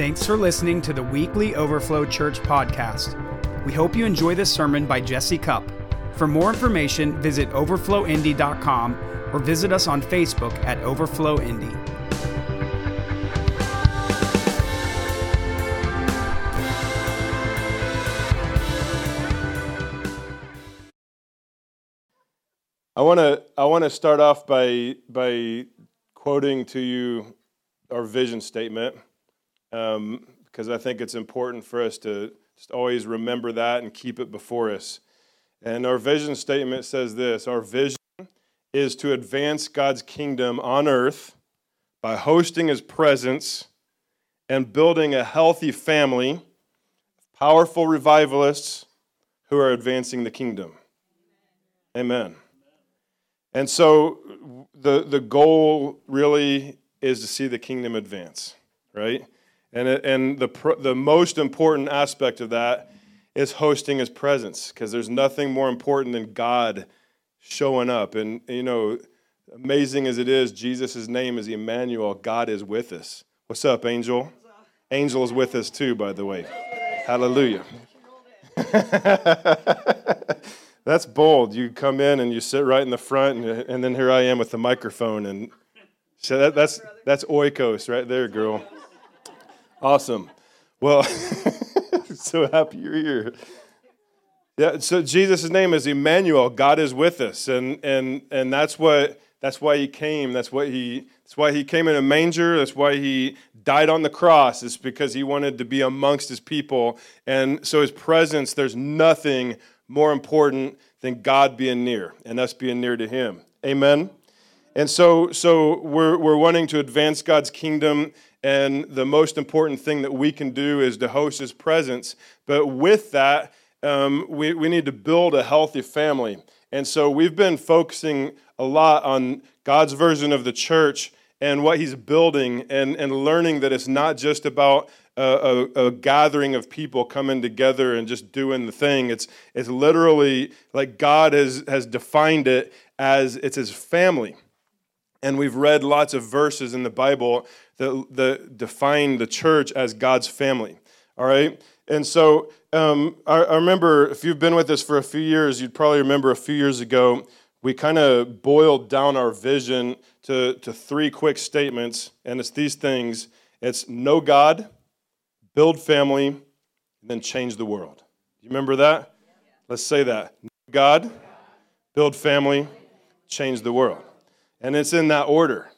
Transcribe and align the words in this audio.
Thanks 0.00 0.24
for 0.24 0.34
listening 0.34 0.80
to 0.80 0.94
the 0.94 1.02
weekly 1.02 1.54
Overflow 1.54 2.06
Church 2.06 2.40
podcast. 2.40 3.14
We 3.66 3.74
hope 3.74 3.94
you 3.94 4.06
enjoy 4.06 4.34
this 4.34 4.50
sermon 4.50 4.86
by 4.86 4.98
Jesse 4.98 5.36
Cupp. 5.36 5.70
For 6.14 6.26
more 6.26 6.48
information, 6.48 7.20
visit 7.20 7.50
overflowindy.com 7.50 8.94
or 9.30 9.38
visit 9.40 9.74
us 9.74 9.86
on 9.86 10.00
Facebook 10.00 10.54
at 10.64 10.78
Overflow 10.78 11.38
Indy. 11.42 11.76
I 22.96 23.02
want 23.02 23.20
to 23.20 23.42
I 23.58 23.66
want 23.66 23.84
to 23.84 23.90
start 23.90 24.20
off 24.20 24.46
by 24.46 24.94
by 25.10 25.66
quoting 26.14 26.64
to 26.64 26.80
you 26.80 27.36
our 27.90 28.04
vision 28.04 28.40
statement 28.40 28.96
um, 29.72 30.26
because 30.44 30.68
I 30.68 30.78
think 30.78 31.00
it's 31.00 31.14
important 31.14 31.64
for 31.64 31.82
us 31.82 31.98
to 31.98 32.32
just 32.56 32.70
always 32.70 33.06
remember 33.06 33.52
that 33.52 33.82
and 33.82 33.92
keep 33.92 34.18
it 34.18 34.30
before 34.30 34.70
us. 34.70 35.00
And 35.62 35.86
our 35.86 35.98
vision 35.98 36.34
statement 36.34 36.84
says 36.84 37.14
this: 37.14 37.46
Our 37.46 37.60
vision 37.60 37.96
is 38.72 38.96
to 38.96 39.12
advance 39.12 39.68
God's 39.68 40.02
kingdom 40.02 40.60
on 40.60 40.88
earth 40.88 41.36
by 42.02 42.16
hosting 42.16 42.68
His 42.68 42.80
presence 42.80 43.68
and 44.48 44.72
building 44.72 45.14
a 45.14 45.22
healthy 45.22 45.70
family, 45.70 46.30
of 46.32 47.38
powerful 47.38 47.86
revivalists 47.86 48.86
who 49.48 49.58
are 49.58 49.70
advancing 49.70 50.24
the 50.24 50.30
kingdom. 50.30 50.72
Amen. 51.96 52.36
And 53.52 53.68
so 53.68 54.68
the, 54.74 55.02
the 55.02 55.20
goal 55.20 56.00
really 56.06 56.78
is 57.00 57.20
to 57.20 57.26
see 57.26 57.48
the 57.48 57.58
kingdom 57.58 57.94
advance, 57.94 58.54
right? 58.92 59.24
And, 59.72 59.88
and 59.88 60.38
the, 60.38 60.76
the 60.78 60.94
most 60.94 61.38
important 61.38 61.88
aspect 61.88 62.40
of 62.40 62.50
that 62.50 62.92
is 63.34 63.52
hosting 63.52 63.98
his 63.98 64.10
presence, 64.10 64.72
because 64.72 64.90
there's 64.90 65.08
nothing 65.08 65.52
more 65.52 65.68
important 65.68 66.12
than 66.12 66.32
God 66.32 66.86
showing 67.38 67.88
up. 67.88 68.16
And, 68.16 68.40
you 68.48 68.62
know, 68.62 68.98
amazing 69.54 70.06
as 70.06 70.18
it 70.18 70.28
is, 70.28 70.52
Jesus' 70.52 71.08
name 71.08 71.38
is 71.38 71.48
Emmanuel. 71.48 72.14
God 72.14 72.48
is 72.48 72.64
with 72.64 72.92
us. 72.92 73.24
What's 73.46 73.64
up, 73.64 73.86
Angel? 73.86 74.32
Angel 74.90 75.22
is 75.22 75.32
with 75.32 75.54
us 75.54 75.70
too, 75.70 75.94
by 75.94 76.12
the 76.12 76.24
way. 76.24 76.44
Hallelujah. 77.06 77.62
That's 80.84 81.06
bold. 81.06 81.54
You 81.54 81.70
come 81.70 82.00
in 82.00 82.18
and 82.20 82.32
you 82.32 82.40
sit 82.40 82.64
right 82.64 82.82
in 82.82 82.90
the 82.90 82.98
front, 82.98 83.44
and, 83.44 83.60
and 83.68 83.84
then 83.84 83.94
here 83.94 84.10
I 84.10 84.22
am 84.22 84.38
with 84.38 84.50
the 84.50 84.58
microphone. 84.58 85.26
And 85.26 85.50
so 86.16 86.38
that, 86.38 86.54
that's, 86.54 86.80
that's 87.04 87.24
oikos 87.24 87.88
right 87.88 88.08
there, 88.08 88.26
girl. 88.26 88.64
Awesome. 89.82 90.30
Well, 90.80 91.02
so 92.14 92.48
happy 92.50 92.78
you're 92.78 92.96
here. 92.96 93.32
Yeah, 94.58 94.78
so 94.78 95.02
Jesus' 95.02 95.48
name 95.48 95.72
is 95.72 95.86
Emmanuel. 95.86 96.50
God 96.50 96.78
is 96.78 96.92
with 96.92 97.20
us. 97.20 97.48
And, 97.48 97.82
and, 97.82 98.22
and 98.30 98.52
that's, 98.52 98.78
what, 98.78 99.20
that's 99.40 99.60
why 99.60 99.78
he 99.78 99.88
came. 99.88 100.32
That's, 100.32 100.52
what 100.52 100.68
he, 100.68 101.08
that's 101.24 101.36
why 101.36 101.52
he 101.52 101.64
came 101.64 101.88
in 101.88 101.96
a 101.96 102.02
manger. 102.02 102.58
That's 102.58 102.76
why 102.76 102.96
he 102.96 103.36
died 103.62 103.88
on 103.88 104.02
the 104.02 104.10
cross. 104.10 104.62
It's 104.62 104.76
because 104.76 105.14
he 105.14 105.22
wanted 105.22 105.56
to 105.58 105.64
be 105.64 105.80
amongst 105.80 106.28
his 106.28 106.40
people. 106.40 106.98
And 107.26 107.66
so 107.66 107.80
his 107.80 107.90
presence, 107.90 108.52
there's 108.52 108.76
nothing 108.76 109.56
more 109.88 110.12
important 110.12 110.78
than 111.00 111.22
God 111.22 111.56
being 111.56 111.84
near 111.84 112.14
and 112.24 112.38
us 112.38 112.52
being 112.52 112.80
near 112.80 112.96
to 112.96 113.08
Him. 113.08 113.40
Amen. 113.64 114.10
And 114.76 114.88
so, 114.88 115.32
so 115.32 115.80
we're, 115.80 116.16
we're 116.16 116.36
wanting 116.36 116.66
to 116.68 116.78
advance 116.78 117.22
God's 117.22 117.50
kingdom, 117.50 118.12
and 118.42 118.84
the 118.84 119.04
most 119.04 119.36
important 119.36 119.80
thing 119.80 120.02
that 120.02 120.12
we 120.12 120.32
can 120.32 120.50
do 120.50 120.80
is 120.80 120.96
to 120.98 121.08
host 121.08 121.40
His 121.40 121.52
presence. 121.52 122.16
But 122.46 122.66
with 122.66 123.10
that, 123.12 123.52
um, 123.82 124.26
we, 124.28 124.54
we 124.54 124.68
need 124.68 124.86
to 124.86 124.92
build 124.92 125.34
a 125.34 125.42
healthy 125.42 125.82
family. 125.82 126.38
And 126.72 126.86
so 126.86 127.10
we've 127.10 127.36
been 127.36 127.56
focusing 127.56 128.32
a 128.58 128.64
lot 128.64 129.02
on 129.04 129.42
God's 129.64 129.92
version 129.92 130.32
of 130.32 130.44
the 130.44 130.52
church 130.52 131.12
and 131.40 131.62
what 131.62 131.78
He's 131.78 131.94
building, 131.94 132.66
and, 132.68 132.96
and 132.96 133.12
learning 133.12 133.60
that 133.60 133.72
it's 133.72 133.88
not 133.88 134.18
just 134.18 134.44
about 134.44 134.90
a, 135.16 135.68
a, 135.74 135.86
a, 135.86 135.90
gathering 135.90 136.54
of 136.54 136.68
people 136.68 137.04
coming 137.04 137.42
together 137.42 137.94
and 137.94 138.06
just 138.06 138.30
doing 138.30 138.66
the 138.66 138.72
thing. 138.72 139.10
It's, 139.10 139.26
it's 139.54 139.68
literally 139.68 140.52
like 140.72 140.98
God 140.98 141.32
has, 141.32 141.64
has 141.66 141.86
defined 141.86 142.46
it 142.46 142.72
as 142.98 143.36
it's 143.36 143.56
his 143.56 143.70
family. 143.70 144.36
And 145.22 145.36
we've 145.38 145.54
read 145.54 145.84
lots 145.84 146.14
of 146.14 146.24
verses 146.24 146.74
in 146.74 146.82
the 146.82 146.90
Bible 146.90 147.46
that, 147.76 148.06
that 148.10 148.56
define 148.56 149.18
the 149.18 149.26
church 149.26 149.70
as 149.72 149.92
God's 149.94 150.26
family. 150.26 150.78
All 151.18 151.26
right? 151.26 151.60
And 151.88 152.06
so 152.06 152.50
um, 152.72 153.16
I, 153.26 153.42
I 153.42 153.54
remember 153.56 154.08
if 154.08 154.24
you've 154.24 154.38
been 154.38 154.54
with 154.54 154.70
us 154.70 154.82
for 154.82 154.96
a 154.96 155.02
few 155.02 155.20
years, 155.20 155.60
you'd 155.60 155.74
probably 155.74 155.98
remember 155.98 156.30
a 156.30 156.36
few 156.36 156.54
years 156.54 156.80
ago, 156.80 157.26
we 157.62 157.74
kind 157.74 157.98
of 157.98 158.40
boiled 158.40 158.88
down 158.88 159.16
our 159.16 159.30
vision 159.30 159.96
to, 160.22 160.54
to 160.54 160.72
three 160.72 161.10
quick 161.10 161.36
statements. 161.36 162.12
And 162.24 162.40
it's 162.40 162.50
these 162.50 162.74
things 162.74 163.28
it's 163.60 163.88
know 163.88 164.22
God 164.22 164.70
build 165.54 165.80
family, 165.80 166.28
and 166.28 166.38
then 167.02 167.20
change 167.20 167.56
the 167.56 167.64
world. 167.64 168.02
You 168.40 168.48
remember 168.48 168.76
that? 168.76 169.14
Let's 169.68 169.84
say 169.84 170.02
that. 170.04 170.34
Know 170.42 170.48
God, 170.70 171.10
build 171.94 172.14
family, 172.14 172.66
change 173.28 173.62
the 173.62 173.72
world. 173.72 174.02
And 174.60 174.76
it's 174.76 174.92
in 174.92 175.08
that 175.08 175.24
order. 175.24 175.70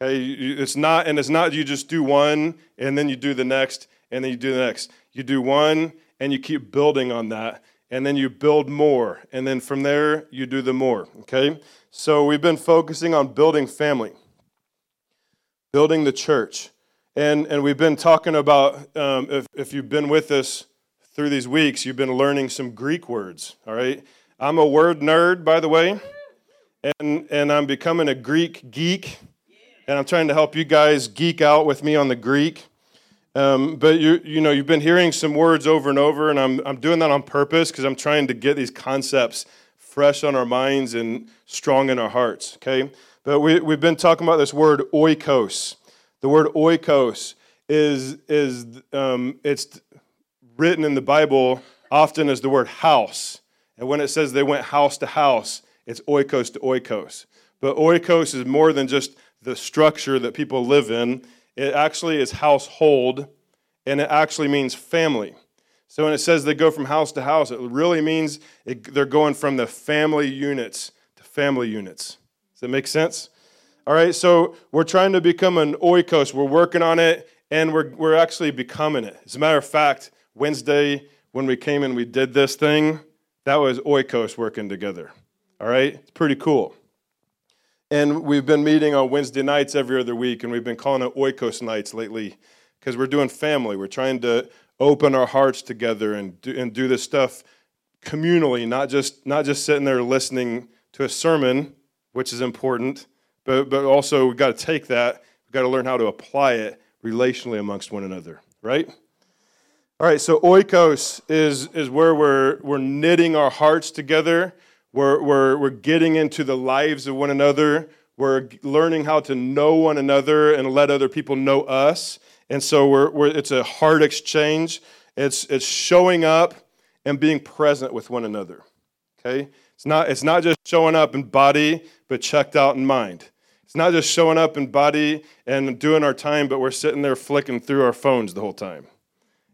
Okay, 0.00 0.22
it's 0.22 0.76
not, 0.76 1.06
and 1.06 1.18
it's 1.18 1.28
not 1.28 1.52
you 1.52 1.64
just 1.64 1.88
do 1.88 2.02
one 2.02 2.54
and 2.76 2.96
then 2.96 3.08
you 3.08 3.16
do 3.16 3.34
the 3.34 3.44
next 3.44 3.88
and 4.10 4.24
then 4.24 4.30
you 4.30 4.36
do 4.36 4.52
the 4.52 4.60
next. 4.60 4.90
You 5.12 5.22
do 5.22 5.42
one 5.42 5.92
and 6.20 6.32
you 6.32 6.38
keep 6.38 6.70
building 6.70 7.10
on 7.10 7.28
that 7.30 7.64
and 7.90 8.06
then 8.06 8.16
you 8.16 8.30
build 8.30 8.68
more 8.68 9.20
and 9.32 9.46
then 9.46 9.60
from 9.60 9.82
there 9.82 10.26
you 10.30 10.46
do 10.46 10.62
the 10.62 10.72
more. 10.72 11.08
Okay, 11.20 11.60
so 11.90 12.24
we've 12.24 12.40
been 12.40 12.56
focusing 12.56 13.14
on 13.14 13.28
building 13.28 13.66
family, 13.66 14.12
building 15.72 16.04
the 16.04 16.12
church. 16.12 16.70
And, 17.16 17.46
and 17.46 17.64
we've 17.64 17.76
been 17.76 17.96
talking 17.96 18.36
about, 18.36 18.96
um, 18.96 19.26
if, 19.28 19.48
if 19.52 19.72
you've 19.72 19.88
been 19.88 20.08
with 20.08 20.30
us 20.30 20.66
through 21.16 21.30
these 21.30 21.48
weeks, 21.48 21.84
you've 21.84 21.96
been 21.96 22.12
learning 22.12 22.48
some 22.50 22.70
Greek 22.70 23.08
words, 23.08 23.56
all 23.66 23.74
right? 23.74 24.04
I'm 24.38 24.56
a 24.56 24.64
word 24.64 25.00
nerd, 25.00 25.42
by 25.42 25.58
the 25.58 25.68
way, 25.68 25.98
and, 26.82 27.26
and 27.30 27.52
I'm 27.52 27.66
becoming 27.66 28.08
a 28.08 28.14
Greek 28.14 28.70
geek, 28.70 29.18
and 29.86 29.98
I'm 29.98 30.04
trying 30.04 30.28
to 30.28 30.34
help 30.34 30.54
you 30.54 30.64
guys 30.64 31.08
geek 31.08 31.40
out 31.40 31.66
with 31.66 31.82
me 31.82 31.96
on 31.96 32.08
the 32.08 32.16
Greek. 32.16 32.66
Um, 33.34 33.76
but 33.76 34.00
you, 34.00 34.20
you 34.24 34.40
know, 34.40 34.50
you've 34.50 34.66
been 34.66 34.80
hearing 34.80 35.12
some 35.12 35.34
words 35.34 35.66
over 35.66 35.90
and 35.90 35.98
over, 35.98 36.30
and 36.30 36.38
I'm, 36.38 36.60
I'm 36.66 36.80
doing 36.80 36.98
that 37.00 37.10
on 37.10 37.22
purpose 37.22 37.70
because 37.70 37.84
I'm 37.84 37.96
trying 37.96 38.26
to 38.28 38.34
get 38.34 38.56
these 38.56 38.70
concepts 38.70 39.46
fresh 39.76 40.24
on 40.24 40.34
our 40.34 40.46
minds 40.46 40.94
and 40.94 41.28
strong 41.46 41.90
in 41.90 41.98
our 41.98 42.08
hearts, 42.08 42.56
okay? 42.56 42.90
But 43.24 43.40
we, 43.40 43.60
we've 43.60 43.80
been 43.80 43.96
talking 43.96 44.26
about 44.26 44.36
this 44.36 44.54
word 44.54 44.82
oikos. 44.92 45.76
The 46.20 46.28
word 46.28 46.48
oikos 46.48 47.34
is, 47.68 48.18
is 48.28 48.66
um, 48.92 49.38
it's 49.44 49.80
written 50.56 50.84
in 50.84 50.94
the 50.94 51.02
Bible 51.02 51.62
often 51.90 52.28
as 52.28 52.40
the 52.40 52.48
word 52.48 52.68
house. 52.68 53.40
And 53.76 53.88
when 53.88 54.00
it 54.00 54.08
says 54.08 54.32
they 54.32 54.42
went 54.42 54.64
house 54.64 54.98
to 54.98 55.06
house, 55.06 55.62
it's 55.88 56.00
oikos 56.02 56.52
to 56.52 56.60
oikos. 56.60 57.26
But 57.60 57.76
oikos 57.76 58.34
is 58.34 58.44
more 58.44 58.72
than 58.72 58.86
just 58.86 59.16
the 59.42 59.56
structure 59.56 60.18
that 60.18 60.34
people 60.34 60.64
live 60.64 60.90
in, 60.90 61.24
it 61.56 61.74
actually 61.74 62.20
is 62.20 62.30
household, 62.30 63.26
and 63.86 64.00
it 64.00 64.08
actually 64.10 64.48
means 64.48 64.74
family. 64.74 65.34
So 65.88 66.04
when 66.04 66.12
it 66.12 66.18
says 66.18 66.44
they 66.44 66.54
go 66.54 66.70
from 66.70 66.84
house 66.84 67.10
to 67.12 67.22
house, 67.22 67.50
it 67.50 67.58
really 67.58 68.02
means 68.02 68.38
it, 68.66 68.92
they're 68.92 69.06
going 69.06 69.32
from 69.32 69.56
the 69.56 69.66
family 69.66 70.28
units 70.28 70.92
to 71.16 71.22
family 71.22 71.68
units. 71.68 72.18
Does 72.52 72.60
that 72.60 72.68
make 72.68 72.86
sense? 72.86 73.30
All 73.86 73.94
right, 73.94 74.14
so 74.14 74.56
we're 74.70 74.84
trying 74.84 75.14
to 75.14 75.20
become 75.22 75.56
an 75.56 75.74
oikos. 75.76 76.34
We're 76.34 76.44
working 76.44 76.82
on 76.82 76.98
it, 76.98 77.30
and 77.50 77.72
we're, 77.72 77.94
we're 77.96 78.14
actually 78.14 78.50
becoming 78.50 79.04
it. 79.04 79.18
As 79.24 79.36
a 79.36 79.38
matter 79.38 79.56
of 79.56 79.64
fact, 79.66 80.10
Wednesday, 80.34 81.08
when 81.32 81.46
we 81.46 81.56
came 81.56 81.82
and 81.82 81.96
we 81.96 82.04
did 82.04 82.34
this 82.34 82.56
thing, 82.56 83.00
that 83.46 83.56
was 83.56 83.78
oikos 83.80 84.36
working 84.36 84.68
together. 84.68 85.12
All 85.60 85.68
right, 85.68 85.94
it's 85.94 86.10
pretty 86.10 86.36
cool. 86.36 86.74
And 87.90 88.22
we've 88.22 88.46
been 88.46 88.62
meeting 88.62 88.94
on 88.94 89.10
Wednesday 89.10 89.42
nights 89.42 89.74
every 89.74 90.00
other 90.00 90.14
week, 90.14 90.42
and 90.42 90.52
we've 90.52 90.64
been 90.64 90.76
calling 90.76 91.02
it 91.02 91.14
oikos 91.16 91.62
nights 91.62 91.94
lately 91.94 92.36
because 92.78 92.96
we're 92.96 93.06
doing 93.06 93.28
family. 93.28 93.76
We're 93.76 93.86
trying 93.86 94.20
to 94.20 94.48
open 94.78 95.14
our 95.14 95.26
hearts 95.26 95.62
together 95.62 96.14
and 96.14 96.40
do, 96.40 96.56
and 96.56 96.72
do 96.72 96.86
this 96.86 97.02
stuff 97.02 97.42
communally, 98.02 98.68
not 98.68 98.88
just, 98.88 99.26
not 99.26 99.44
just 99.44 99.64
sitting 99.64 99.84
there 99.84 100.02
listening 100.02 100.68
to 100.92 101.04
a 101.04 101.08
sermon, 101.08 101.74
which 102.12 102.32
is 102.32 102.40
important 102.40 103.06
but, 103.48 103.70
but 103.70 103.86
also 103.86 104.26
we've 104.26 104.36
got 104.36 104.58
to 104.58 104.66
take 104.66 104.88
that, 104.88 105.22
we've 105.46 105.52
got 105.52 105.62
to 105.62 105.68
learn 105.68 105.86
how 105.86 105.96
to 105.96 106.04
apply 106.04 106.52
it 106.52 106.82
relationally 107.02 107.58
amongst 107.58 107.90
one 107.90 108.04
another, 108.04 108.42
right? 108.60 108.86
All 109.98 110.06
right, 110.06 110.20
so 110.20 110.38
oikos 110.40 111.22
is, 111.30 111.68
is 111.68 111.88
where 111.88 112.14
we're, 112.14 112.58
we're 112.60 112.76
knitting 112.76 113.36
our 113.36 113.48
hearts 113.48 113.90
together. 113.90 114.54
We're, 114.92 115.22
we're, 115.22 115.56
we're 115.56 115.70
getting 115.70 116.16
into 116.16 116.44
the 116.44 116.56
lives 116.56 117.06
of 117.06 117.14
one 117.14 117.30
another. 117.30 117.90
We're 118.16 118.48
learning 118.62 119.04
how 119.04 119.20
to 119.20 119.34
know 119.34 119.74
one 119.74 119.98
another 119.98 120.52
and 120.52 120.70
let 120.70 120.90
other 120.90 121.08
people 121.08 121.36
know 121.36 121.62
us. 121.62 122.18
And 122.50 122.62
so 122.62 122.88
we're, 122.88 123.10
we're, 123.10 123.28
it's 123.28 123.50
a 123.50 123.62
heart 123.62 124.02
exchange. 124.02 124.80
It's, 125.16 125.44
it's 125.44 125.66
showing 125.66 126.24
up 126.24 126.54
and 127.04 127.20
being 127.20 127.40
present 127.40 127.92
with 127.92 128.10
one 128.10 128.24
another. 128.24 128.62
Okay? 129.20 129.48
It's 129.74 129.86
not, 129.86 130.10
it's 130.10 130.24
not 130.24 130.42
just 130.42 130.58
showing 130.66 130.96
up 130.96 131.14
in 131.14 131.24
body, 131.24 131.84
but 132.08 132.20
checked 132.20 132.56
out 132.56 132.76
in 132.76 132.86
mind. 132.86 133.28
It's 133.64 133.76
not 133.76 133.92
just 133.92 134.10
showing 134.10 134.38
up 134.38 134.56
in 134.56 134.68
body 134.68 135.22
and 135.46 135.78
doing 135.78 136.02
our 136.02 136.14
time, 136.14 136.48
but 136.48 136.58
we're 136.58 136.70
sitting 136.70 137.02
there 137.02 137.14
flicking 137.14 137.60
through 137.60 137.84
our 137.84 137.92
phones 137.92 138.32
the 138.32 138.40
whole 138.40 138.54
time. 138.54 138.86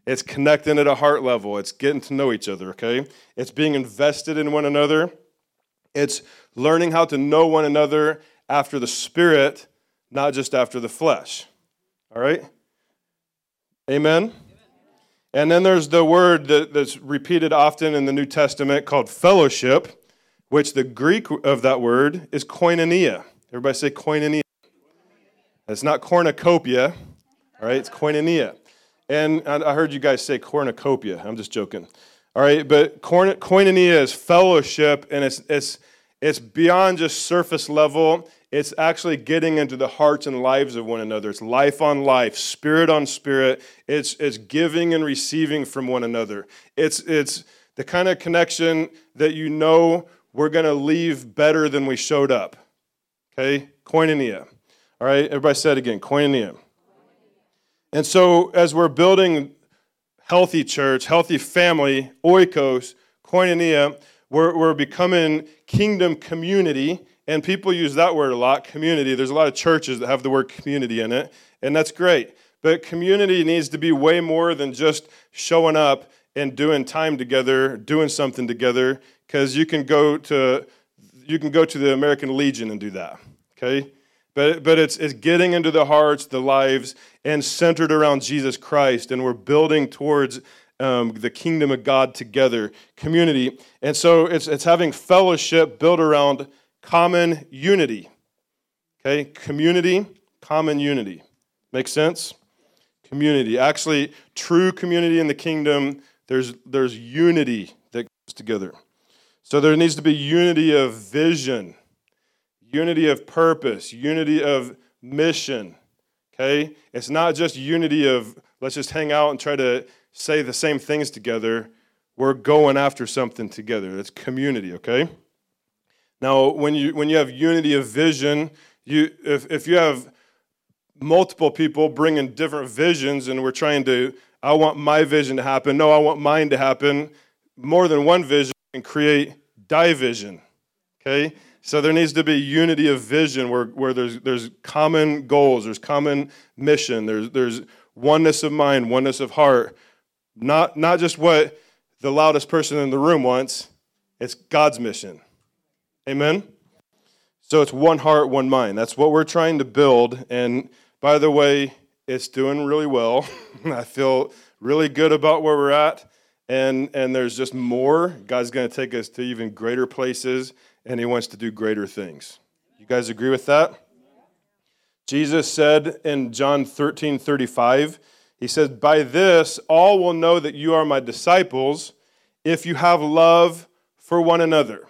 It's 0.07 0.21
connecting 0.21 0.79
at 0.79 0.87
a 0.87 0.95
heart 0.95 1.21
level. 1.21 1.57
It's 1.57 1.71
getting 1.71 2.01
to 2.01 2.13
know 2.13 2.31
each 2.31 2.47
other, 2.47 2.69
okay? 2.69 3.07
It's 3.35 3.51
being 3.51 3.75
invested 3.75 4.37
in 4.37 4.51
one 4.51 4.63
another. 4.63 5.11
It's 5.95 6.21
learning 6.55 6.91
how 6.91 7.05
to 7.05 7.17
know 7.17 7.47
one 7.47 7.65
another 7.65 8.21
after 8.49 8.77
the 8.77 8.87
Spirit, 8.87 9.67
not 10.11 10.33
just 10.33 10.53
after 10.53 10.79
the 10.79 10.89
flesh. 10.89 11.45
All 12.13 12.21
right? 12.21 12.43
Amen? 13.89 14.33
And 15.33 15.49
then 15.49 15.63
there's 15.63 15.89
the 15.89 16.03
word 16.03 16.47
that, 16.47 16.73
that's 16.73 16.97
repeated 16.97 17.51
often 17.51 17.95
in 17.95 18.05
the 18.05 18.13
New 18.13 18.25
Testament 18.25 18.85
called 18.85 19.09
fellowship, 19.09 20.05
which 20.49 20.73
the 20.73 20.83
Greek 20.83 21.27
of 21.43 21.61
that 21.63 21.81
word 21.81 22.27
is 22.31 22.45
koinonia. 22.45 23.23
Everybody 23.49 23.73
say 23.73 23.89
koinonia. 23.89 24.41
It's 25.67 25.83
not 25.83 26.01
cornucopia, 26.01 26.93
all 27.59 27.67
right? 27.67 27.77
It's 27.77 27.89
koinonia. 27.89 28.55
And 29.09 29.47
I 29.47 29.73
heard 29.73 29.93
you 29.93 29.99
guys 29.99 30.23
say 30.23 30.39
cornucopia. 30.39 31.21
I'm 31.23 31.37
just 31.37 31.51
joking. 31.51 31.87
All 32.35 32.41
right, 32.41 32.67
but 32.67 33.01
koinonia 33.01 34.01
is 34.01 34.11
fellowship, 34.11 35.05
and 35.09 35.23
it's, 35.23 35.41
it's, 35.47 35.79
it's 36.21 36.37
beyond 36.37 36.97
just 36.97 37.25
surface 37.25 37.69
level. 37.69 38.29
It's 38.51 38.73
actually 38.77 39.15
getting 39.15 39.57
into 39.57 39.77
the 39.77 39.87
hearts 39.87 40.27
and 40.27 40.41
lives 40.41 40.75
of 40.75 40.85
one 40.85 40.99
another. 40.99 41.29
It's 41.29 41.41
life 41.41 41.81
on 41.81 42.03
life, 42.03 42.35
spirit 42.35 42.89
on 42.89 43.05
spirit. 43.05 43.61
It's, 43.87 44.15
it's 44.15 44.37
giving 44.37 44.93
and 44.93 45.05
receiving 45.05 45.63
from 45.63 45.87
one 45.87 46.03
another. 46.03 46.45
It's, 46.75 46.99
it's 47.01 47.45
the 47.75 47.85
kind 47.85 48.09
of 48.09 48.19
connection 48.19 48.89
that 49.15 49.33
you 49.33 49.49
know 49.49 50.09
we're 50.33 50.49
going 50.49 50.65
to 50.65 50.73
leave 50.73 51.35
better 51.35 51.69
than 51.69 51.85
we 51.85 51.95
showed 51.95 52.31
up. 52.33 52.57
Okay? 53.39 53.69
Koinonia. 53.85 54.45
All 54.99 55.07
right, 55.07 55.25
everybody 55.25 55.55
said 55.55 55.77
again 55.77 56.01
koinonia. 56.01 56.57
And 57.93 58.05
so, 58.05 58.49
as 58.49 58.75
we're 58.75 58.89
building 58.89 59.54
healthy 60.25 60.63
church, 60.63 61.05
healthy 61.05 61.37
family, 61.37 62.11
oikos, 62.23 62.95
koinonia, 63.23 63.99
we're, 64.29 64.57
we're 64.57 64.73
becoming 64.73 65.47
kingdom 65.67 66.15
community. 66.15 67.05
And 67.27 67.43
people 67.43 67.71
use 67.71 67.95
that 67.95 68.15
word 68.15 68.31
a 68.31 68.35
lot 68.35 68.63
community. 68.63 69.15
There's 69.15 69.29
a 69.29 69.35
lot 69.35 69.47
of 69.47 69.55
churches 69.55 69.99
that 69.99 70.07
have 70.07 70.23
the 70.23 70.29
word 70.29 70.49
community 70.49 70.99
in 70.99 71.11
it, 71.11 71.33
and 71.61 71.75
that's 71.75 71.91
great. 71.91 72.35
But 72.61 72.83
community 72.83 73.43
needs 73.43 73.69
to 73.69 73.77
be 73.77 73.91
way 73.91 74.21
more 74.21 74.55
than 74.55 74.73
just 74.73 75.07
showing 75.31 75.75
up 75.75 76.11
and 76.35 76.55
doing 76.55 76.85
time 76.85 77.17
together, 77.17 77.77
doing 77.77 78.09
something 78.09 78.47
together, 78.47 79.01
because 79.25 79.55
you 79.55 79.65
can 79.65 79.85
go 79.85 80.17
to 80.17 80.65
you 81.27 81.39
can 81.39 81.49
go 81.49 81.65
to 81.65 81.77
the 81.79 81.93
American 81.93 82.37
Legion 82.37 82.69
and 82.69 82.79
do 82.79 82.91
that. 82.91 83.19
Okay? 83.57 83.91
But, 84.35 84.63
but 84.63 84.77
it's, 84.77 84.97
it's 84.97 85.13
getting 85.13 85.53
into 85.53 85.71
the 85.71 85.85
hearts, 85.85 86.27
the 86.27 86.41
lives, 86.41 86.93
and 87.23 87.43
centered 87.43 87.91
around 87.91 88.21
Jesus 88.21 88.57
Christ. 88.57 89.11
And 89.11 89.23
we're 89.23 89.33
building 89.33 89.87
towards 89.87 90.41
um, 90.79 91.13
the 91.13 91.29
kingdom 91.29 91.71
of 91.71 91.83
God 91.83 92.13
together, 92.13 92.71
community. 92.97 93.57
And 93.81 93.95
so 93.95 94.25
it's, 94.25 94.47
it's 94.47 94.65
having 94.65 94.91
fellowship 94.91 95.79
built 95.79 95.99
around 95.99 96.47
common 96.81 97.47
unity. 97.49 98.09
Okay? 98.99 99.25
Community, 99.25 100.05
common 100.41 100.79
unity. 100.79 101.23
Make 101.71 101.87
sense? 101.87 102.33
Community. 103.07 103.57
Actually, 103.57 104.11
true 104.35 104.71
community 104.71 105.19
in 105.19 105.27
the 105.27 105.33
kingdom, 105.33 106.01
there's, 106.27 106.53
there's 106.65 106.97
unity 106.97 107.73
that 107.91 108.07
together. 108.33 108.73
So 109.43 109.61
there 109.61 109.77
needs 109.77 109.95
to 109.95 110.01
be 110.01 110.13
unity 110.13 110.75
of 110.75 110.93
vision, 110.93 111.75
unity 112.75 113.07
of 113.07 113.25
purpose, 113.25 113.93
unity 113.93 114.43
of 114.43 114.75
mission. 115.01 115.75
Okay? 116.33 116.75
It's 116.93 117.09
not 117.09 117.35
just 117.35 117.55
unity 117.55 118.07
of 118.07 118.37
let's 118.61 118.75
just 118.75 118.91
hang 118.91 119.11
out 119.11 119.29
and 119.31 119.39
try 119.39 119.55
to 119.55 119.85
say 120.11 120.41
the 120.41 120.53
same 120.53 120.79
things 120.79 121.09
together. 121.09 121.69
We're 122.17 122.33
going 122.33 122.77
after 122.77 123.07
something 123.07 123.49
together. 123.49 123.97
It's 123.99 124.09
community, 124.09 124.73
okay? 124.73 125.09
Now, 126.21 126.49
when 126.49 126.75
you 126.75 126.95
when 126.95 127.09
you 127.09 127.17
have 127.17 127.29
unity 127.29 127.73
of 127.73 127.85
vision, 127.85 128.51
you 128.85 129.11
if 129.25 129.51
if 129.51 129.67
you 129.67 129.77
have 129.77 130.11
multiple 131.01 131.51
people 131.51 131.89
bringing 131.89 132.33
different 132.33 132.69
visions 132.69 133.27
and 133.27 133.43
we're 133.43 133.51
trying 133.51 133.83
to 133.85 134.13
I 134.41 134.53
want 134.53 134.77
my 134.77 135.03
vision 135.03 135.37
to 135.37 135.43
happen. 135.43 135.75
No, 135.77 135.91
I 135.91 135.97
want 135.97 136.19
mine 136.21 136.49
to 136.51 136.57
happen. 136.57 137.09
More 137.57 137.87
than 137.87 138.05
one 138.05 138.23
vision 138.23 138.53
and 138.73 138.83
create 138.83 139.33
division. 139.67 140.41
Okay? 141.01 141.35
So 141.65 141.81
there 141.81 141.93
needs 141.93 142.13
to 142.13 142.23
be 142.23 142.35
unity 142.35 142.87
of 142.89 143.01
vision 143.01 143.49
where, 143.49 143.65
where 143.65 143.91
there's, 143.91 144.19
there's 144.19 144.51
common 144.61 145.25
goals, 145.25 145.65
there's 145.65 145.79
common 145.79 146.29
mission, 146.55 147.07
there's, 147.07 147.31
there's 147.31 147.63
oneness 147.95 148.43
of 148.43 148.51
mind, 148.51 148.91
oneness 148.91 149.19
of 149.19 149.31
heart. 149.31 149.75
Not, 150.35 150.77
not 150.77 150.99
just 150.99 151.17
what 151.17 151.59
the 152.01 152.11
loudest 152.11 152.49
person 152.49 152.77
in 152.77 152.91
the 152.91 152.99
room 152.99 153.23
wants, 153.23 153.69
it's 154.19 154.35
God's 154.35 154.79
mission. 154.79 155.21
Amen? 156.07 156.43
So 157.41 157.63
it's 157.63 157.73
one 157.73 157.97
heart, 157.97 158.29
one 158.29 158.47
mind. 158.47 158.77
That's 158.77 158.95
what 158.95 159.11
we're 159.11 159.23
trying 159.23 159.57
to 159.57 159.65
build. 159.65 160.23
And 160.29 160.69
by 161.01 161.17
the 161.17 161.31
way, 161.31 161.73
it's 162.05 162.27
doing 162.27 162.67
really 162.67 162.85
well. 162.85 163.27
I 163.65 163.83
feel 163.83 164.31
really 164.59 164.87
good 164.87 165.11
about 165.11 165.41
where 165.41 165.57
we're 165.57 165.71
at 165.71 166.11
and 166.47 166.91
and 166.93 167.15
there's 167.15 167.35
just 167.35 167.55
more 167.55 168.09
god's 168.27 168.51
going 168.51 168.69
to 168.69 168.75
take 168.75 168.93
us 168.93 169.09
to 169.09 169.23
even 169.23 169.49
greater 169.49 169.87
places 169.87 170.53
and 170.85 170.99
he 170.99 171.05
wants 171.05 171.27
to 171.27 171.37
do 171.37 171.51
greater 171.51 171.87
things. 171.87 172.39
You 172.79 172.85
guys 172.85 173.09
agree 173.09 173.29
with 173.29 173.45
that? 173.47 173.81
Jesus 175.07 175.51
said 175.51 175.99
in 176.03 176.31
john 176.31 176.65
13 176.65 177.19
35 177.19 177.99
he 178.39 178.47
said 178.47 178.79
by 178.79 179.03
this 179.03 179.59
all 179.69 179.99
will 179.99 180.13
know 180.13 180.39
that 180.39 180.55
you 180.55 180.73
are 180.73 180.83
my 180.83 180.99
disciples 180.99 181.93
if 182.43 182.65
you 182.65 182.75
have 182.75 183.01
love 183.01 183.67
for 183.97 184.19
one 184.19 184.41
another. 184.41 184.87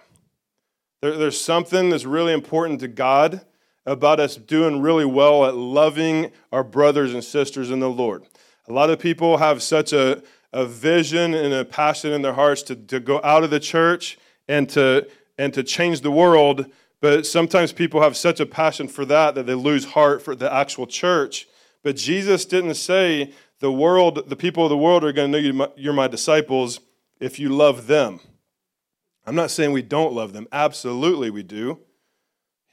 There, 1.02 1.16
there's 1.16 1.40
something 1.40 1.90
that's 1.90 2.06
really 2.06 2.32
important 2.32 2.80
to 2.80 2.88
god 2.88 3.42
about 3.84 4.18
us 4.18 4.36
doing 4.36 4.80
really 4.80 5.04
well 5.04 5.44
at 5.44 5.54
loving 5.54 6.32
our 6.50 6.64
brothers 6.64 7.12
and 7.12 7.22
sisters 7.22 7.70
in 7.70 7.80
the 7.80 7.90
lord. 7.90 8.24
A 8.68 8.72
lot 8.72 8.90
of 8.90 8.98
people 8.98 9.36
have 9.36 9.62
such 9.62 9.92
a 9.92 10.22
a 10.56 10.64
vision 10.64 11.34
and 11.34 11.52
a 11.52 11.66
passion 11.66 12.12
in 12.12 12.22
their 12.22 12.32
hearts 12.32 12.62
to, 12.62 12.74
to 12.74 12.98
go 12.98 13.20
out 13.22 13.44
of 13.44 13.50
the 13.50 13.60
church 13.60 14.18
and 14.48 14.68
to, 14.70 15.06
and 15.38 15.52
to 15.54 15.62
change 15.62 16.00
the 16.00 16.10
world. 16.10 16.66
But 17.00 17.26
sometimes 17.26 17.72
people 17.72 18.00
have 18.00 18.16
such 18.16 18.40
a 18.40 18.46
passion 18.46 18.88
for 18.88 19.04
that 19.04 19.34
that 19.34 19.46
they 19.46 19.54
lose 19.54 19.84
heart 19.84 20.22
for 20.22 20.34
the 20.34 20.52
actual 20.52 20.86
church. 20.86 21.46
But 21.82 21.96
Jesus 21.96 22.44
didn't 22.44 22.74
say 22.74 23.32
the 23.60 23.72
world, 23.72 24.28
the 24.28 24.36
people 24.36 24.64
of 24.64 24.70
the 24.70 24.76
world 24.76 25.04
are 25.04 25.12
going 25.12 25.32
to 25.32 25.52
know 25.52 25.72
you're 25.76 25.92
my 25.92 26.08
disciples 26.08 26.80
if 27.20 27.38
you 27.38 27.48
love 27.48 27.86
them. 27.86 28.20
I'm 29.26 29.34
not 29.34 29.50
saying 29.50 29.72
we 29.72 29.82
don't 29.82 30.12
love 30.12 30.32
them. 30.32 30.46
Absolutely, 30.52 31.30
we 31.30 31.42
do. 31.42 31.80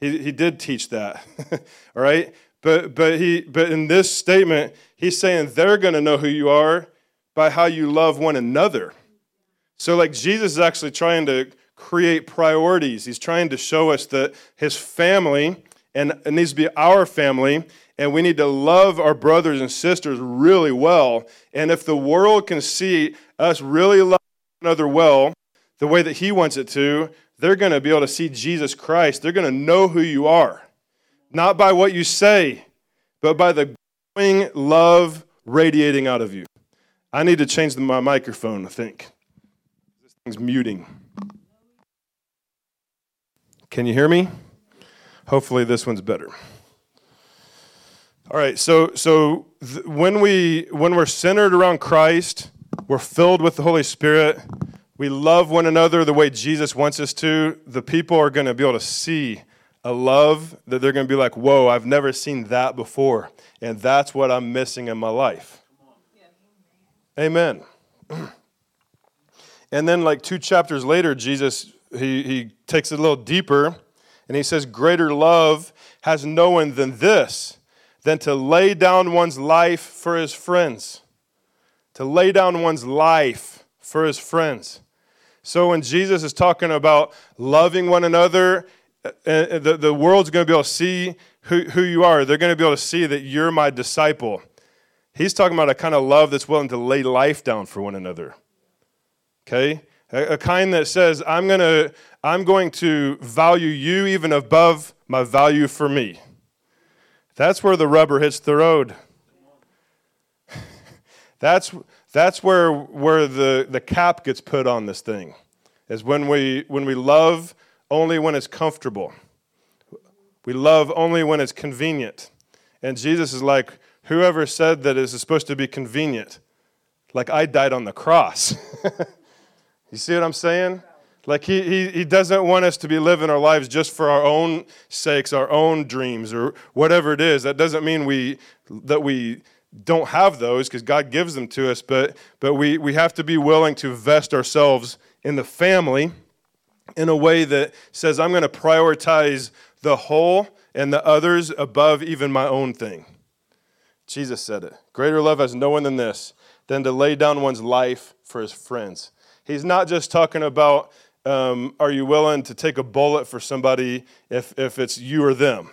He, 0.00 0.18
he 0.18 0.32
did 0.32 0.60
teach 0.60 0.90
that. 0.90 1.24
All 1.52 2.02
right? 2.02 2.34
But, 2.60 2.94
but, 2.94 3.18
he, 3.18 3.42
but 3.42 3.70
in 3.70 3.88
this 3.88 4.14
statement, 4.14 4.74
he's 4.96 5.18
saying 5.18 5.50
they're 5.54 5.78
going 5.78 5.94
to 5.94 6.00
know 6.00 6.16
who 6.16 6.28
you 6.28 6.48
are 6.48 6.88
by 7.34 7.50
how 7.50 7.64
you 7.64 7.90
love 7.90 8.18
one 8.18 8.36
another. 8.36 8.94
So, 9.76 9.96
like, 9.96 10.12
Jesus 10.12 10.52
is 10.52 10.58
actually 10.58 10.92
trying 10.92 11.26
to 11.26 11.50
create 11.76 12.26
priorities. 12.26 13.04
He's 13.04 13.18
trying 13.18 13.48
to 13.50 13.56
show 13.56 13.90
us 13.90 14.06
that 14.06 14.34
his 14.56 14.76
family, 14.76 15.62
and 15.94 16.12
it 16.24 16.32
needs 16.32 16.50
to 16.50 16.56
be 16.56 16.68
our 16.76 17.06
family, 17.06 17.64
and 17.98 18.12
we 18.12 18.22
need 18.22 18.36
to 18.38 18.46
love 18.46 18.98
our 18.98 19.14
brothers 19.14 19.60
and 19.60 19.70
sisters 19.70 20.18
really 20.18 20.72
well. 20.72 21.26
And 21.52 21.70
if 21.70 21.84
the 21.84 21.96
world 21.96 22.46
can 22.46 22.60
see 22.60 23.14
us 23.38 23.60
really 23.60 24.02
love 24.02 24.20
one 24.60 24.68
another 24.68 24.88
well, 24.88 25.32
the 25.78 25.86
way 25.86 26.02
that 26.02 26.14
he 26.14 26.32
wants 26.32 26.56
it 26.56 26.68
to, 26.68 27.10
they're 27.38 27.56
going 27.56 27.72
to 27.72 27.80
be 27.80 27.90
able 27.90 28.00
to 28.00 28.08
see 28.08 28.28
Jesus 28.28 28.74
Christ. 28.74 29.22
They're 29.22 29.32
going 29.32 29.46
to 29.46 29.50
know 29.50 29.88
who 29.88 30.00
you 30.00 30.26
are, 30.26 30.62
not 31.32 31.56
by 31.56 31.72
what 31.72 31.92
you 31.92 32.04
say, 32.04 32.66
but 33.20 33.36
by 33.36 33.52
the 33.52 33.74
growing 34.14 34.50
love 34.54 35.24
radiating 35.44 36.06
out 36.06 36.22
of 36.22 36.32
you. 36.32 36.46
I 37.12 37.22
need 37.22 37.38
to 37.38 37.46
change 37.46 37.76
my 37.76 38.00
microphone, 38.00 38.66
I 38.66 38.68
think. 38.68 39.10
This 40.02 40.14
thing's 40.24 40.38
muting. 40.38 40.86
Can 43.74 43.86
you 43.86 43.92
hear 43.92 44.08
me? 44.08 44.28
Hopefully, 45.26 45.64
this 45.64 45.84
one's 45.84 46.00
better. 46.00 46.28
All 48.30 48.38
right, 48.38 48.56
so 48.56 48.92
so 48.94 49.46
th- 49.60 49.84
when 49.84 50.20
we 50.20 50.68
when 50.70 50.94
we're 50.94 51.06
centered 51.06 51.52
around 51.52 51.80
Christ, 51.80 52.52
we're 52.86 53.00
filled 53.00 53.42
with 53.42 53.56
the 53.56 53.64
Holy 53.64 53.82
Spirit. 53.82 54.38
We 54.96 55.08
love 55.08 55.50
one 55.50 55.66
another 55.66 56.04
the 56.04 56.12
way 56.12 56.30
Jesus 56.30 56.76
wants 56.76 57.00
us 57.00 57.12
to. 57.14 57.58
The 57.66 57.82
people 57.82 58.16
are 58.16 58.30
going 58.30 58.46
to 58.46 58.54
be 58.54 58.62
able 58.62 58.78
to 58.78 58.84
see 58.84 59.42
a 59.82 59.92
love 59.92 60.56
that 60.68 60.78
they're 60.78 60.92
going 60.92 61.08
to 61.08 61.12
be 61.12 61.18
like, 61.18 61.36
whoa, 61.36 61.66
I've 61.66 61.84
never 61.84 62.12
seen 62.12 62.44
that 62.44 62.76
before. 62.76 63.32
And 63.60 63.80
that's 63.80 64.14
what 64.14 64.30
I'm 64.30 64.52
missing 64.52 64.86
in 64.86 64.98
my 64.98 65.10
life. 65.10 65.64
Amen. 67.18 67.62
And 69.72 69.88
then, 69.88 70.04
like 70.04 70.22
two 70.22 70.38
chapters 70.38 70.84
later, 70.84 71.16
Jesus 71.16 71.73
he, 71.96 72.22
he 72.22 72.50
takes 72.66 72.92
it 72.92 72.98
a 72.98 73.02
little 73.02 73.16
deeper 73.16 73.76
and 74.28 74.36
he 74.36 74.42
says, 74.42 74.66
Greater 74.66 75.12
love 75.12 75.72
has 76.02 76.24
no 76.24 76.50
one 76.50 76.74
than 76.74 76.98
this, 76.98 77.58
than 78.02 78.18
to 78.20 78.34
lay 78.34 78.74
down 78.74 79.12
one's 79.12 79.38
life 79.38 79.80
for 79.80 80.16
his 80.16 80.32
friends. 80.32 81.02
To 81.94 82.04
lay 82.04 82.32
down 82.32 82.62
one's 82.62 82.84
life 82.84 83.64
for 83.78 84.04
his 84.04 84.18
friends. 84.18 84.80
So 85.42 85.68
when 85.68 85.82
Jesus 85.82 86.22
is 86.22 86.32
talking 86.32 86.70
about 86.70 87.12
loving 87.38 87.88
one 87.88 88.04
another, 88.04 88.66
uh, 89.04 89.10
uh, 89.26 89.58
the, 89.58 89.76
the 89.76 89.94
world's 89.94 90.30
going 90.30 90.44
to 90.44 90.50
be 90.50 90.54
able 90.54 90.64
to 90.64 90.68
see 90.68 91.14
who, 91.42 91.64
who 91.64 91.82
you 91.82 92.02
are. 92.02 92.24
They're 92.24 92.38
going 92.38 92.52
to 92.52 92.56
be 92.56 92.64
able 92.64 92.76
to 92.76 92.82
see 92.82 93.06
that 93.06 93.20
you're 93.20 93.50
my 93.50 93.70
disciple. 93.70 94.42
He's 95.12 95.34
talking 95.34 95.56
about 95.56 95.68
a 95.68 95.74
kind 95.74 95.94
of 95.94 96.02
love 96.02 96.30
that's 96.30 96.48
willing 96.48 96.68
to 96.68 96.76
lay 96.76 97.02
life 97.02 97.44
down 97.44 97.66
for 97.66 97.82
one 97.82 97.94
another. 97.94 98.34
Okay? 99.46 99.82
A, 100.14 100.38
kind 100.38 100.72
that 100.72 100.86
says, 100.86 101.24
I'm, 101.26 101.48
gonna, 101.48 101.90
I'm 102.22 102.44
going 102.44 102.70
to 102.72 103.16
value 103.16 103.66
you 103.66 104.06
even 104.06 104.32
above 104.32 104.94
my 105.08 105.24
value 105.24 105.66
for 105.66 105.88
me. 105.88 106.20
That's 107.34 107.64
where 107.64 107.76
the 107.76 107.88
rubber 107.88 108.20
hits 108.20 108.38
the 108.38 108.54
road. 108.54 108.94
that's, 111.40 111.74
that's 112.12 112.44
where, 112.44 112.72
where 112.72 113.26
the, 113.26 113.66
the 113.68 113.80
cap 113.80 114.22
gets 114.22 114.40
put 114.40 114.68
on 114.68 114.86
this 114.86 115.00
thing, 115.00 115.34
is 115.88 116.04
when 116.04 116.28
we, 116.28 116.64
when 116.68 116.84
we 116.84 116.94
love 116.94 117.52
only 117.90 118.20
when 118.20 118.36
it's 118.36 118.46
comfortable. 118.46 119.12
We 120.44 120.52
love 120.52 120.92
only 120.94 121.24
when 121.24 121.40
it's 121.40 121.50
convenient. 121.50 122.30
And 122.84 122.96
Jesus 122.96 123.32
is 123.32 123.42
like, 123.42 123.78
whoever 124.04 124.46
said 124.46 124.84
that 124.84 124.96
it 124.96 125.02
is 125.02 125.20
supposed 125.20 125.48
to 125.48 125.56
be 125.56 125.66
convenient? 125.66 126.38
Like 127.14 127.30
I 127.30 127.46
died 127.46 127.72
on 127.72 127.82
the 127.82 127.92
cross. 127.92 128.54
you 129.94 129.98
see 129.98 130.14
what 130.14 130.24
I'm 130.24 130.32
saying? 130.32 130.82
Like 131.24 131.44
he, 131.44 131.62
he, 131.62 131.88
he 131.88 132.04
doesn't 132.04 132.44
want 132.44 132.64
us 132.64 132.76
to 132.78 132.88
be 132.88 132.98
living 132.98 133.30
our 133.30 133.38
lives 133.38 133.68
just 133.68 133.92
for 133.92 134.10
our 134.10 134.24
own 134.24 134.64
sakes, 134.88 135.32
our 135.32 135.48
own 135.52 135.86
dreams, 135.86 136.34
or 136.34 136.52
whatever 136.72 137.12
it 137.12 137.20
is. 137.20 137.44
That 137.44 137.56
doesn't 137.56 137.84
mean 137.84 138.04
we 138.04 138.38
that 138.68 139.04
we 139.04 139.42
don't 139.84 140.08
have 140.08 140.40
those 140.40 140.68
because 140.68 140.82
God 140.82 141.12
gives 141.12 141.36
them 141.36 141.46
to 141.46 141.70
us, 141.70 141.80
but 141.80 142.16
but 142.40 142.54
we, 142.54 142.76
we 142.76 142.94
have 142.94 143.14
to 143.14 143.22
be 143.22 143.38
willing 143.38 143.76
to 143.76 143.94
vest 143.94 144.34
ourselves 144.34 144.98
in 145.22 145.36
the 145.36 145.44
family 145.44 146.10
in 146.96 147.08
a 147.08 147.16
way 147.16 147.44
that 147.44 147.72
says, 147.92 148.18
I'm 148.18 148.30
going 148.30 148.42
to 148.42 148.48
prioritize 148.48 149.52
the 149.82 149.94
whole 149.94 150.48
and 150.74 150.92
the 150.92 151.06
others 151.06 151.52
above 151.56 152.02
even 152.02 152.32
my 152.32 152.48
own 152.48 152.74
thing. 152.74 153.06
Jesus 154.08 154.40
said 154.40 154.64
it. 154.64 154.74
Greater 154.92 155.20
love 155.20 155.38
has 155.38 155.54
no 155.54 155.70
one 155.70 155.84
than 155.84 155.98
this, 155.98 156.34
than 156.66 156.82
to 156.82 156.90
lay 156.90 157.14
down 157.14 157.42
one's 157.42 157.62
life 157.62 158.12
for 158.24 158.40
his 158.40 158.50
friends. 158.50 159.12
He's 159.44 159.64
not 159.64 159.88
just 159.88 160.10
talking 160.10 160.42
about, 160.42 160.92
um, 161.24 161.74
are 161.78 161.90
you 161.90 162.06
willing 162.06 162.42
to 162.44 162.54
take 162.54 162.78
a 162.78 162.82
bullet 162.82 163.26
for 163.26 163.40
somebody 163.40 164.04
if, 164.30 164.58
if 164.58 164.78
it's 164.78 164.98
you 164.98 165.24
or 165.24 165.34
them? 165.34 165.70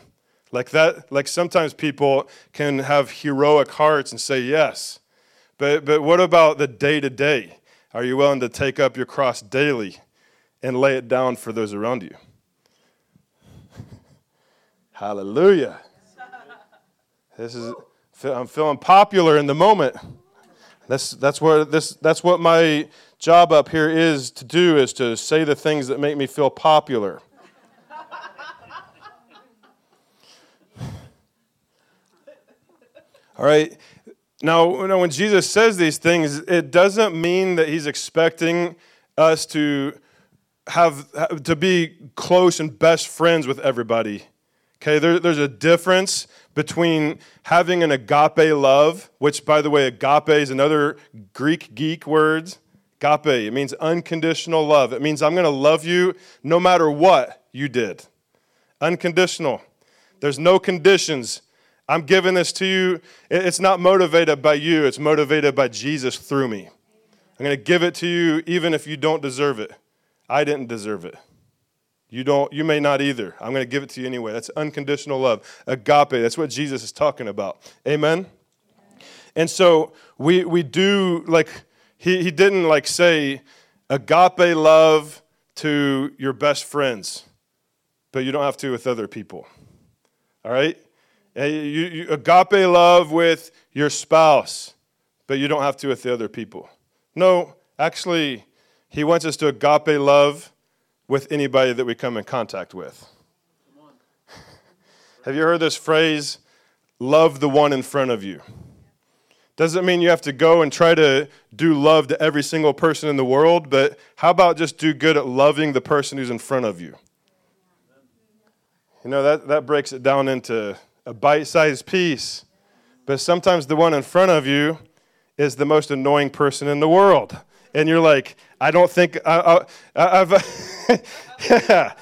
Like 0.51 0.71
that, 0.71 1.11
like 1.11 1.27
sometimes 1.27 1.73
people 1.73 2.29
can 2.51 2.79
have 2.79 3.09
heroic 3.09 3.71
hearts 3.71 4.11
and 4.11 4.19
say 4.19 4.41
yes. 4.41 4.99
But, 5.57 5.85
but 5.85 6.01
what 6.01 6.19
about 6.19 6.57
the 6.57 6.67
day 6.67 6.99
to 6.99 7.09
day? 7.09 7.57
Are 7.93 8.03
you 8.03 8.17
willing 8.17 8.39
to 8.41 8.49
take 8.49 8.79
up 8.79 8.97
your 8.97 9.05
cross 9.05 9.41
daily? 9.41 9.97
and 10.63 10.79
lay 10.79 10.95
it 10.95 11.07
down 11.07 11.35
for 11.35 11.51
those 11.51 11.73
around 11.73 12.03
you. 12.03 12.15
Hallelujah. 14.91 15.79
This 17.37 17.55
is 17.55 17.73
I'm 18.23 18.45
feeling 18.45 18.77
popular 18.77 19.37
in 19.37 19.47
the 19.47 19.55
moment. 19.55 19.95
That's 20.87 21.11
that's 21.11 21.41
what 21.41 21.71
this 21.71 21.95
that's 21.95 22.23
what 22.23 22.39
my 22.39 22.87
job 23.21 23.51
up 23.51 23.69
here 23.69 23.87
is 23.87 24.31
to 24.31 24.43
do 24.43 24.77
is 24.77 24.93
to 24.93 25.15
say 25.15 25.43
the 25.43 25.55
things 25.55 25.87
that 25.87 25.99
make 25.99 26.17
me 26.17 26.25
feel 26.25 26.49
popular. 26.49 27.21
All 33.37 33.45
right. 33.45 33.77
Now, 34.41 34.97
when 34.97 35.11
Jesus 35.11 35.47
says 35.47 35.77
these 35.77 35.99
things, 35.99 36.39
it 36.39 36.71
doesn't 36.71 37.15
mean 37.15 37.57
that 37.57 37.69
he's 37.69 37.85
expecting 37.85 38.75
us 39.15 39.45
to 39.47 39.93
have 40.65 41.43
to 41.43 41.55
be 41.55 41.97
close 42.15 42.59
and 42.59 42.79
best 42.79 43.07
friends 43.07 43.45
with 43.45 43.59
everybody. 43.59 44.23
Okay, 44.77 44.97
there, 44.97 45.19
there's 45.19 45.37
a 45.37 45.47
difference 45.47 46.25
between 46.55 47.19
having 47.43 47.83
an 47.83 47.91
agape 47.91 48.55
love, 48.55 49.11
which, 49.19 49.45
by 49.45 49.61
the 49.61 49.69
way, 49.69 49.85
agape 49.85 50.29
is 50.29 50.49
another 50.49 50.97
Greek 51.33 51.75
geek 51.75 52.07
word. 52.07 52.55
Agape, 53.01 53.47
it 53.47 53.51
means 53.51 53.73
unconditional 53.73 54.65
love. 54.65 54.93
It 54.93 55.01
means 55.01 55.21
I'm 55.21 55.33
going 55.33 55.43
to 55.43 55.49
love 55.49 55.83
you 55.83 56.13
no 56.43 56.59
matter 56.59 56.89
what 56.89 57.43
you 57.51 57.67
did. 57.67 58.05
Unconditional. 58.79 59.61
There's 60.19 60.37
no 60.37 60.59
conditions. 60.59 61.41
I'm 61.89 62.03
giving 62.03 62.35
this 62.35 62.53
to 62.53 62.65
you. 62.65 63.01
It's 63.29 63.59
not 63.59 63.79
motivated 63.79 64.41
by 64.41 64.53
you, 64.53 64.85
it's 64.85 64.99
motivated 64.99 65.55
by 65.55 65.67
Jesus 65.67 66.17
through 66.17 66.47
me. 66.47 66.69
I'm 67.39 67.43
going 67.43 67.57
to 67.57 67.63
give 67.63 67.81
it 67.81 67.95
to 67.95 68.07
you 68.07 68.43
even 68.45 68.73
if 68.73 68.85
you 68.85 68.97
don't 68.97 69.21
deserve 69.21 69.59
it. 69.59 69.71
I 70.29 70.43
didn't 70.43 70.67
deserve 70.67 71.05
it. 71.05 71.15
You 72.09 72.23
don't 72.23 72.53
you 72.53 72.63
may 72.63 72.79
not 72.79 73.01
either. 73.01 73.35
I'm 73.41 73.51
going 73.51 73.63
to 73.63 73.69
give 73.69 73.81
it 73.81 73.89
to 73.91 74.01
you 74.01 74.07
anyway. 74.07 74.31
That's 74.31 74.49
unconditional 74.49 75.19
love. 75.19 75.63
Agape, 75.65 76.09
that's 76.09 76.37
what 76.37 76.51
Jesus 76.51 76.83
is 76.83 76.91
talking 76.91 77.27
about. 77.27 77.57
Amen. 77.87 78.27
And 79.35 79.49
so 79.49 79.93
we 80.17 80.45
we 80.45 80.61
do 80.61 81.23
like 81.27 81.49
he 82.01 82.23
he 82.23 82.31
didn't 82.31 82.67
like 82.67 82.87
say 82.87 83.43
agape 83.87 84.55
love 84.55 85.21
to 85.53 86.11
your 86.17 86.33
best 86.33 86.65
friends, 86.65 87.25
but 88.11 88.25
you 88.25 88.31
don't 88.31 88.41
have 88.41 88.57
to 88.57 88.71
with 88.71 88.87
other 88.87 89.07
people. 89.07 89.45
All 90.43 90.51
right? 90.51 90.75
You, 91.35 91.45
you, 91.45 92.09
agape 92.09 92.53
love 92.53 93.11
with 93.11 93.51
your 93.71 93.91
spouse, 93.91 94.73
but 95.27 95.37
you 95.37 95.47
don't 95.47 95.61
have 95.61 95.77
to 95.77 95.89
with 95.89 96.01
the 96.01 96.11
other 96.11 96.27
people. 96.27 96.67
No, 97.13 97.53
actually, 97.77 98.45
he 98.89 99.03
wants 99.03 99.23
us 99.23 99.37
to 99.37 99.47
agape 99.47 99.99
love 99.99 100.51
with 101.07 101.31
anybody 101.31 101.71
that 101.71 101.85
we 101.85 101.93
come 101.93 102.17
in 102.17 102.23
contact 102.23 102.73
with. 102.73 103.05
Have 105.25 105.35
you 105.35 105.43
heard 105.43 105.59
this 105.59 105.77
phrase, 105.77 106.39
love 106.97 107.41
the 107.41 107.49
one 107.49 107.71
in 107.71 107.83
front 107.83 108.09
of 108.09 108.23
you? 108.23 108.41
Doesn't 109.61 109.85
mean 109.85 110.01
you 110.01 110.09
have 110.09 110.21
to 110.21 110.33
go 110.33 110.63
and 110.63 110.73
try 110.73 110.95
to 110.95 111.29
do 111.55 111.79
love 111.79 112.07
to 112.07 112.19
every 112.19 112.41
single 112.41 112.73
person 112.73 113.09
in 113.09 113.15
the 113.15 113.23
world, 113.23 113.69
but 113.69 113.99
how 114.15 114.31
about 114.31 114.57
just 114.57 114.79
do 114.79 114.91
good 114.91 115.15
at 115.17 115.27
loving 115.27 115.73
the 115.73 115.81
person 115.81 116.17
who's 116.17 116.31
in 116.31 116.39
front 116.39 116.65
of 116.65 116.81
you? 116.81 116.95
You 119.03 119.11
know, 119.11 119.21
that, 119.21 119.47
that 119.49 119.67
breaks 119.67 119.93
it 119.93 120.01
down 120.01 120.27
into 120.29 120.75
a 121.05 121.13
bite 121.13 121.43
sized 121.43 121.85
piece. 121.85 122.43
But 123.05 123.19
sometimes 123.19 123.67
the 123.67 123.75
one 123.75 123.93
in 123.93 124.01
front 124.01 124.31
of 124.31 124.47
you 124.47 124.79
is 125.37 125.57
the 125.57 125.65
most 125.67 125.91
annoying 125.91 126.31
person 126.31 126.67
in 126.67 126.79
the 126.79 126.89
world 126.89 127.37
and 127.75 127.87
you're 127.87 127.99
like, 127.99 128.37
I 128.59 128.71
don't 128.71 128.89
think 128.89 129.19
I, 129.23 129.63
have 129.95 130.31
yeah. 131.51 131.93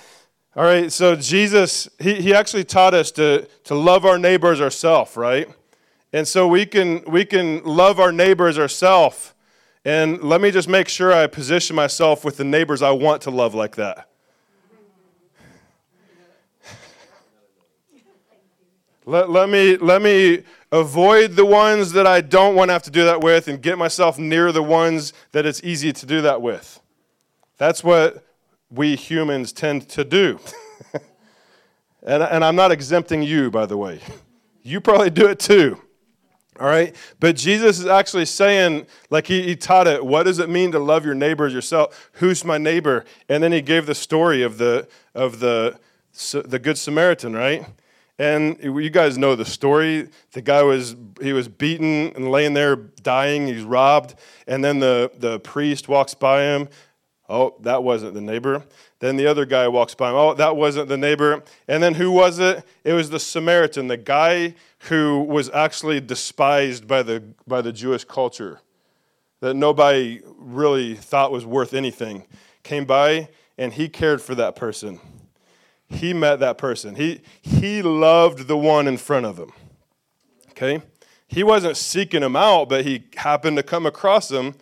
All 0.56 0.64
right, 0.64 0.90
so 0.90 1.14
Jesus, 1.14 1.90
he, 2.00 2.22
he 2.22 2.34
actually 2.34 2.64
taught 2.64 2.94
us 2.94 3.12
to, 3.12 3.50
to 3.66 3.76
love 3.76 4.06
our 4.06 4.18
neighbors 4.18 4.62
ourselves, 4.62 5.18
right? 5.18 5.50
And 6.12 6.28
so 6.28 6.48
we 6.48 6.66
can, 6.66 7.04
we 7.06 7.24
can 7.24 7.64
love 7.64 8.00
our 8.00 8.12
neighbors 8.12 8.58
ourselves. 8.58 9.34
And 9.86 10.22
let 10.22 10.42
me 10.42 10.52
just 10.52 10.68
make 10.68 10.90
sure 10.90 11.14
I 11.14 11.28
position 11.28 11.76
myself 11.76 12.26
with 12.26 12.38
the 12.38 12.44
neighbors 12.44 12.82
I 12.82 12.92
want 12.92 13.22
to 13.24 13.32
love 13.32 13.54
like 13.54 13.76
that. 13.76 14.10
Let, 19.06 19.30
let, 19.32 19.50
me, 19.50 19.76
let 19.78 20.04
me 20.04 20.44
avoid 20.72 21.32
the 21.32 21.46
ones 21.46 21.94
that 21.94 22.06
I 22.06 22.22
don't 22.22 22.54
want 22.56 22.70
to 22.70 22.74
have 22.74 22.84
to 22.84 22.92
do 22.92 23.06
that 23.06 23.22
with 23.22 23.48
and 23.48 23.60
get 23.60 23.78
myself 23.78 24.20
near 24.20 24.52
the 24.52 24.62
ones 24.62 25.14
that 25.32 25.48
it's 25.48 25.64
easy 25.64 25.92
to 25.94 26.06
do 26.06 26.22
that 26.22 26.44
with. 26.44 26.80
That's 27.58 27.84
what 27.84 28.24
we 28.70 28.96
humans 28.96 29.52
tend 29.52 29.90
to 29.90 30.04
do. 30.04 30.40
and, 32.04 32.22
and 32.22 32.46
I'm 32.46 32.56
not 32.56 32.72
exempting 32.72 33.24
you, 33.24 33.50
by 33.50 33.66
the 33.66 33.78
way. 33.78 34.00
You 34.62 34.80
probably 34.80 35.10
do 35.10 35.28
it 35.28 35.40
too. 35.40 35.82
All 36.60 36.68
right? 36.68 36.96
But 37.20 37.36
Jesus 37.36 37.80
is 37.80 37.86
actually 37.86 38.26
saying, 38.26 38.86
like 39.10 39.28
he, 39.28 39.44
he 39.44 39.56
taught 39.56 39.88
it, 39.88 40.06
what 40.06 40.24
does 40.24 40.40
it 40.40 40.50
mean 40.50 40.72
to 40.74 40.80
love 40.80 41.06
your 41.06 41.16
neighbor 41.16 41.46
as 41.46 41.54
yourself? 41.54 42.10
Who's 42.14 42.44
my 42.44 42.58
neighbor? 42.58 43.06
And 43.30 43.42
then 43.42 43.52
he 43.52 43.62
gave 43.62 43.86
the 43.86 43.96
story 43.96 44.44
of 44.44 44.58
the, 44.58 44.88
of 45.16 45.40
the, 45.40 45.80
the 46.34 46.60
Good 46.60 46.78
Samaritan, 46.78 47.34
right? 47.34 47.66
And 48.20 48.60
you 48.62 48.90
guys 48.90 49.18
know 49.18 49.36
the 49.36 49.46
story. 49.46 50.10
The 50.34 50.42
guy 50.42 50.62
was 50.62 50.98
he 51.22 51.32
was 51.32 51.48
beaten 51.48 52.12
and 52.16 52.30
laying 52.30 52.54
there 52.54 52.76
dying. 52.76 53.48
He's 53.48 53.64
robbed, 53.64 54.16
and 54.46 54.62
then 54.62 54.80
the 54.80 55.10
the 55.18 55.40
priest 55.40 55.88
walks 55.88 56.14
by 56.16 56.42
him. 56.42 56.68
Oh, 57.30 57.56
that 57.62 57.82
wasn't 57.82 58.16
the 58.16 58.22
neighbor. 58.22 58.66
Then 59.00 59.16
the 59.16 59.26
other 59.26 59.46
guy 59.46 59.70
walks 59.70 59.96
by 59.96 60.10
him. 60.10 60.16
Oh, 60.16 60.34
that 60.34 60.58
wasn't 60.58 60.90
the 60.90 60.98
neighbor. 60.98 61.44
And 61.70 61.82
then 61.82 61.94
who 61.94 62.12
was 62.12 62.40
it? 62.40 62.66
It 62.84 62.92
was 62.92 63.10
the 63.10 63.20
Samaritan, 63.20 63.88
the 63.88 63.98
guy 63.98 64.56
who 64.84 65.24
was 65.24 65.50
actually 65.50 66.00
despised 66.00 66.88
by 66.88 67.04
the, 67.04 67.24
by 67.48 67.62
the 67.62 67.72
Jewish 67.74 68.04
culture, 68.06 68.62
that 69.42 69.54
nobody 69.54 70.22
really 70.38 70.96
thought 70.96 71.32
was 71.32 71.46
worth 71.46 71.74
anything. 71.74 72.26
Came 72.64 72.86
by 72.86 73.30
and 73.58 73.74
he 73.74 73.90
cared 73.90 74.22
for 74.22 74.36
that 74.36 74.56
person. 74.56 75.00
He 75.88 76.14
met 76.14 76.40
that 76.40 76.58
person. 76.58 76.96
He, 76.96 77.22
he 77.42 77.82
loved 77.82 78.48
the 78.48 78.58
one 78.58 78.88
in 78.88 78.98
front 78.98 79.26
of 79.26 79.38
him. 79.38 79.52
Okay? 80.52 80.82
He 81.28 81.44
wasn't 81.44 81.78
seeking 81.78 82.24
him 82.24 82.36
out, 82.36 82.70
but 82.70 82.86
he 82.86 83.04
happened 83.16 83.58
to 83.58 83.64
come 83.64 83.86
across 83.86 84.32
him, 84.32 84.56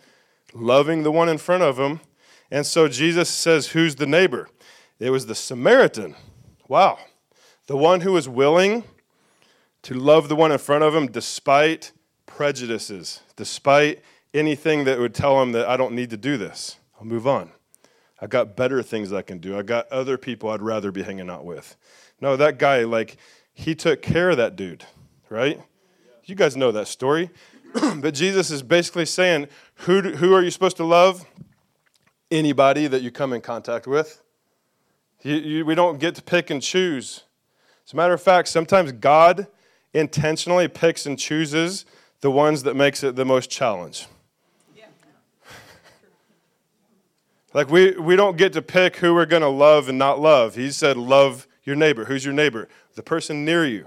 loving 0.52 1.02
the 1.02 1.12
one 1.12 1.28
in 1.28 1.38
front 1.38 1.62
of 1.62 1.78
him 1.78 2.00
and 2.50 2.66
so 2.66 2.88
Jesus 2.88 3.28
says, 3.28 3.68
Who's 3.68 3.96
the 3.96 4.06
neighbor? 4.06 4.48
It 4.98 5.10
was 5.10 5.26
the 5.26 5.34
Samaritan. 5.34 6.14
Wow. 6.66 6.98
The 7.66 7.76
one 7.76 8.00
who 8.00 8.12
was 8.12 8.28
willing 8.28 8.84
to 9.88 9.94
love 9.94 10.28
the 10.28 10.36
one 10.36 10.52
in 10.52 10.58
front 10.58 10.84
of 10.84 10.94
him 10.94 11.06
despite 11.06 11.92
prejudices, 12.26 13.22
despite 13.36 14.02
anything 14.34 14.84
that 14.84 14.98
would 14.98 15.14
tell 15.14 15.40
him 15.40 15.52
that 15.52 15.66
I 15.66 15.78
don't 15.78 15.94
need 15.94 16.10
to 16.10 16.18
do 16.18 16.36
this. 16.36 16.76
I'll 16.98 17.06
move 17.06 17.26
on. 17.26 17.52
I've 18.20 18.28
got 18.28 18.54
better 18.54 18.82
things 18.82 19.12
I 19.14 19.22
can 19.22 19.38
do. 19.38 19.58
I've 19.58 19.64
got 19.64 19.90
other 19.90 20.18
people 20.18 20.50
I'd 20.50 20.60
rather 20.60 20.92
be 20.92 21.02
hanging 21.02 21.30
out 21.30 21.46
with. 21.46 21.74
No, 22.20 22.36
that 22.36 22.58
guy, 22.58 22.84
like, 22.84 23.16
he 23.54 23.74
took 23.74 24.02
care 24.02 24.28
of 24.28 24.36
that 24.36 24.56
dude, 24.56 24.84
right? 25.30 25.58
You 26.26 26.34
guys 26.34 26.54
know 26.54 26.70
that 26.72 26.86
story. 26.88 27.30
but 27.96 28.12
Jesus 28.12 28.50
is 28.50 28.62
basically 28.62 29.06
saying, 29.06 29.48
who, 29.74 30.02
do, 30.02 30.10
who 30.16 30.34
are 30.34 30.42
you 30.42 30.50
supposed 30.50 30.76
to 30.76 30.84
love? 30.84 31.24
anybody 32.30 32.86
that 32.86 33.02
you 33.02 33.10
come 33.10 33.32
in 33.32 33.40
contact 33.40 33.86
with. 33.86 34.22
You, 35.22 35.36
you, 35.36 35.64
we 35.64 35.74
don't 35.74 35.98
get 35.98 36.14
to 36.16 36.22
pick 36.22 36.50
and 36.50 36.62
choose. 36.62 37.24
As 37.86 37.92
a 37.92 37.96
matter 37.96 38.12
of 38.12 38.22
fact, 38.22 38.48
sometimes 38.48 38.92
God 38.92 39.46
intentionally 39.92 40.68
picks 40.68 41.06
and 41.06 41.18
chooses 41.18 41.84
the 42.20 42.30
ones 42.30 42.64
that 42.64 42.74
makes 42.74 43.02
it 43.02 43.16
the 43.16 43.24
most 43.24 43.50
challenge. 43.50 44.06
like 47.54 47.70
we, 47.70 47.92
we 47.92 48.16
don't 48.16 48.36
get 48.36 48.52
to 48.52 48.62
pick 48.62 48.96
who 48.96 49.14
we're 49.14 49.26
going 49.26 49.42
to 49.42 49.48
love 49.48 49.88
and 49.88 49.98
not 49.98 50.20
love. 50.20 50.54
He 50.54 50.70
said, 50.70 50.96
love 50.96 51.46
your 51.64 51.76
neighbor. 51.76 52.04
Who's 52.04 52.24
your 52.24 52.34
neighbor? 52.34 52.68
The 52.94 53.02
person 53.02 53.44
near 53.44 53.64
you, 53.64 53.86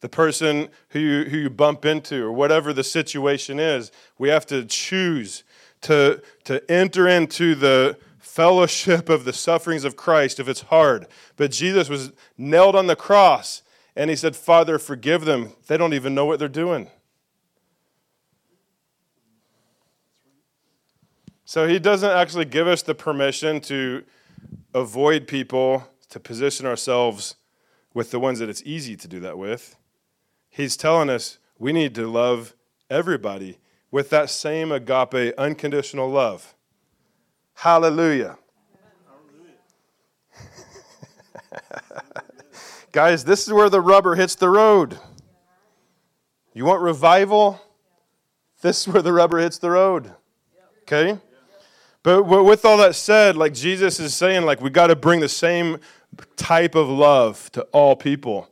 the 0.00 0.08
person 0.08 0.68
who 0.90 0.98
you, 0.98 1.24
who 1.24 1.36
you 1.38 1.50
bump 1.50 1.84
into, 1.84 2.22
or 2.22 2.32
whatever 2.32 2.72
the 2.72 2.84
situation 2.84 3.58
is. 3.58 3.92
We 4.18 4.28
have 4.30 4.46
to 4.46 4.64
choose 4.64 5.44
to, 5.82 6.22
to 6.44 6.70
enter 6.70 7.06
into 7.06 7.54
the 7.54 7.98
fellowship 8.18 9.08
of 9.08 9.24
the 9.24 9.32
sufferings 9.32 9.84
of 9.84 9.96
Christ 9.96 10.40
if 10.40 10.48
it's 10.48 10.62
hard. 10.62 11.06
But 11.36 11.50
Jesus 11.50 11.88
was 11.88 12.12
nailed 12.36 12.74
on 12.74 12.86
the 12.86 12.96
cross 12.96 13.62
and 13.96 14.10
he 14.10 14.16
said, 14.16 14.36
Father, 14.36 14.78
forgive 14.78 15.24
them. 15.24 15.54
They 15.66 15.78
don't 15.78 15.94
even 15.94 16.14
know 16.14 16.26
what 16.26 16.38
they're 16.38 16.48
doing. 16.48 16.90
So 21.46 21.66
he 21.66 21.78
doesn't 21.78 22.10
actually 22.10 22.44
give 22.44 22.66
us 22.66 22.82
the 22.82 22.94
permission 22.94 23.60
to 23.62 24.04
avoid 24.74 25.26
people, 25.26 25.88
to 26.10 26.20
position 26.20 26.66
ourselves 26.66 27.36
with 27.94 28.10
the 28.10 28.20
ones 28.20 28.40
that 28.40 28.50
it's 28.50 28.62
easy 28.66 28.96
to 28.96 29.08
do 29.08 29.20
that 29.20 29.38
with. 29.38 29.76
He's 30.50 30.76
telling 30.76 31.08
us 31.08 31.38
we 31.58 31.72
need 31.72 31.94
to 31.94 32.06
love 32.06 32.54
everybody 32.90 33.58
with 33.90 34.10
that 34.10 34.28
same 34.28 34.72
agape, 34.72 35.32
unconditional 35.38 36.10
love. 36.10 36.54
Hallelujah. 37.54 38.36
Guys, 42.96 43.26
this 43.26 43.46
is 43.46 43.52
where 43.52 43.68
the 43.68 43.82
rubber 43.82 44.14
hits 44.14 44.36
the 44.36 44.48
road. 44.48 44.98
You 46.54 46.64
want 46.64 46.80
revival? 46.80 47.60
This 48.62 48.80
is 48.80 48.88
where 48.88 49.02
the 49.02 49.12
rubber 49.12 49.36
hits 49.36 49.58
the 49.58 49.70
road. 49.70 50.14
Okay? 50.80 51.20
But 52.02 52.22
with 52.22 52.64
all 52.64 52.78
that 52.78 52.94
said, 52.94 53.36
like 53.36 53.52
Jesus 53.52 54.00
is 54.00 54.14
saying, 54.14 54.46
like 54.46 54.62
we 54.62 54.70
got 54.70 54.86
to 54.86 54.96
bring 54.96 55.20
the 55.20 55.28
same 55.28 55.76
type 56.36 56.74
of 56.74 56.88
love 56.88 57.52
to 57.52 57.64
all 57.64 57.96
people. 57.96 58.48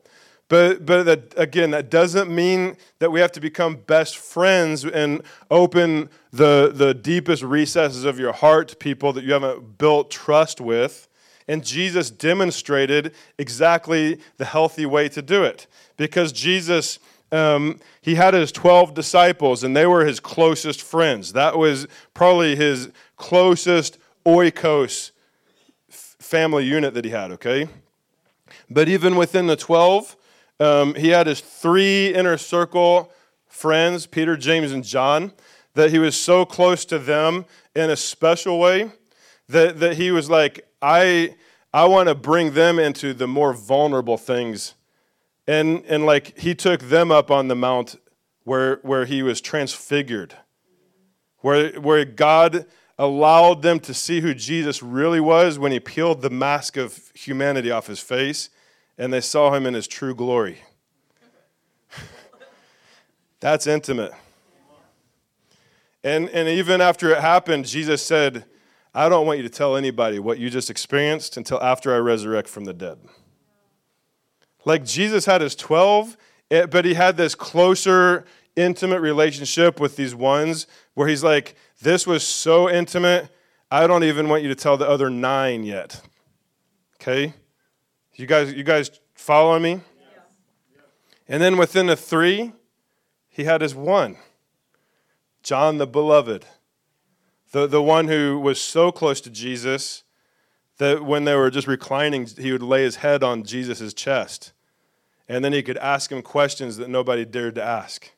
But, 0.49 0.85
but 0.85 1.05
that, 1.05 1.33
again, 1.39 1.71
that 1.71 1.91
doesn't 1.91 2.31
mean 2.31 2.77
that 2.99 3.11
we 3.11 3.21
have 3.21 3.33
to 3.33 3.41
become 3.41 3.77
best 3.77 4.19
friends 4.19 4.85
and 4.85 5.23
open 5.51 6.11
the, 6.35 6.71
the 6.71 6.93
deepest 6.93 7.43
recesses 7.43 8.05
of 8.05 8.19
your 8.19 8.35
heart 8.35 8.69
to 8.69 8.77
people 8.77 9.15
that 9.15 9.25
you 9.25 9.33
haven't 9.33 9.79
built 9.79 10.11
trust 10.11 10.61
with. 10.61 11.09
And 11.47 11.65
Jesus 11.65 12.11
demonstrated 12.11 13.15
exactly 13.39 14.19
the 14.39 14.45
healthy 14.45 14.87
way 14.87 15.09
to 15.11 15.21
do 15.21 15.45
it. 15.45 15.67
Because 15.97 16.33
Jesus, 16.33 16.99
um, 17.31 17.81
he 18.01 18.15
had 18.15 18.35
his 18.35 18.51
12 18.51 18.95
disciples, 18.95 19.63
and 19.63 19.77
they 19.77 19.87
were 19.87 20.05
his 20.05 20.21
closest 20.21 20.81
friends. 20.83 21.33
That 21.35 21.59
was 21.59 21.87
probably 22.15 22.57
his 22.57 22.91
closest 23.17 23.99
oikos 24.25 25.11
family 25.91 26.65
unit 26.65 26.95
that 26.95 27.05
he 27.05 27.11
had, 27.11 27.31
okay? 27.33 27.69
But 28.71 28.89
even 28.89 29.17
within 29.17 29.47
the 29.47 29.57
12, 29.57 30.17
um, 30.61 30.95
he 30.95 31.11
had 31.11 31.27
his 31.27 31.41
three 31.41 32.15
inner 32.15 32.39
circle 32.39 33.13
friends, 33.47 34.07
Peter, 34.07 34.37
James, 34.37 34.73
and 34.73 34.83
John, 34.83 35.33
that 35.75 35.91
he 35.91 35.99
was 35.99 36.19
so 36.19 36.45
close 36.45 36.85
to 36.87 36.99
them 36.99 37.45
in 37.75 37.91
a 37.91 37.97
special 37.97 38.59
way 38.59 38.91
that, 39.49 39.81
that 39.81 39.97
he 39.97 40.11
was 40.11 40.31
like, 40.31 40.67
I, 40.81 41.35
I 41.73 41.87
want 41.87 42.09
to 42.09 42.15
bring 42.15 42.55
them 42.55 42.79
into 42.79 43.15
the 43.15 43.27
more 43.27 43.53
vulnerable 43.53 44.17
things. 44.17 44.75
And, 45.47 45.85
and 45.87 46.07
like 46.07 46.39
he 46.39 46.55
took 46.55 46.81
them 46.81 47.11
up 47.11 47.31
on 47.31 47.49
the 47.49 47.57
mount 47.57 47.97
where, 48.45 48.77
where 48.83 49.05
he 49.05 49.23
was 49.23 49.41
transfigured, 49.41 50.35
where, 51.41 51.73
where 51.81 52.05
God 52.05 52.67
allowed 52.99 53.63
them 53.63 53.81
to 53.81 53.93
see 53.93 54.21
who 54.21 54.35
Jesus 54.35 54.83
really 54.83 55.21
was 55.21 55.59
when 55.59 55.73
he 55.73 55.81
peeled 55.81 56.23
the 56.23 56.31
mask 56.31 56.77
of 56.77 57.11
humanity 57.15 57.71
off 57.71 57.87
his 57.87 58.01
face 58.01 58.51
and 58.97 59.13
they 59.13 59.21
saw 59.21 59.53
him 59.53 59.67
in 59.67 59.75
his 59.75 59.89
true 59.89 60.15
glory. 60.15 60.59
That's 63.41 63.67
intimate. 63.67 64.13
And, 66.05 66.29
and 66.31 66.49
even 66.49 66.81
after 66.81 67.11
it 67.11 67.21
happened, 67.21 67.65
Jesus 67.65 68.05
said, 68.05 68.45
I 68.95 69.09
don't 69.09 69.27
want 69.27 69.39
you 69.39 69.43
to 69.43 69.51
tell 69.51 69.77
anybody 69.77 70.19
what 70.19 70.39
you 70.39 70.49
just 70.51 70.71
experienced 70.71 71.37
until 71.37 71.61
after 71.63 71.93
I 71.95 71.99
resurrect 71.99 72.49
from 72.49 72.65
the 72.65 72.73
dead. 72.73 72.99
Like 74.65 74.85
Jesus 74.85 75.27
had 75.27 75.41
his 75.41 75.57
12, 75.57 76.17
eh, 76.51 76.67
but 76.67 76.85
he 76.85 76.95
had 76.95 77.17
this 77.17 77.35
closer, 77.35 78.25
intimate 78.57 79.01
relationship 79.01 79.81
with 79.81 79.97
these 79.97 80.15
ones 80.15 80.67
where 80.95 81.09
he's 81.09 81.25
like, 81.25 81.57
This 81.83 82.07
was 82.07 82.25
so 82.25 82.71
intimate, 82.71 83.29
I 83.71 83.87
don't 83.87 84.05
even 84.05 84.29
want 84.29 84.43
you 84.43 84.49
to 84.49 84.55
tell 84.55 84.77
the 84.77 84.89
other 84.89 85.11
nine 85.11 85.65
yet. 85.65 86.01
Okay? 86.97 87.35
You 88.15 88.27
guys, 88.27 88.53
you 88.53 88.63
guys 88.63 88.91
following 89.15 89.63
me? 89.63 89.81
And 91.27 91.43
then 91.43 91.57
within 91.57 91.87
the 91.87 91.97
three, 91.97 92.53
he 93.29 93.45
had 93.45 93.61
his 93.61 93.75
one 93.75 94.17
John 95.43 95.79
the 95.79 95.87
beloved, 95.87 96.47
the, 97.55 97.69
the 97.69 97.81
one 97.81 98.09
who 98.09 98.41
was 98.41 98.61
so 98.61 98.91
close 98.91 99.21
to 99.21 99.31
Jesus 99.31 100.03
that 100.79 101.05
when 101.05 101.23
they 101.23 101.37
were 101.37 101.53
just 101.53 101.69
reclining, 101.69 102.27
he 102.27 102.51
would 102.51 102.65
lay 102.65 102.83
his 102.83 102.97
head 102.97 103.23
on 103.23 103.45
Jesus' 103.45 103.95
chest. 103.95 104.53
And 105.29 105.45
then 105.45 105.53
he 105.53 105.63
could 105.63 105.79
ask 105.79 106.11
him 106.11 106.21
questions 106.21 106.79
that 106.79 106.91
nobody 106.91 107.25
dared 107.25 107.55
to 107.55 107.63
ask. 107.63 108.11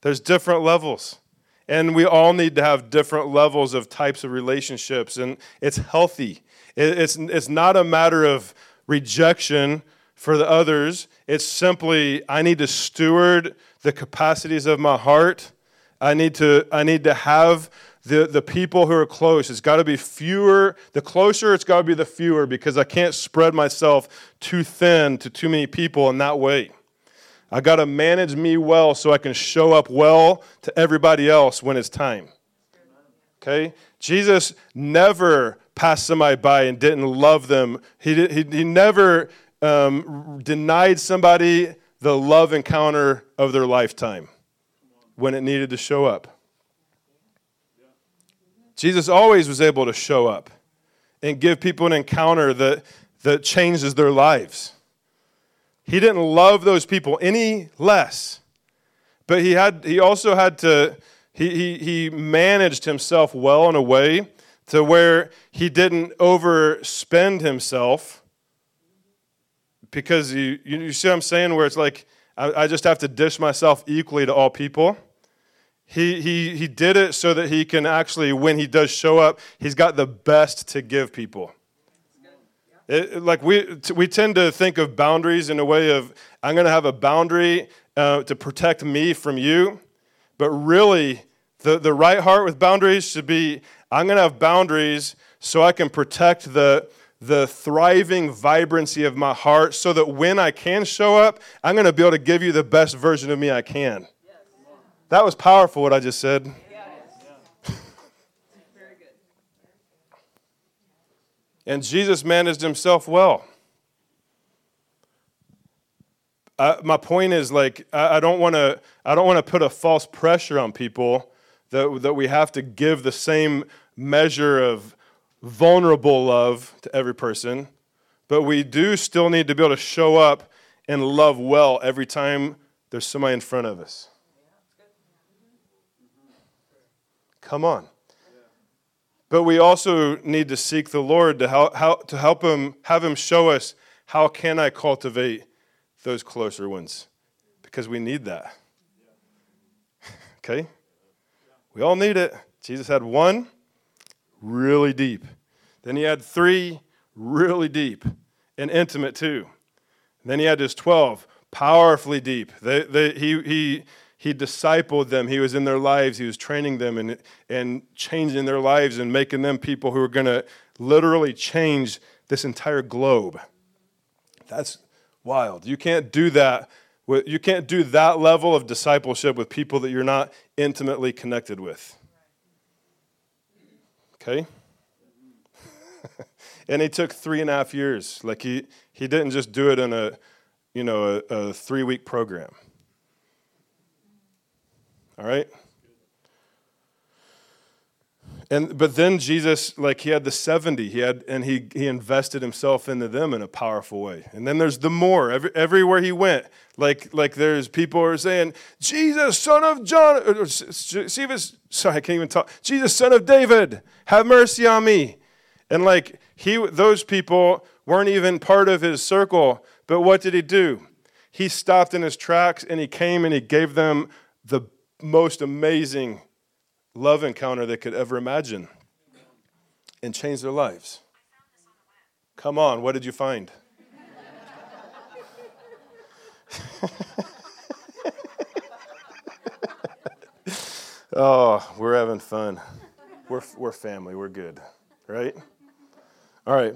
There's 0.00 0.18
different 0.18 0.62
levels. 0.62 1.20
And 1.68 1.94
we 1.94 2.04
all 2.04 2.32
need 2.32 2.56
to 2.56 2.64
have 2.64 2.90
different 2.90 3.28
levels 3.28 3.72
of 3.72 3.88
types 3.88 4.24
of 4.24 4.32
relationships. 4.32 5.16
And 5.16 5.36
it's 5.60 5.76
healthy. 5.76 6.42
It's, 6.74 7.14
it's 7.14 7.48
not 7.48 7.76
a 7.76 7.84
matter 7.84 8.24
of 8.24 8.52
rejection 8.88 9.82
for 10.16 10.36
the 10.36 10.50
others. 10.50 11.06
It's 11.28 11.44
simply, 11.44 12.24
I 12.28 12.42
need 12.42 12.58
to 12.58 12.66
steward 12.66 13.54
the 13.82 13.92
capacities 13.92 14.66
of 14.66 14.80
my 14.80 14.96
heart. 14.96 15.52
I 16.00 16.14
need 16.14 16.34
to, 16.36 16.66
I 16.72 16.82
need 16.82 17.04
to 17.04 17.14
have 17.14 17.70
the, 18.04 18.26
the 18.26 18.42
people 18.42 18.86
who 18.86 18.92
are 18.92 19.06
close. 19.06 19.50
It's 19.50 19.60
got 19.60 19.76
to 19.76 19.84
be 19.84 19.96
fewer. 19.96 20.76
The 20.92 21.00
closer, 21.00 21.54
it's 21.54 21.64
got 21.64 21.78
to 21.78 21.84
be 21.84 21.94
the 21.94 22.06
fewer 22.06 22.46
because 22.46 22.78
I 22.78 22.84
can't 22.84 23.14
spread 23.14 23.54
myself 23.54 24.08
too 24.40 24.64
thin 24.64 25.18
to 25.18 25.30
too 25.30 25.48
many 25.48 25.66
people 25.66 26.08
in 26.10 26.18
that 26.18 26.38
way. 26.38 26.70
I 27.52 27.60
got 27.60 27.76
to 27.76 27.86
manage 27.86 28.36
me 28.36 28.56
well 28.56 28.94
so 28.94 29.12
I 29.12 29.18
can 29.18 29.32
show 29.32 29.72
up 29.72 29.90
well 29.90 30.44
to 30.62 30.78
everybody 30.78 31.28
else 31.28 31.62
when 31.62 31.76
it's 31.76 31.88
time. 31.88 32.28
Okay? 33.42 33.74
Jesus 33.98 34.54
never 34.74 35.58
passed 35.74 36.06
somebody 36.06 36.36
by 36.36 36.64
and 36.64 36.78
didn't 36.78 37.06
love 37.06 37.48
them. 37.48 37.80
He, 37.98 38.14
did, 38.14 38.30
he, 38.30 38.58
he 38.58 38.64
never 38.64 39.28
um, 39.62 40.40
denied 40.42 41.00
somebody 41.00 41.74
the 42.00 42.16
love 42.16 42.52
encounter 42.52 43.24
of 43.36 43.52
their 43.52 43.66
lifetime 43.66 44.28
when 45.16 45.34
it 45.34 45.42
needed 45.42 45.70
to 45.70 45.76
show 45.76 46.04
up. 46.06 46.39
Jesus 48.80 49.10
always 49.10 49.46
was 49.46 49.60
able 49.60 49.84
to 49.84 49.92
show 49.92 50.26
up 50.26 50.48
and 51.22 51.38
give 51.38 51.60
people 51.60 51.84
an 51.84 51.92
encounter 51.92 52.54
that, 52.54 52.82
that 53.24 53.42
changes 53.42 53.94
their 53.94 54.10
lives. 54.10 54.72
He 55.82 56.00
didn't 56.00 56.22
love 56.22 56.64
those 56.64 56.86
people 56.86 57.18
any 57.20 57.68
less. 57.76 58.40
But 59.26 59.42
he, 59.42 59.50
had, 59.50 59.84
he 59.84 60.00
also 60.00 60.34
had 60.34 60.56
to, 60.60 60.96
he, 61.34 61.50
he, 61.50 61.76
he 61.76 62.08
managed 62.08 62.86
himself 62.86 63.34
well 63.34 63.68
in 63.68 63.74
a 63.74 63.82
way 63.82 64.28
to 64.68 64.82
where 64.82 65.28
he 65.50 65.68
didn't 65.68 66.16
overspend 66.16 67.42
himself 67.42 68.22
because 69.90 70.32
you, 70.32 70.58
you, 70.64 70.92
see 70.94 71.08
what 71.08 71.14
I'm 71.16 71.20
saying? 71.20 71.54
Where 71.54 71.66
it's 71.66 71.76
like, 71.76 72.06
I, 72.34 72.62
I 72.62 72.66
just 72.66 72.84
have 72.84 72.96
to 73.00 73.08
dish 73.08 73.38
myself 73.38 73.84
equally 73.86 74.24
to 74.24 74.34
all 74.34 74.48
people. 74.48 74.96
He, 75.92 76.20
he, 76.20 76.56
he 76.56 76.68
did 76.68 76.96
it 76.96 77.14
so 77.14 77.34
that 77.34 77.48
he 77.48 77.64
can 77.64 77.84
actually, 77.84 78.32
when 78.32 78.60
he 78.60 78.68
does 78.68 78.92
show 78.92 79.18
up, 79.18 79.40
he's 79.58 79.74
got 79.74 79.96
the 79.96 80.06
best 80.06 80.68
to 80.68 80.82
give 80.82 81.12
people. 81.12 81.52
It, 82.86 83.20
like 83.20 83.42
we, 83.42 83.76
we 83.96 84.06
tend 84.06 84.36
to 84.36 84.52
think 84.52 84.78
of 84.78 84.94
boundaries 84.94 85.50
in 85.50 85.58
a 85.58 85.64
way 85.64 85.90
of, 85.90 86.14
I'm 86.44 86.54
going 86.54 86.66
to 86.66 86.70
have 86.70 86.84
a 86.84 86.92
boundary 86.92 87.68
uh, 87.96 88.22
to 88.22 88.36
protect 88.36 88.84
me 88.84 89.12
from 89.14 89.36
you. 89.36 89.80
But 90.38 90.50
really, 90.50 91.24
the, 91.58 91.80
the 91.80 91.92
right 91.92 92.20
heart 92.20 92.44
with 92.44 92.56
boundaries 92.56 93.04
should 93.04 93.26
be, 93.26 93.60
I'm 93.90 94.06
going 94.06 94.16
to 94.16 94.22
have 94.22 94.38
boundaries 94.38 95.16
so 95.40 95.60
I 95.60 95.72
can 95.72 95.90
protect 95.90 96.54
the, 96.54 96.88
the 97.20 97.48
thriving 97.48 98.30
vibrancy 98.30 99.02
of 99.02 99.16
my 99.16 99.34
heart 99.34 99.74
so 99.74 99.92
that 99.92 100.06
when 100.06 100.38
I 100.38 100.52
can 100.52 100.84
show 100.84 101.16
up, 101.16 101.40
I'm 101.64 101.74
going 101.74 101.86
to 101.86 101.92
be 101.92 102.04
able 102.04 102.12
to 102.12 102.18
give 102.18 102.44
you 102.44 102.52
the 102.52 102.62
best 102.62 102.96
version 102.96 103.32
of 103.32 103.40
me 103.40 103.50
I 103.50 103.62
can. 103.62 104.06
That 105.10 105.24
was 105.24 105.34
powerful, 105.34 105.82
what 105.82 105.92
I 105.92 105.98
just 105.98 106.20
said. 106.20 106.54
and 111.66 111.82
Jesus 111.82 112.24
managed 112.24 112.60
himself 112.60 113.08
well. 113.08 113.44
My 116.84 116.96
point 116.96 117.32
is 117.32 117.50
like 117.50 117.88
I, 117.92 118.18
I 118.18 118.20
don't 118.20 118.38
want 118.38 118.54
to 118.54 118.80
I 119.04 119.16
don't 119.16 119.26
want 119.26 119.44
to 119.44 119.50
put 119.50 119.62
a 119.62 119.70
false 119.70 120.06
pressure 120.06 120.60
on 120.60 120.70
people 120.70 121.32
that 121.70 122.02
that 122.02 122.14
we 122.14 122.28
have 122.28 122.52
to 122.52 122.62
give 122.62 123.02
the 123.02 123.10
same 123.10 123.64
measure 123.96 124.62
of 124.62 124.94
vulnerable 125.42 126.24
love 126.26 126.72
to 126.82 126.94
every 126.94 127.16
person, 127.16 127.66
but 128.28 128.42
we 128.42 128.62
do 128.62 128.96
still 128.96 129.28
need 129.28 129.48
to 129.48 129.56
be 129.56 129.64
able 129.64 129.74
to 129.74 129.80
show 129.80 130.18
up 130.18 130.52
and 130.86 131.04
love 131.04 131.36
well 131.36 131.80
every 131.82 132.06
time 132.06 132.54
there's 132.90 133.06
somebody 133.06 133.34
in 133.34 133.40
front 133.40 133.66
of 133.66 133.80
us. 133.80 134.06
Come 137.50 137.64
on. 137.64 137.88
But 139.28 139.42
we 139.42 139.58
also 139.58 140.18
need 140.18 140.46
to 140.50 140.56
seek 140.56 140.90
the 140.90 141.02
Lord 141.02 141.40
to 141.40 141.48
help, 141.48 142.06
to 142.06 142.16
help 142.16 142.44
him, 142.44 142.76
have 142.82 143.02
him 143.02 143.16
show 143.16 143.48
us 143.48 143.74
how 144.06 144.28
can 144.28 144.60
I 144.60 144.70
cultivate 144.70 145.42
those 146.04 146.22
closer 146.22 146.68
ones? 146.68 147.08
Because 147.62 147.88
we 147.88 147.98
need 147.98 148.24
that. 148.26 148.54
Okay? 150.38 150.68
We 151.74 151.82
all 151.82 151.96
need 151.96 152.16
it. 152.16 152.32
Jesus 152.62 152.86
had 152.86 153.02
one 153.02 153.48
really 154.40 154.92
deep. 154.92 155.24
Then 155.82 155.96
he 155.96 156.02
had 156.02 156.22
three 156.22 156.78
really 157.16 157.68
deep 157.68 158.04
and 158.56 158.70
intimate 158.70 159.16
too. 159.16 159.48
And 160.22 160.30
then 160.30 160.38
he 160.38 160.44
had 160.44 160.60
his 160.60 160.74
12 160.76 161.26
powerfully 161.50 162.20
deep. 162.20 162.52
They, 162.62 162.84
they, 162.84 163.10
he, 163.12 163.42
he, 163.42 163.84
he 164.20 164.34
discipled 164.34 165.08
them. 165.08 165.28
He 165.28 165.38
was 165.38 165.54
in 165.54 165.64
their 165.64 165.78
lives. 165.78 166.18
He 166.18 166.26
was 166.26 166.36
training 166.36 166.76
them 166.76 166.98
and, 166.98 167.16
and 167.48 167.80
changing 167.94 168.44
their 168.44 168.60
lives 168.60 168.98
and 168.98 169.10
making 169.10 169.40
them 169.40 169.56
people 169.56 169.92
who 169.92 169.98
are 169.98 170.08
going 170.08 170.26
to 170.26 170.44
literally 170.78 171.32
change 171.32 172.00
this 172.28 172.44
entire 172.44 172.82
globe. 172.82 173.40
That's 174.46 174.76
wild. 175.24 175.64
You 175.64 175.78
can't 175.78 176.12
do 176.12 176.28
that. 176.30 176.68
With, 177.06 177.26
you 177.26 177.38
can't 177.38 177.66
do 177.66 177.82
that 177.82 178.18
level 178.18 178.54
of 178.54 178.66
discipleship 178.66 179.36
with 179.36 179.48
people 179.48 179.80
that 179.80 179.90
you're 179.90 180.04
not 180.04 180.30
intimately 180.58 181.14
connected 181.14 181.58
with. 181.58 181.96
Okay? 184.16 184.46
and 186.68 186.82
it 186.82 186.92
took 186.92 187.14
three 187.14 187.40
and 187.40 187.48
a 187.48 187.54
half 187.54 187.72
years. 187.72 188.22
Like 188.22 188.42
he, 188.42 188.66
he 188.92 189.08
didn't 189.08 189.30
just 189.30 189.50
do 189.50 189.70
it 189.70 189.78
in 189.78 189.94
a, 189.94 190.18
you 190.74 190.84
know, 190.84 191.22
a, 191.30 191.34
a 191.34 191.52
three 191.54 191.82
week 191.82 192.04
program. 192.04 192.50
All 195.20 195.26
right? 195.26 195.46
And 198.50 198.76
but 198.76 198.96
then 198.96 199.18
Jesus, 199.18 199.78
like 199.78 200.00
he 200.00 200.10
had 200.10 200.24
the 200.24 200.30
70, 200.30 200.88
he 200.88 201.00
had 201.00 201.22
and 201.28 201.44
he 201.44 201.68
he 201.72 201.86
invested 201.86 202.42
himself 202.42 202.88
into 202.88 203.06
them 203.06 203.34
in 203.34 203.42
a 203.42 203.46
powerful 203.46 204.00
way. 204.00 204.28
And 204.32 204.46
then 204.46 204.58
there's 204.58 204.78
the 204.78 204.90
more. 204.90 205.30
Every, 205.30 205.54
everywhere 205.54 206.00
he 206.00 206.10
went, 206.10 206.46
like 206.76 207.12
like 207.12 207.34
there's 207.34 207.68
people 207.68 208.00
are 208.00 208.16
saying, 208.16 208.54
Jesus, 208.80 209.38
son 209.38 209.62
of 209.62 209.84
John, 209.84 210.22
or, 210.26 210.46
Jesus, 210.46 211.56
sorry, 211.68 211.96
I 211.96 212.00
can't 212.00 212.16
even 212.16 212.28
talk. 212.28 212.50
Jesus, 212.62 212.96
son 212.96 213.12
of 213.12 213.26
David, 213.26 213.82
have 214.06 214.26
mercy 214.26 214.66
on 214.66 214.84
me. 214.84 215.18
And 215.68 215.84
like 215.84 216.18
he 216.34 216.56
those 216.72 217.04
people 217.04 217.64
weren't 217.84 218.08
even 218.08 218.38
part 218.38 218.68
of 218.68 218.80
his 218.80 219.02
circle, 219.02 219.64
but 219.86 220.00
what 220.00 220.22
did 220.22 220.32
he 220.32 220.42
do? 220.42 220.88
He 221.30 221.48
stopped 221.48 221.94
in 221.94 222.02
his 222.02 222.16
tracks 222.16 222.64
and 222.64 222.80
he 222.80 222.88
came 222.88 223.24
and 223.24 223.34
he 223.34 223.40
gave 223.40 223.74
them 223.74 224.08
the 224.44 224.62
most 225.02 225.42
amazing 225.42 226.20
love 226.94 227.24
encounter 227.24 227.66
they 227.66 227.76
could 227.76 227.94
ever 227.94 228.16
imagine 228.16 228.68
and 230.02 230.14
change 230.14 230.42
their 230.42 230.50
lives. 230.50 231.00
Come 232.36 232.58
on, 232.58 232.82
what 232.82 232.92
did 232.92 233.04
you 233.04 233.12
find? 233.12 233.50
oh, 241.14 241.74
we're 241.78 241.94
having 241.94 242.18
fun. 242.18 242.60
We're, 243.28 243.42
we're 243.56 243.72
family. 243.72 244.14
We're 244.14 244.28
good, 244.28 244.60
right? 245.06 245.36
All 246.46 246.54
right. 246.54 246.74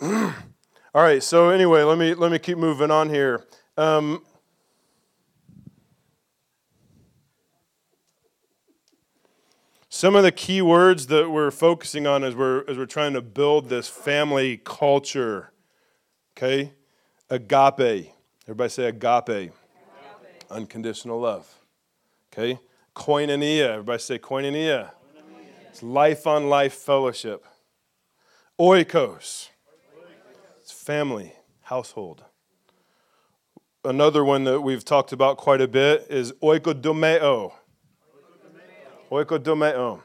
All 0.00 1.02
right. 1.02 1.22
So 1.22 1.50
anyway, 1.50 1.82
let 1.82 1.98
me 1.98 2.14
let 2.14 2.30
me 2.32 2.38
keep 2.38 2.58
moving 2.58 2.90
on 2.90 3.08
here. 3.10 3.44
Um, 3.76 4.22
Some 10.02 10.16
of 10.16 10.24
the 10.24 10.32
key 10.32 10.60
words 10.62 11.06
that 11.06 11.30
we're 11.30 11.52
focusing 11.52 12.08
on 12.08 12.24
as 12.24 12.34
we're, 12.34 12.68
as 12.68 12.76
we're 12.76 12.86
trying 12.86 13.12
to 13.12 13.22
build 13.22 13.68
this 13.68 13.86
family 13.86 14.56
culture, 14.56 15.52
okay? 16.36 16.72
Agape. 17.30 18.12
Everybody 18.42 18.68
say 18.68 18.86
agape. 18.86 19.28
agape. 19.28 19.52
Unconditional 20.50 21.20
love. 21.20 21.48
Okay? 22.32 22.58
Koinonia. 22.96 23.74
Everybody 23.74 24.00
say 24.00 24.18
koinonia. 24.18 24.90
koinonia. 24.90 24.90
It's 25.70 25.84
life 25.84 26.26
on 26.26 26.48
life 26.48 26.74
fellowship. 26.74 27.44
Oikos. 28.58 29.50
It's 30.62 30.72
family, 30.72 31.32
household. 31.60 32.24
Another 33.84 34.24
one 34.24 34.42
that 34.42 34.62
we've 34.62 34.84
talked 34.84 35.12
about 35.12 35.36
quite 35.36 35.60
a 35.60 35.68
bit 35.68 36.08
is 36.10 36.32
oikodomeo. 36.42 37.52
Oikodomeo. 39.12 40.00
All 40.00 40.02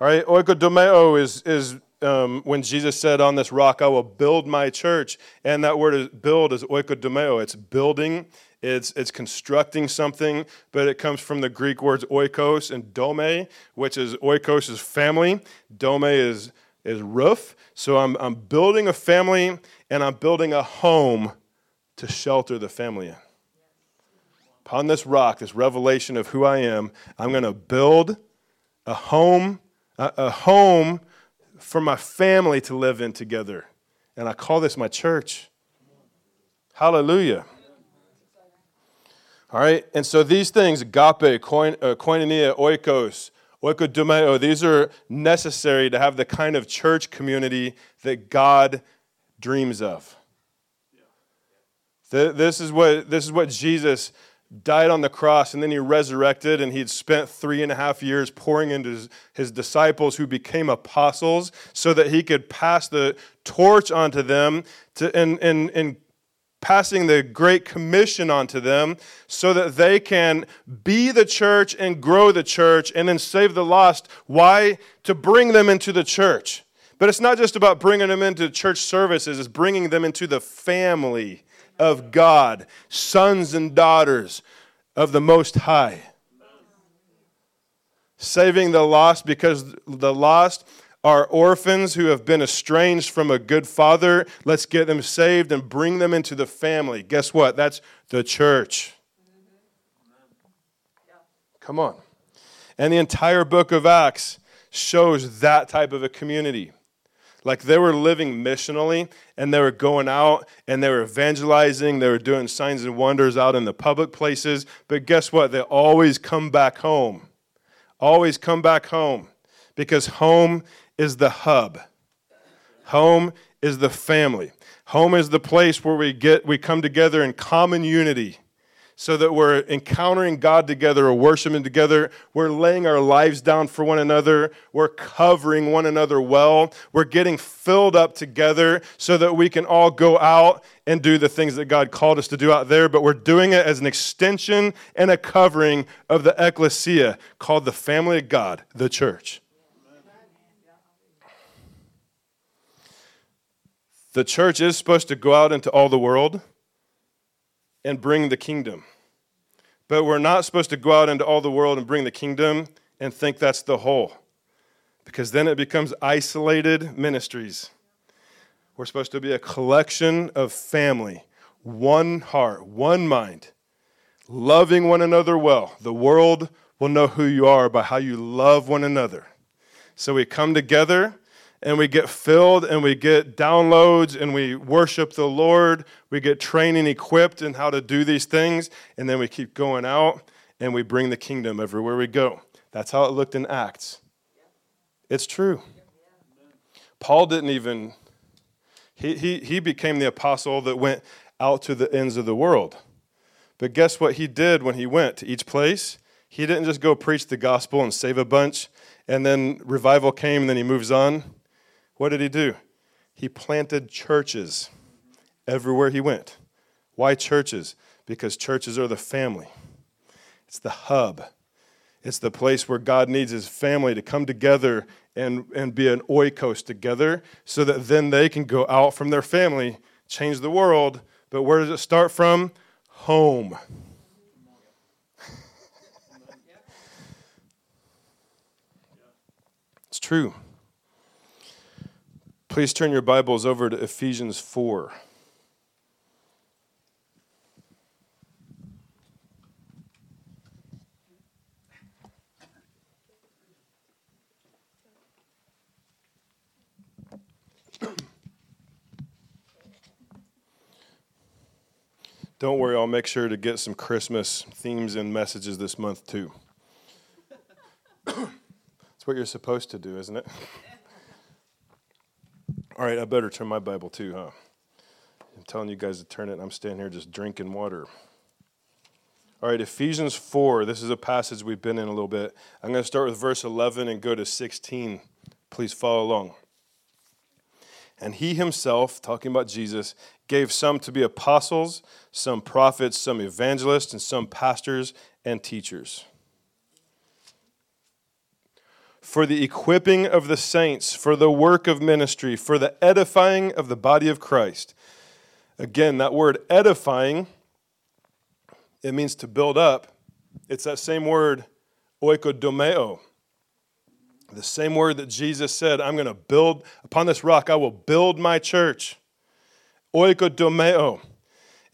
right, 0.00 0.24
oikodomeo 0.26 1.20
is, 1.20 1.42
is 1.42 1.76
um, 2.00 2.40
when 2.44 2.62
Jesus 2.62 2.98
said, 2.98 3.20
On 3.20 3.34
this 3.34 3.50
rock 3.50 3.82
I 3.82 3.88
will 3.88 4.04
build 4.04 4.46
my 4.46 4.70
church. 4.70 5.18
And 5.42 5.64
that 5.64 5.76
word 5.76 5.94
is 5.94 6.08
build 6.08 6.52
is 6.52 6.62
oikodomeo. 6.62 7.42
It's 7.42 7.56
building, 7.56 8.26
it's, 8.62 8.92
it's 8.92 9.10
constructing 9.10 9.88
something, 9.88 10.46
but 10.70 10.86
it 10.86 10.98
comes 10.98 11.18
from 11.18 11.40
the 11.40 11.48
Greek 11.48 11.82
words 11.82 12.04
oikos 12.04 12.70
and 12.70 12.94
dome, 12.94 13.48
which 13.74 13.98
is 13.98 14.14
oikos 14.18 14.70
is 14.70 14.78
family, 14.78 15.40
dome 15.76 16.04
is, 16.04 16.52
is 16.84 17.02
roof. 17.02 17.56
So 17.74 17.98
I'm, 17.98 18.16
I'm 18.20 18.36
building 18.36 18.86
a 18.86 18.92
family 18.92 19.58
and 19.90 20.04
I'm 20.04 20.14
building 20.14 20.52
a 20.52 20.62
home 20.62 21.32
to 21.96 22.06
shelter 22.06 22.56
the 22.56 22.68
family 22.68 23.08
in. 23.08 23.16
Upon 24.64 24.86
this 24.86 25.06
rock, 25.06 25.40
this 25.40 25.56
revelation 25.56 26.16
of 26.16 26.28
who 26.28 26.44
I 26.44 26.58
am, 26.58 26.92
I'm 27.18 27.32
going 27.32 27.42
to 27.42 27.52
build 27.52 28.16
a 28.86 28.94
home, 28.94 29.60
a, 29.98 30.12
a 30.16 30.30
home 30.30 31.00
for 31.58 31.80
my 31.80 31.96
family 31.96 32.60
to 32.62 32.76
live 32.76 33.00
in 33.00 33.12
together. 33.12 33.66
And 34.16 34.28
I 34.28 34.32
call 34.32 34.60
this 34.60 34.76
my 34.76 34.88
church. 34.88 35.50
Hallelujah. 36.74 37.44
All 39.50 39.60
right, 39.60 39.86
and 39.94 40.04
so 40.04 40.24
these 40.24 40.50
things, 40.50 40.82
agape, 40.82 41.40
koin, 41.40 41.76
uh, 41.80 41.94
koinonia, 41.94 42.58
oikos, 42.58 43.30
oikodomeo, 43.62 44.38
these 44.40 44.64
are 44.64 44.90
necessary 45.08 45.88
to 45.90 45.98
have 45.98 46.16
the 46.16 46.24
kind 46.24 46.56
of 46.56 46.66
church 46.66 47.10
community 47.10 47.74
that 48.02 48.30
God 48.30 48.82
dreams 49.38 49.80
of. 49.80 50.16
This 52.10 52.60
is 52.60 52.72
what, 52.72 53.10
this 53.10 53.24
is 53.24 53.32
what 53.32 53.48
Jesus 53.48 54.12
died 54.62 54.90
on 54.90 55.00
the 55.00 55.08
cross 55.08 55.54
and 55.54 55.62
then 55.62 55.70
he 55.70 55.78
resurrected 55.78 56.60
and 56.60 56.72
he'd 56.72 56.90
spent 56.90 57.28
three 57.28 57.62
and 57.62 57.72
a 57.72 57.74
half 57.74 58.02
years 58.02 58.30
pouring 58.30 58.70
into 58.70 58.90
his, 58.90 59.08
his, 59.32 59.50
disciples 59.50 60.16
who 60.16 60.26
became 60.26 60.68
apostles 60.68 61.50
so 61.72 61.94
that 61.94 62.08
he 62.08 62.22
could 62.22 62.48
pass 62.48 62.88
the 62.88 63.16
torch 63.42 63.90
onto 63.90 64.22
them 64.22 64.62
to, 64.94 65.14
and, 65.16 65.38
and, 65.40 65.70
and 65.70 65.96
passing 66.60 67.06
the 67.06 67.22
Great 67.22 67.64
Commission 67.64 68.30
onto 68.30 68.60
them 68.60 68.96
so 69.26 69.52
that 69.52 69.76
they 69.76 69.98
can 69.98 70.46
be 70.82 71.10
the 71.10 71.24
church 71.24 71.74
and 71.78 72.00
grow 72.00 72.32
the 72.32 72.42
church 72.42 72.92
and 72.94 73.08
then 73.08 73.18
save 73.18 73.54
the 73.54 73.64
lost. 73.64 74.08
Why? 74.26 74.78
To 75.04 75.14
bring 75.14 75.52
them 75.52 75.68
into 75.68 75.92
the 75.92 76.04
church. 76.04 76.64
But 76.98 77.08
it's 77.08 77.20
not 77.20 77.38
just 77.38 77.56
about 77.56 77.80
bringing 77.80 78.08
them 78.08 78.22
into 78.22 78.48
church 78.48 78.78
services, 78.78 79.38
it's 79.38 79.48
bringing 79.48 79.90
them 79.90 80.04
into 80.04 80.26
the 80.26 80.40
family 80.40 81.44
of 81.78 82.10
God, 82.10 82.66
sons 82.88 83.54
and 83.54 83.74
daughters 83.74 84.42
of 84.96 85.12
the 85.12 85.20
Most 85.20 85.56
High. 85.56 86.02
Saving 88.16 88.72
the 88.72 88.82
lost 88.82 89.26
because 89.26 89.74
the 89.86 90.14
lost 90.14 90.66
are 91.02 91.26
orphans 91.26 91.94
who 91.94 92.06
have 92.06 92.24
been 92.24 92.40
estranged 92.40 93.10
from 93.10 93.30
a 93.30 93.38
good 93.38 93.68
father. 93.68 94.26
Let's 94.44 94.64
get 94.64 94.86
them 94.86 95.02
saved 95.02 95.52
and 95.52 95.68
bring 95.68 95.98
them 95.98 96.14
into 96.14 96.34
the 96.34 96.46
family. 96.46 97.02
Guess 97.02 97.34
what? 97.34 97.56
That's 97.56 97.82
the 98.08 98.22
church. 98.22 98.94
Come 101.60 101.78
on. 101.78 101.96
And 102.78 102.92
the 102.92 102.96
entire 102.96 103.44
book 103.44 103.72
of 103.72 103.84
Acts 103.86 104.38
shows 104.70 105.40
that 105.40 105.68
type 105.68 105.92
of 105.92 106.02
a 106.02 106.08
community. 106.08 106.72
Like 107.44 107.62
they 107.62 107.78
were 107.78 107.94
living 107.94 108.42
missionally 108.42 109.10
and 109.36 109.52
they 109.52 109.60
were 109.60 109.70
going 109.70 110.08
out 110.08 110.48
and 110.66 110.82
they 110.82 110.88
were 110.88 111.02
evangelizing, 111.02 111.98
they 111.98 112.08
were 112.08 112.18
doing 112.18 112.48
signs 112.48 112.84
and 112.84 112.96
wonders 112.96 113.36
out 113.36 113.54
in 113.54 113.66
the 113.66 113.74
public 113.74 114.12
places. 114.12 114.64
But 114.88 115.04
guess 115.04 115.30
what? 115.30 115.52
They 115.52 115.60
always 115.60 116.16
come 116.16 116.50
back 116.50 116.78
home. 116.78 117.28
Always 118.00 118.38
come 118.38 118.62
back 118.62 118.86
home 118.86 119.28
because 119.76 120.06
home 120.06 120.64
is 120.96 121.18
the 121.18 121.30
hub. 121.30 121.78
Home 122.86 123.32
is 123.60 123.78
the 123.78 123.90
family. 123.90 124.52
Home 124.86 125.14
is 125.14 125.30
the 125.30 125.40
place 125.40 125.84
where 125.84 125.96
we 125.96 126.12
get 126.12 126.46
we 126.46 126.58
come 126.58 126.82
together 126.82 127.22
in 127.22 127.32
common 127.34 127.84
unity 127.84 128.38
so 128.96 129.16
that 129.16 129.32
we're 129.32 129.60
encountering 129.62 130.38
God 130.38 130.66
together 130.66 131.06
or 131.06 131.14
worshiping 131.14 131.62
together. 131.62 132.10
We're 132.32 132.50
laying 132.50 132.86
our 132.86 133.00
lives 133.00 133.40
down 133.40 133.68
for 133.68 133.84
one 133.84 133.98
another. 133.98 134.52
We're 134.72 134.88
covering 134.88 135.72
one 135.72 135.86
another 135.86 136.20
well. 136.20 136.72
We're 136.92 137.04
getting 137.04 137.36
filled 137.36 137.96
up 137.96 138.14
together 138.14 138.82
so 138.96 139.18
that 139.18 139.34
we 139.34 139.48
can 139.50 139.64
all 139.66 139.90
go 139.90 140.18
out 140.18 140.64
and 140.86 141.02
do 141.02 141.18
the 141.18 141.28
things 141.28 141.56
that 141.56 141.66
God 141.66 141.90
called 141.90 142.18
us 142.18 142.28
to 142.28 142.36
do 142.36 142.52
out 142.52 142.68
there, 142.68 142.88
but 142.88 143.02
we're 143.02 143.14
doing 143.14 143.52
it 143.52 143.66
as 143.66 143.80
an 143.80 143.86
extension 143.86 144.74
and 144.94 145.10
a 145.10 145.16
covering 145.16 145.86
of 146.08 146.22
the 146.24 146.34
ecclesia 146.38 147.18
called 147.38 147.64
the 147.64 147.72
family 147.72 148.18
of 148.18 148.28
God, 148.28 148.64
the 148.74 148.88
church. 148.88 149.40
The 154.12 154.24
church 154.24 154.60
is 154.60 154.76
supposed 154.76 155.08
to 155.08 155.16
go 155.16 155.34
out 155.34 155.50
into 155.50 155.70
all 155.70 155.88
the 155.88 155.98
world 155.98 156.40
and 157.84 158.00
bring 158.00 158.28
the 158.28 158.36
kingdom. 158.36 158.84
But 159.88 160.04
we're 160.04 160.18
not 160.18 160.44
supposed 160.44 160.70
to 160.70 160.76
go 160.76 160.92
out 160.92 161.08
into 161.08 161.24
all 161.24 161.40
the 161.40 161.50
world 161.50 161.78
and 161.78 161.86
bring 161.86 162.04
the 162.04 162.10
kingdom 162.10 162.68
and 162.98 163.12
think 163.12 163.38
that's 163.38 163.62
the 163.62 163.78
whole, 163.78 164.12
because 165.04 165.32
then 165.32 165.46
it 165.46 165.56
becomes 165.56 165.92
isolated 166.00 166.96
ministries. 166.96 167.70
We're 168.76 168.86
supposed 168.86 169.12
to 169.12 169.20
be 169.20 169.32
a 169.32 169.38
collection 169.38 170.30
of 170.34 170.52
family, 170.52 171.24
one 171.62 172.20
heart, 172.20 172.66
one 172.66 173.06
mind, 173.06 173.48
loving 174.28 174.88
one 174.88 175.02
another 175.02 175.36
well. 175.36 175.76
The 175.80 175.92
world 175.92 176.48
will 176.78 176.88
know 176.88 177.06
who 177.06 177.24
you 177.24 177.46
are 177.46 177.68
by 177.68 177.82
how 177.82 177.98
you 177.98 178.16
love 178.16 178.68
one 178.68 178.84
another. 178.84 179.26
So 179.94 180.14
we 180.14 180.24
come 180.24 180.54
together 180.54 181.14
and 181.64 181.78
we 181.78 181.88
get 181.88 182.10
filled 182.10 182.66
and 182.66 182.82
we 182.82 182.94
get 182.94 183.38
downloads 183.38 184.20
and 184.20 184.34
we 184.34 184.54
worship 184.54 185.14
the 185.14 185.26
Lord. 185.26 185.86
We 186.10 186.20
get 186.20 186.38
training 186.38 186.86
equipped 186.86 187.40
in 187.40 187.54
how 187.54 187.70
to 187.70 187.80
do 187.80 188.04
these 188.04 188.26
things. 188.26 188.68
And 188.98 189.08
then 189.08 189.18
we 189.18 189.28
keep 189.28 189.54
going 189.54 189.86
out 189.86 190.30
and 190.60 190.74
we 190.74 190.82
bring 190.82 191.08
the 191.08 191.16
kingdom 191.16 191.58
everywhere 191.58 191.96
we 191.96 192.06
go. 192.06 192.42
That's 192.70 192.90
how 192.90 193.04
it 193.06 193.12
looked 193.12 193.34
in 193.34 193.46
Acts. 193.46 194.02
It's 195.08 195.26
true. 195.26 195.62
Paul 197.00 197.26
didn't 197.26 197.50
even, 197.50 197.94
he, 198.94 199.16
he, 199.16 199.38
he 199.40 199.58
became 199.58 199.98
the 199.98 200.06
apostle 200.06 200.60
that 200.62 200.76
went 200.76 201.02
out 201.40 201.62
to 201.62 201.74
the 201.74 201.92
ends 201.94 202.18
of 202.18 202.26
the 202.26 202.36
world. 202.36 202.76
But 203.56 203.72
guess 203.72 203.98
what 203.98 204.16
he 204.16 204.26
did 204.26 204.62
when 204.62 204.74
he 204.74 204.84
went 204.84 205.16
to 205.18 205.26
each 205.26 205.46
place? 205.46 205.98
He 206.28 206.46
didn't 206.46 206.64
just 206.64 206.80
go 206.80 206.94
preach 206.94 207.26
the 207.26 207.36
gospel 207.36 207.82
and 207.82 207.94
save 207.94 208.18
a 208.18 208.24
bunch, 208.24 208.68
and 209.06 209.24
then 209.24 209.60
revival 209.64 210.10
came, 210.10 210.42
and 210.42 210.50
then 210.50 210.56
he 210.56 210.62
moves 210.62 210.90
on. 210.90 211.22
What 211.96 212.10
did 212.10 212.20
he 212.20 212.28
do? 212.28 212.54
He 213.14 213.28
planted 213.28 213.88
churches 213.88 214.70
everywhere 215.46 215.90
he 215.90 216.00
went. 216.00 216.38
Why 216.96 217.14
churches? 217.14 217.76
Because 218.06 218.36
churches 218.36 218.78
are 218.78 218.88
the 218.88 218.96
family, 218.96 219.48
it's 220.46 220.58
the 220.58 220.70
hub. 220.70 221.22
It's 222.04 222.18
the 222.18 222.30
place 222.30 222.68
where 222.68 222.78
God 222.78 223.08
needs 223.08 223.32
his 223.32 223.48
family 223.48 223.94
to 223.94 224.02
come 224.02 224.26
together 224.26 224.86
and, 225.16 225.46
and 225.56 225.74
be 225.74 225.88
an 225.88 226.00
oikos 226.02 226.62
together 226.62 227.22
so 227.46 227.64
that 227.64 227.86
then 227.86 228.10
they 228.10 228.28
can 228.28 228.44
go 228.44 228.66
out 228.68 228.92
from 228.92 229.08
their 229.08 229.22
family, 229.22 229.78
change 230.06 230.40
the 230.40 230.50
world. 230.50 231.00
But 231.30 231.44
where 231.44 231.60
does 231.60 231.70
it 231.70 231.78
start 231.78 232.12
from? 232.12 232.52
Home. 232.88 233.58
It's 239.88 240.00
true. 240.00 240.34
Please 242.54 242.72
turn 242.72 242.92
your 242.92 243.02
Bibles 243.02 243.44
over 243.44 243.68
to 243.68 243.76
Ephesians 243.76 244.38
4. 244.38 244.92
Don't 262.38 262.60
worry, 262.60 262.76
I'll 262.76 262.86
make 262.86 263.08
sure 263.08 263.26
to 263.26 263.36
get 263.36 263.58
some 263.58 263.74
Christmas 263.74 264.42
themes 264.52 264.94
and 264.94 265.12
messages 265.12 265.58
this 265.58 265.76
month 265.76 266.06
too. 266.06 266.30
That's 268.04 268.28
what 269.06 269.16
you're 269.16 269.26
supposed 269.26 269.72
to 269.72 269.78
do, 269.80 269.98
isn't 269.98 270.18
it? 270.18 270.26
All 272.76 272.84
right, 272.84 272.98
I 272.98 273.04
better 273.04 273.30
turn 273.30 273.46
my 273.46 273.60
Bible 273.60 273.88
too, 273.88 274.14
huh? 274.14 274.30
I'm 275.36 275.44
telling 275.46 275.68
you 275.68 275.76
guys 275.76 276.00
to 276.00 276.04
turn 276.04 276.28
it, 276.28 276.40
I'm 276.40 276.50
standing 276.50 276.80
here 276.80 276.88
just 276.88 277.12
drinking 277.12 277.52
water. 277.52 277.86
All 279.40 279.48
right, 279.48 279.60
Ephesians 279.60 280.16
4. 280.16 280.64
This 280.64 280.82
is 280.82 280.90
a 280.90 280.96
passage 280.96 281.44
we've 281.44 281.62
been 281.62 281.78
in 281.78 281.86
a 281.86 281.92
little 281.92 282.08
bit. 282.08 282.34
I'm 282.64 282.72
going 282.72 282.82
to 282.82 282.86
start 282.86 283.08
with 283.08 283.16
verse 283.16 283.44
11 283.44 283.86
and 283.86 284.00
go 284.00 284.16
to 284.16 284.26
16. 284.26 285.00
Please 285.50 285.72
follow 285.72 286.02
along. 286.02 286.34
And 288.00 288.16
he 288.16 288.34
himself, 288.34 289.00
talking 289.00 289.30
about 289.30 289.46
Jesus, 289.46 289.94
gave 290.26 290.50
some 290.50 290.80
to 290.80 290.90
be 290.90 291.02
apostles, 291.02 291.80
some 292.10 292.40
prophets, 292.40 292.98
some 292.98 293.20
evangelists, 293.20 293.92
and 293.92 294.02
some 294.02 294.26
pastors 294.26 294.94
and 295.24 295.44
teachers 295.44 296.06
for 299.04 299.26
the 299.26 299.44
equipping 299.44 300.06
of 300.06 300.28
the 300.28 300.36
saints, 300.36 300.94
for 300.94 301.14
the 301.14 301.30
work 301.30 301.66
of 301.66 301.82
ministry, 301.82 302.36
for 302.36 302.58
the 302.58 302.74
edifying 302.82 303.52
of 303.52 303.68
the 303.68 303.76
body 303.76 304.08
of 304.08 304.18
Christ. 304.18 304.74
Again, 305.58 305.98
that 305.98 306.14
word 306.14 306.38
edifying, 306.48 307.26
it 308.82 308.92
means 308.92 309.14
to 309.16 309.28
build 309.28 309.58
up. 309.58 309.88
It's 310.48 310.64
that 310.64 310.78
same 310.78 311.04
word, 311.04 311.44
oikodomeo. 312.02 312.98
The 314.32 314.42
same 314.42 314.74
word 314.74 314.96
that 314.96 315.10
Jesus 315.10 315.54
said, 315.54 315.82
I'm 315.82 315.96
going 315.96 316.06
to 316.06 316.14
build, 316.14 316.64
upon 316.82 317.04
this 317.04 317.22
rock, 317.22 317.50
I 317.50 317.56
will 317.56 317.70
build 317.70 318.18
my 318.18 318.38
church. 318.38 318.96
Oikodomeo. 319.94 321.02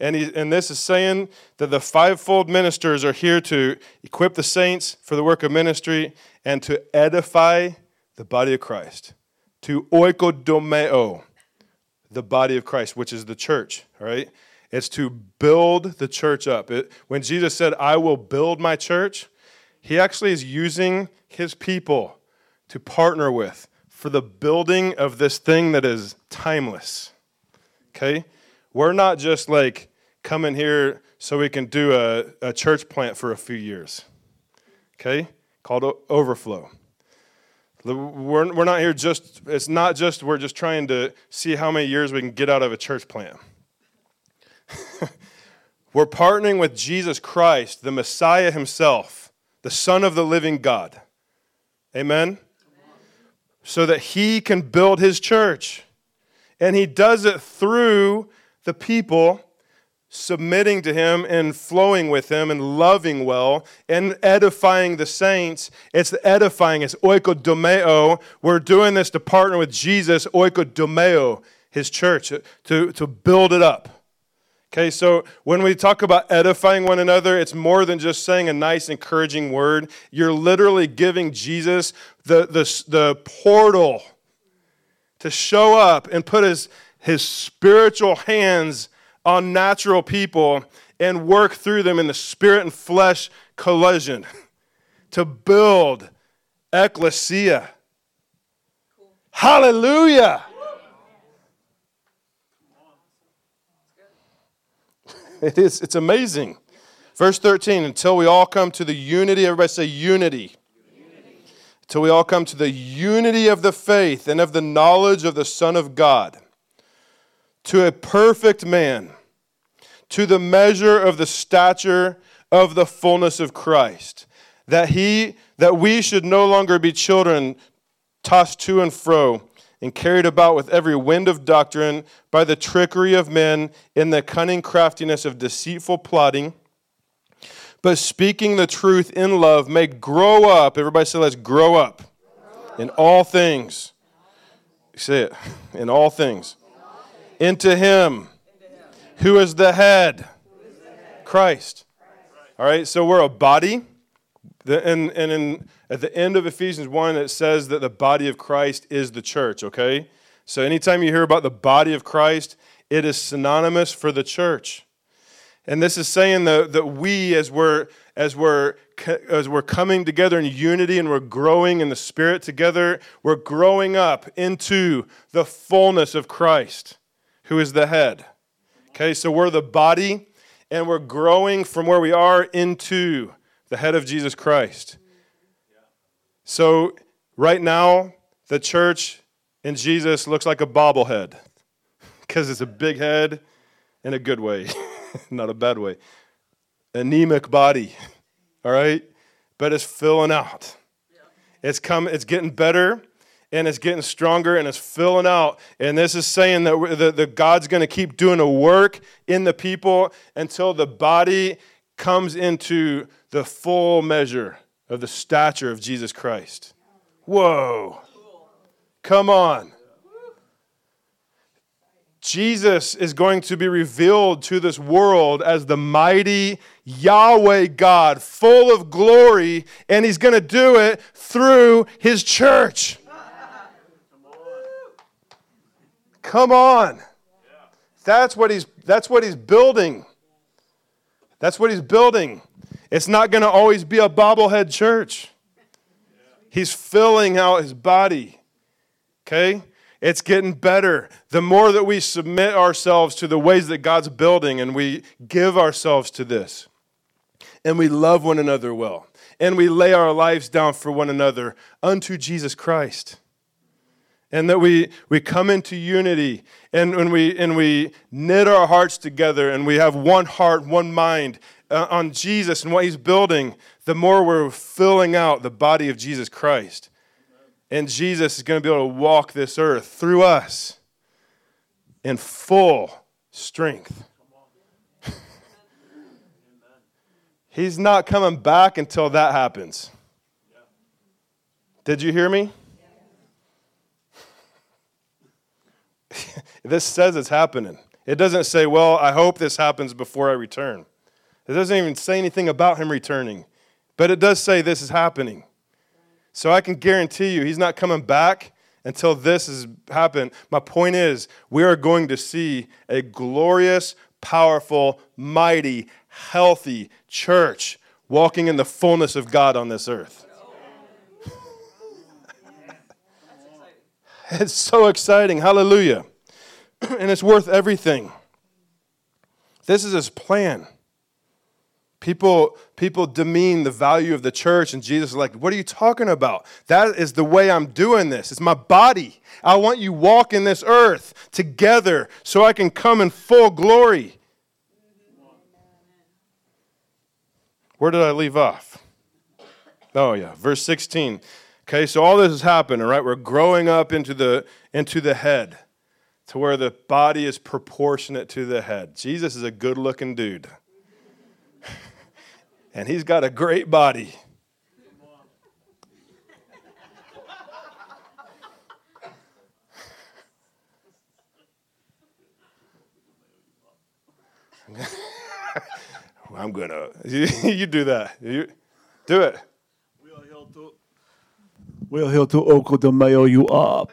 And, 0.01 0.15
he, 0.15 0.35
and 0.35 0.51
this 0.51 0.71
is 0.71 0.79
saying 0.79 1.29
that 1.57 1.67
the 1.67 1.79
fivefold 1.79 2.49
ministers 2.49 3.05
are 3.05 3.13
here 3.13 3.39
to 3.41 3.77
equip 4.01 4.33
the 4.33 4.41
saints 4.43 4.97
for 5.03 5.15
the 5.15 5.23
work 5.23 5.43
of 5.43 5.51
ministry 5.51 6.15
and 6.43 6.63
to 6.63 6.83
edify 6.93 7.69
the 8.15 8.25
body 8.25 8.55
of 8.55 8.59
Christ. 8.59 9.13
To 9.61 9.83
oikodomeo, 9.83 11.21
the 12.09 12.23
body 12.23 12.57
of 12.57 12.65
Christ, 12.65 12.97
which 12.97 13.13
is 13.13 13.25
the 13.25 13.35
church, 13.35 13.85
all 14.01 14.07
right? 14.07 14.27
It's 14.71 14.89
to 14.89 15.11
build 15.11 15.99
the 15.99 16.07
church 16.07 16.47
up. 16.47 16.71
It, 16.71 16.91
when 17.07 17.21
Jesus 17.21 17.53
said, 17.53 17.75
I 17.75 17.97
will 17.97 18.17
build 18.17 18.59
my 18.59 18.75
church, 18.75 19.27
he 19.81 19.99
actually 19.99 20.31
is 20.31 20.43
using 20.43 21.09
his 21.27 21.53
people 21.53 22.17
to 22.69 22.79
partner 22.79 23.31
with 23.31 23.67
for 23.87 24.09
the 24.09 24.21
building 24.23 24.97
of 24.97 25.19
this 25.19 25.37
thing 25.37 25.73
that 25.73 25.85
is 25.85 26.15
timeless. 26.31 27.13
Okay? 27.95 28.25
We're 28.73 28.93
not 28.93 29.19
just 29.19 29.47
like 29.47 29.89
coming 30.23 30.55
here 30.55 31.01
so 31.17 31.37
we 31.37 31.49
can 31.49 31.65
do 31.65 31.93
a, 31.93 32.25
a 32.41 32.53
church 32.53 32.89
plant 32.89 33.17
for 33.17 33.31
a 33.31 33.37
few 33.37 33.55
years. 33.55 34.05
Okay? 34.95 35.27
Called 35.63 35.83
Overflow. 36.09 36.69
We're, 37.83 38.53
we're 38.53 38.63
not 38.63 38.79
here 38.79 38.93
just, 38.93 39.41
it's 39.47 39.67
not 39.67 39.95
just, 39.95 40.21
we're 40.21 40.37
just 40.37 40.55
trying 40.55 40.87
to 40.87 41.13
see 41.29 41.55
how 41.55 41.71
many 41.71 41.87
years 41.87 42.13
we 42.13 42.19
can 42.19 42.31
get 42.31 42.49
out 42.49 42.61
of 42.61 42.71
a 42.71 42.77
church 42.77 43.07
plant. 43.07 43.37
we're 45.93 46.05
partnering 46.05 46.59
with 46.59 46.75
Jesus 46.75 47.19
Christ, 47.19 47.83
the 47.83 47.91
Messiah 47.91 48.51
himself, 48.51 49.31
the 49.63 49.71
Son 49.71 50.03
of 50.03 50.13
the 50.13 50.25
living 50.25 50.59
God. 50.59 51.01
Amen? 51.95 52.37
So 53.63 53.85
that 53.85 53.99
he 53.99 54.41
can 54.41 54.61
build 54.61 54.99
his 54.99 55.19
church. 55.19 55.83
And 56.59 56.75
he 56.75 56.85
does 56.85 57.25
it 57.25 57.41
through 57.41 58.29
the 58.63 58.73
people 58.73 59.43
submitting 60.13 60.81
to 60.81 60.93
him 60.93 61.25
and 61.29 61.55
flowing 61.55 62.09
with 62.09 62.29
him 62.29 62.51
and 62.51 62.77
loving 62.77 63.23
well 63.23 63.65
and 63.87 64.17
edifying 64.21 64.97
the 64.97 65.05
saints. 65.05 65.71
It's 65.93 66.13
edifying, 66.23 66.81
it's 66.81 66.95
oikodomeo. 66.95 68.21
We're 68.41 68.59
doing 68.59 68.93
this 68.93 69.09
to 69.11 69.21
partner 69.21 69.57
with 69.57 69.71
Jesus, 69.71 70.27
oikodomeo, 70.27 71.41
his 71.71 71.89
church, 71.89 72.33
to, 72.65 72.91
to 72.91 73.07
build 73.07 73.53
it 73.53 73.61
up. 73.61 74.03
Okay, 74.73 74.89
so 74.89 75.23
when 75.43 75.63
we 75.63 75.75
talk 75.75 76.01
about 76.01 76.29
edifying 76.29 76.83
one 76.83 76.99
another, 76.99 77.37
it's 77.37 77.53
more 77.53 77.85
than 77.85 77.97
just 77.97 78.23
saying 78.23 78.49
a 78.49 78.53
nice, 78.53 78.89
encouraging 78.89 79.53
word. 79.53 79.89
You're 80.11 80.33
literally 80.33 80.87
giving 80.87 81.31
Jesus 81.31 81.93
the, 82.25 82.45
the, 82.45 82.83
the 82.87 83.15
portal 83.23 84.03
to 85.19 85.29
show 85.29 85.77
up 85.77 86.07
and 86.11 86.25
put 86.25 86.43
his, 86.43 86.67
his 86.99 87.21
spiritual 87.21 88.15
hands 88.15 88.89
on 89.25 89.53
natural 89.53 90.01
people 90.01 90.63
and 90.99 91.27
work 91.27 91.53
through 91.53 91.83
them 91.83 91.99
in 91.99 92.07
the 92.07 92.13
spirit 92.13 92.61
and 92.61 92.73
flesh 92.73 93.29
collision 93.55 94.25
to 95.11 95.25
build 95.25 96.09
ecclesia. 96.73 97.69
Hallelujah. 99.31 100.43
It 105.41 105.57
is, 105.57 105.81
it's 105.81 105.95
amazing. 105.95 106.57
Verse 107.15 107.39
13, 107.39 107.83
until 107.83 108.15
we 108.15 108.27
all 108.27 108.45
come 108.45 108.69
to 108.69 108.85
the 108.85 108.93
unity, 108.93 109.47
everybody 109.47 109.69
say 109.69 109.85
unity. 109.85 110.55
unity. 110.95 111.39
Until 111.81 112.01
we 112.03 112.11
all 112.11 112.23
come 112.23 112.45
to 112.45 112.55
the 112.55 112.69
unity 112.69 113.47
of 113.47 113.63
the 113.63 113.71
faith 113.73 114.27
and 114.27 114.39
of 114.39 114.53
the 114.53 114.61
knowledge 114.61 115.25
of 115.25 115.33
the 115.33 115.43
Son 115.43 115.75
of 115.75 115.95
God 115.95 116.37
to 117.65 117.85
a 117.85 117.91
perfect 117.91 118.65
man, 118.65 119.11
to 120.09 120.25
the 120.25 120.39
measure 120.39 120.99
of 120.99 121.17
the 121.17 121.25
stature 121.25 122.17
of 122.51 122.75
the 122.75 122.85
fullness 122.85 123.39
of 123.39 123.53
Christ, 123.53 124.25
that 124.67 124.89
he 124.89 125.35
that 125.57 125.77
we 125.77 126.01
should 126.01 126.25
no 126.25 126.45
longer 126.45 126.79
be 126.79 126.91
children 126.91 127.55
tossed 128.23 128.59
to 128.61 128.81
and 128.81 128.93
fro 128.93 129.43
and 129.81 129.95
carried 129.95 130.25
about 130.25 130.55
with 130.55 130.69
every 130.69 130.95
wind 130.95 131.27
of 131.27 131.45
doctrine 131.45 132.03
by 132.29 132.43
the 132.43 132.55
trickery 132.55 133.13
of 133.13 133.29
men 133.29 133.71
in 133.95 134.11
the 134.11 134.21
cunning 134.21 134.61
craftiness 134.61 135.25
of 135.25 135.37
deceitful 135.39 135.97
plotting 135.97 136.53
but 137.81 137.97
speaking 137.97 138.57
the 138.57 138.67
truth 138.67 139.09
in 139.11 139.41
love 139.41 139.67
may 139.67 139.87
grow 139.87 140.49
up 140.49 140.77
everybody 140.77 141.05
say 141.05 141.17
let's 141.17 141.35
grow 141.35 141.75
up 141.75 142.03
in 142.77 142.89
all 142.91 143.23
things. 143.23 143.93
Say 144.95 145.23
it 145.23 145.33
in 145.73 145.89
all 145.89 146.09
things 146.09 146.57
into 147.41 147.75
him 147.75 148.27
who 149.17 149.39
is 149.39 149.55
the 149.55 149.73
head 149.73 150.29
christ. 151.25 151.85
All 152.59 152.65
right 152.67 152.87
so 152.87 153.03
we're 153.03 153.19
a 153.19 153.29
body. 153.29 153.85
And, 154.67 155.09
and 155.11 155.31
in, 155.31 155.69
at 155.89 156.01
the 156.01 156.15
end 156.15 156.37
of 156.37 156.45
ephesians 156.45 156.87
1 156.87 157.15
it 157.15 157.29
says 157.29 157.67
that 157.69 157.81
the 157.81 157.89
body 157.89 158.27
of 158.27 158.37
christ 158.37 158.85
is 158.91 159.13
the 159.13 159.23
church 159.23 159.63
okay? 159.63 160.07
So 160.45 160.61
anytime 160.61 161.01
you 161.01 161.11
hear 161.11 161.23
about 161.23 161.41
the 161.41 161.49
body 161.49 161.95
of 161.95 162.03
christ 162.03 162.55
it 162.91 163.05
is 163.05 163.17
synonymous 163.17 163.91
for 163.91 164.11
the 164.11 164.23
church. 164.23 164.85
And 165.65 165.81
this 165.81 165.97
is 165.97 166.07
saying 166.07 166.43
that, 166.45 166.73
that 166.73 166.85
we 166.85 167.33
as 167.35 167.49
we're 167.49 167.87
as 168.15 168.35
we're 168.35 168.75
as 169.27 169.49
we're 169.49 169.63
coming 169.63 170.05
together 170.05 170.37
in 170.37 170.45
unity 170.45 170.99
and 170.99 171.09
we're 171.09 171.19
growing 171.19 171.81
in 171.81 171.89
the 171.89 171.95
spirit 171.95 172.43
together 172.43 172.99
we're 173.23 173.35
growing 173.35 173.95
up 173.95 174.29
into 174.35 175.07
the 175.31 175.43
fullness 175.43 176.13
of 176.13 176.27
christ 176.27 176.97
who 177.51 177.59
is 177.59 177.73
the 177.73 177.85
head. 177.85 178.23
Okay, 178.91 179.13
so 179.13 179.29
we're 179.29 179.49
the 179.49 179.61
body 179.61 180.25
and 180.71 180.87
we're 180.87 180.99
growing 180.99 181.65
from 181.65 181.85
where 181.85 181.99
we 181.99 182.13
are 182.13 182.43
into 182.43 183.33
the 183.67 183.75
head 183.75 183.93
of 183.93 184.05
Jesus 184.05 184.35
Christ. 184.35 184.97
So, 186.45 186.95
right 187.35 187.61
now, 187.61 188.13
the 188.47 188.57
church 188.57 189.21
in 189.65 189.75
Jesus 189.75 190.27
looks 190.27 190.45
like 190.45 190.61
a 190.61 190.65
bobblehead 190.65 191.33
because 192.21 192.49
it's 192.49 192.61
a 192.61 192.65
big 192.65 192.99
head 192.99 193.41
in 194.05 194.13
a 194.13 194.19
good 194.19 194.39
way, 194.39 194.69
not 195.29 195.49
a 195.49 195.53
bad 195.53 195.77
way. 195.77 195.97
Anemic 196.95 197.51
body, 197.51 197.93
all 198.63 198.71
right? 198.71 199.03
But 199.57 199.73
it's 199.73 199.83
filling 199.83 200.31
out. 200.31 200.77
It's 201.61 201.81
come 201.81 202.07
it's 202.07 202.23
getting 202.23 202.51
better 202.51 203.03
and 203.51 203.67
it's 203.67 203.77
getting 203.77 204.01
stronger 204.01 204.57
and 204.57 204.67
it's 204.67 204.77
filling 204.77 205.27
out. 205.27 205.59
And 205.79 205.97
this 205.97 206.15
is 206.15 206.25
saying 206.25 206.63
that 206.63 207.13
the, 207.15 207.27
God's 207.27 207.67
going 207.67 207.81
to 207.81 207.87
keep 207.87 208.17
doing 208.17 208.39
a 208.39 208.49
work 208.49 208.99
in 209.27 209.43
the 209.43 209.53
people 209.53 210.13
until 210.35 210.73
the 210.73 210.87
body 210.87 211.57
comes 211.97 212.35
into 212.35 213.07
the 213.31 213.43
full 213.43 214.01
measure 214.01 214.59
of 214.89 215.01
the 215.01 215.07
stature 215.07 215.71
of 215.71 215.79
Jesus 215.79 216.11
Christ. 216.11 216.73
Whoa. 217.25 218.01
Come 219.03 219.29
on. 219.29 219.71
Jesus 222.21 222.93
is 222.93 223.13
going 223.13 223.41
to 223.41 223.57
be 223.57 223.67
revealed 223.67 224.43
to 224.43 224.59
this 224.59 224.77
world 224.77 225.41
as 225.41 225.65
the 225.65 225.77
mighty 225.77 226.59
Yahweh 226.83 227.65
God, 227.67 228.21
full 228.21 228.73
of 228.73 228.91
glory, 228.91 229.65
and 229.89 230.05
he's 230.05 230.19
going 230.19 230.35
to 230.35 230.41
do 230.41 230.77
it 230.77 231.01
through 231.15 231.87
his 231.97 232.23
church. 232.23 232.99
Come 236.21 236.51
on. 236.51 237.01
That's 238.03 238.35
what 238.35 238.51
he's 238.51 238.65
that's 238.85 239.09
what 239.09 239.23
he's 239.23 239.35
building. 239.35 240.05
That's 241.39 241.59
what 241.59 241.71
he's 241.71 241.81
building. 241.81 242.41
It's 242.91 243.07
not 243.07 243.31
going 243.31 243.41
to 243.41 243.49
always 243.49 243.83
be 243.83 243.99
a 243.99 244.09
bobblehead 244.09 244.71
church. 244.71 245.29
He's 246.49 246.73
filling 246.73 247.37
out 247.37 247.61
his 247.61 247.73
body. 247.73 248.39
Okay? 249.25 249.63
It's 250.01 250.21
getting 250.21 250.53
better. 250.53 251.09
The 251.29 251.41
more 251.41 251.71
that 251.71 251.85
we 251.85 251.99
submit 251.99 252.53
ourselves 252.53 253.15
to 253.15 253.27
the 253.27 253.39
ways 253.39 253.67
that 253.67 253.79
God's 253.79 254.09
building 254.09 254.59
and 254.59 254.75
we 254.75 255.03
give 255.27 255.57
ourselves 255.57 256.11
to 256.11 256.25
this, 256.25 256.67
and 257.63 257.77
we 257.77 257.87
love 257.87 258.23
one 258.23 258.39
another 258.39 258.73
well, 258.73 259.07
and 259.39 259.55
we 259.55 259.69
lay 259.69 259.93
our 259.93 260.11
lives 260.11 260.49
down 260.49 260.73
for 260.73 260.91
one 260.91 261.09
another 261.09 261.55
unto 261.81 262.17
Jesus 262.17 262.55
Christ 262.55 263.20
and 264.31 264.49
that 264.49 264.59
we, 264.59 264.89
we 265.09 265.19
come 265.19 265.49
into 265.49 265.75
unity 265.75 266.43
and, 266.71 266.93
and, 266.95 267.11
we, 267.11 267.37
and 267.37 267.55
we 267.55 267.91
knit 268.11 268.47
our 268.47 268.67
hearts 268.67 268.97
together 268.97 269.49
and 269.49 269.65
we 269.65 269.75
have 269.75 269.95
one 269.95 270.25
heart, 270.25 270.65
one 270.65 270.93
mind 270.93 271.39
uh, 271.69 271.87
on 271.89 272.11
Jesus 272.11 272.63
and 272.63 272.73
what 272.73 272.85
he's 272.85 272.97
building, 272.97 273.55
the 273.85 273.95
more 273.95 274.23
we're 274.23 274.49
filling 274.49 275.15
out 275.15 275.43
the 275.43 275.51
body 275.51 275.89
of 275.89 275.97
Jesus 275.97 276.29
Christ. 276.29 276.89
And 277.69 277.87
Jesus 277.87 278.37
is 278.37 278.43
going 278.43 278.61
to 278.61 278.63
be 278.67 278.73
able 278.73 278.89
to 278.89 278.93
walk 278.93 279.31
this 279.31 279.57
earth 279.57 279.87
through 279.87 280.23
us 280.23 280.79
in 282.03 282.17
full 282.17 282.91
strength. 283.31 284.03
He's 287.49 287.79
not 287.79 288.05
coming 288.05 288.41
back 288.41 288.77
until 288.77 289.09
that 289.11 289.31
happens. 289.31 289.89
Did 291.85 292.01
you 292.01 292.11
hear 292.11 292.29
me? 292.29 292.51
this 296.63 296.83
says 296.83 297.15
it's 297.15 297.29
happening. 297.29 297.77
It 298.05 298.15
doesn't 298.15 298.45
say, 298.45 298.65
well, 298.65 298.97
I 298.97 299.11
hope 299.11 299.37
this 299.37 299.57
happens 299.57 299.93
before 299.93 300.29
I 300.29 300.33
return. 300.33 300.85
It 301.47 301.53
doesn't 301.53 301.75
even 301.75 301.95
say 301.95 302.17
anything 302.17 302.49
about 302.49 302.77
him 302.77 302.91
returning. 302.91 303.45
But 303.97 304.09
it 304.09 304.19
does 304.19 304.39
say 304.39 304.61
this 304.61 304.81
is 304.81 304.89
happening. 304.89 305.43
So 306.33 306.51
I 306.51 306.61
can 306.61 306.75
guarantee 306.75 307.33
you 307.33 307.43
he's 307.43 307.57
not 307.57 307.75
coming 307.75 308.01
back 308.01 308.53
until 308.83 309.13
this 309.15 309.47
has 309.47 309.67
happened. 309.89 310.31
My 310.49 310.59
point 310.59 310.95
is, 310.95 311.27
we 311.49 311.63
are 311.63 311.75
going 311.75 312.07
to 312.07 312.17
see 312.17 312.67
a 312.89 313.01
glorious, 313.01 313.95
powerful, 314.21 314.99
mighty, 315.17 315.87
healthy 316.07 316.89
church 317.07 317.77
walking 318.09 318.47
in 318.47 318.55
the 318.55 318.65
fullness 318.65 319.15
of 319.15 319.31
God 319.31 319.55
on 319.55 319.69
this 319.69 319.87
earth. 319.87 320.25
It's 324.39 324.53
so 324.53 324.87
exciting. 324.87 325.39
Hallelujah. 325.39 326.05
and 326.81 327.11
it's 327.11 327.21
worth 327.21 327.49
everything. 327.49 328.11
This 329.65 329.83
is 329.83 329.91
his 329.91 330.09
plan. 330.09 330.67
People, 331.99 332.57
people 332.77 333.05
demean 333.05 333.63
the 333.63 333.71
value 333.71 334.15
of 334.15 334.23
the 334.23 334.31
church, 334.31 334.73
and 334.73 334.81
Jesus 334.81 335.11
is 335.11 335.15
like, 335.15 335.33
What 335.33 335.51
are 335.51 335.55
you 335.57 335.63
talking 335.63 336.07
about? 336.07 336.45
That 336.67 336.95
is 336.95 337.13
the 337.13 337.25
way 337.25 337.51
I'm 337.51 337.67
doing 337.67 338.09
this. 338.09 338.31
It's 338.31 338.39
my 338.39 338.53
body. 338.53 339.21
I 339.43 339.57
want 339.57 339.79
you 339.79 339.91
walking 339.91 340.45
this 340.45 340.63
earth 340.65 341.29
together 341.31 342.07
so 342.23 342.45
I 342.45 342.53
can 342.53 342.69
come 342.71 343.01
in 343.01 343.09
full 343.09 343.49
glory. 343.49 344.17
Where 347.77 347.91
did 347.91 348.01
I 348.01 348.11
leave 348.11 348.37
off? 348.37 348.77
Oh, 349.93 350.13
yeah, 350.13 350.33
verse 350.35 350.61
16. 350.63 351.19
Okay, 351.73 351.85
so 351.85 352.03
all 352.03 352.17
this 352.17 352.33
is 352.33 352.41
happening, 352.41 352.85
right? 352.85 353.01
We're 353.01 353.15
growing 353.15 353.69
up 353.69 353.93
into 353.93 354.13
the, 354.13 354.45
into 354.73 354.99
the 354.99 355.13
head 355.13 355.59
to 356.27 356.37
where 356.37 356.57
the 356.57 356.71
body 356.89 357.25
is 357.25 357.37
proportionate 357.37 358.27
to 358.27 358.45
the 358.45 358.61
head. 358.61 358.97
Jesus 358.97 359.37
is 359.37 359.43
a 359.43 359.51
good 359.51 359.77
looking 359.77 360.13
dude 360.13 360.49
and 362.73 362.89
he's 362.89 363.05
got 363.05 363.23
a 363.23 363.29
great 363.29 363.69
body. 363.69 364.13
I'm 376.35 376.51
gonna. 376.51 376.89
You, 377.05 377.27
you, 377.49 377.65
do 377.65 377.85
that. 377.85 378.17
You 378.21 378.49
do 379.05 379.21
it. 379.21 379.39
We 380.03 380.11
are 380.11 380.21
here 380.25 380.33
to. 380.53 380.73
We 381.91 382.01
are 382.01 382.09
here 382.09 382.25
to 382.25 382.37
oikodomeo 382.37 383.29
you 383.29 383.45
up. 383.47 383.91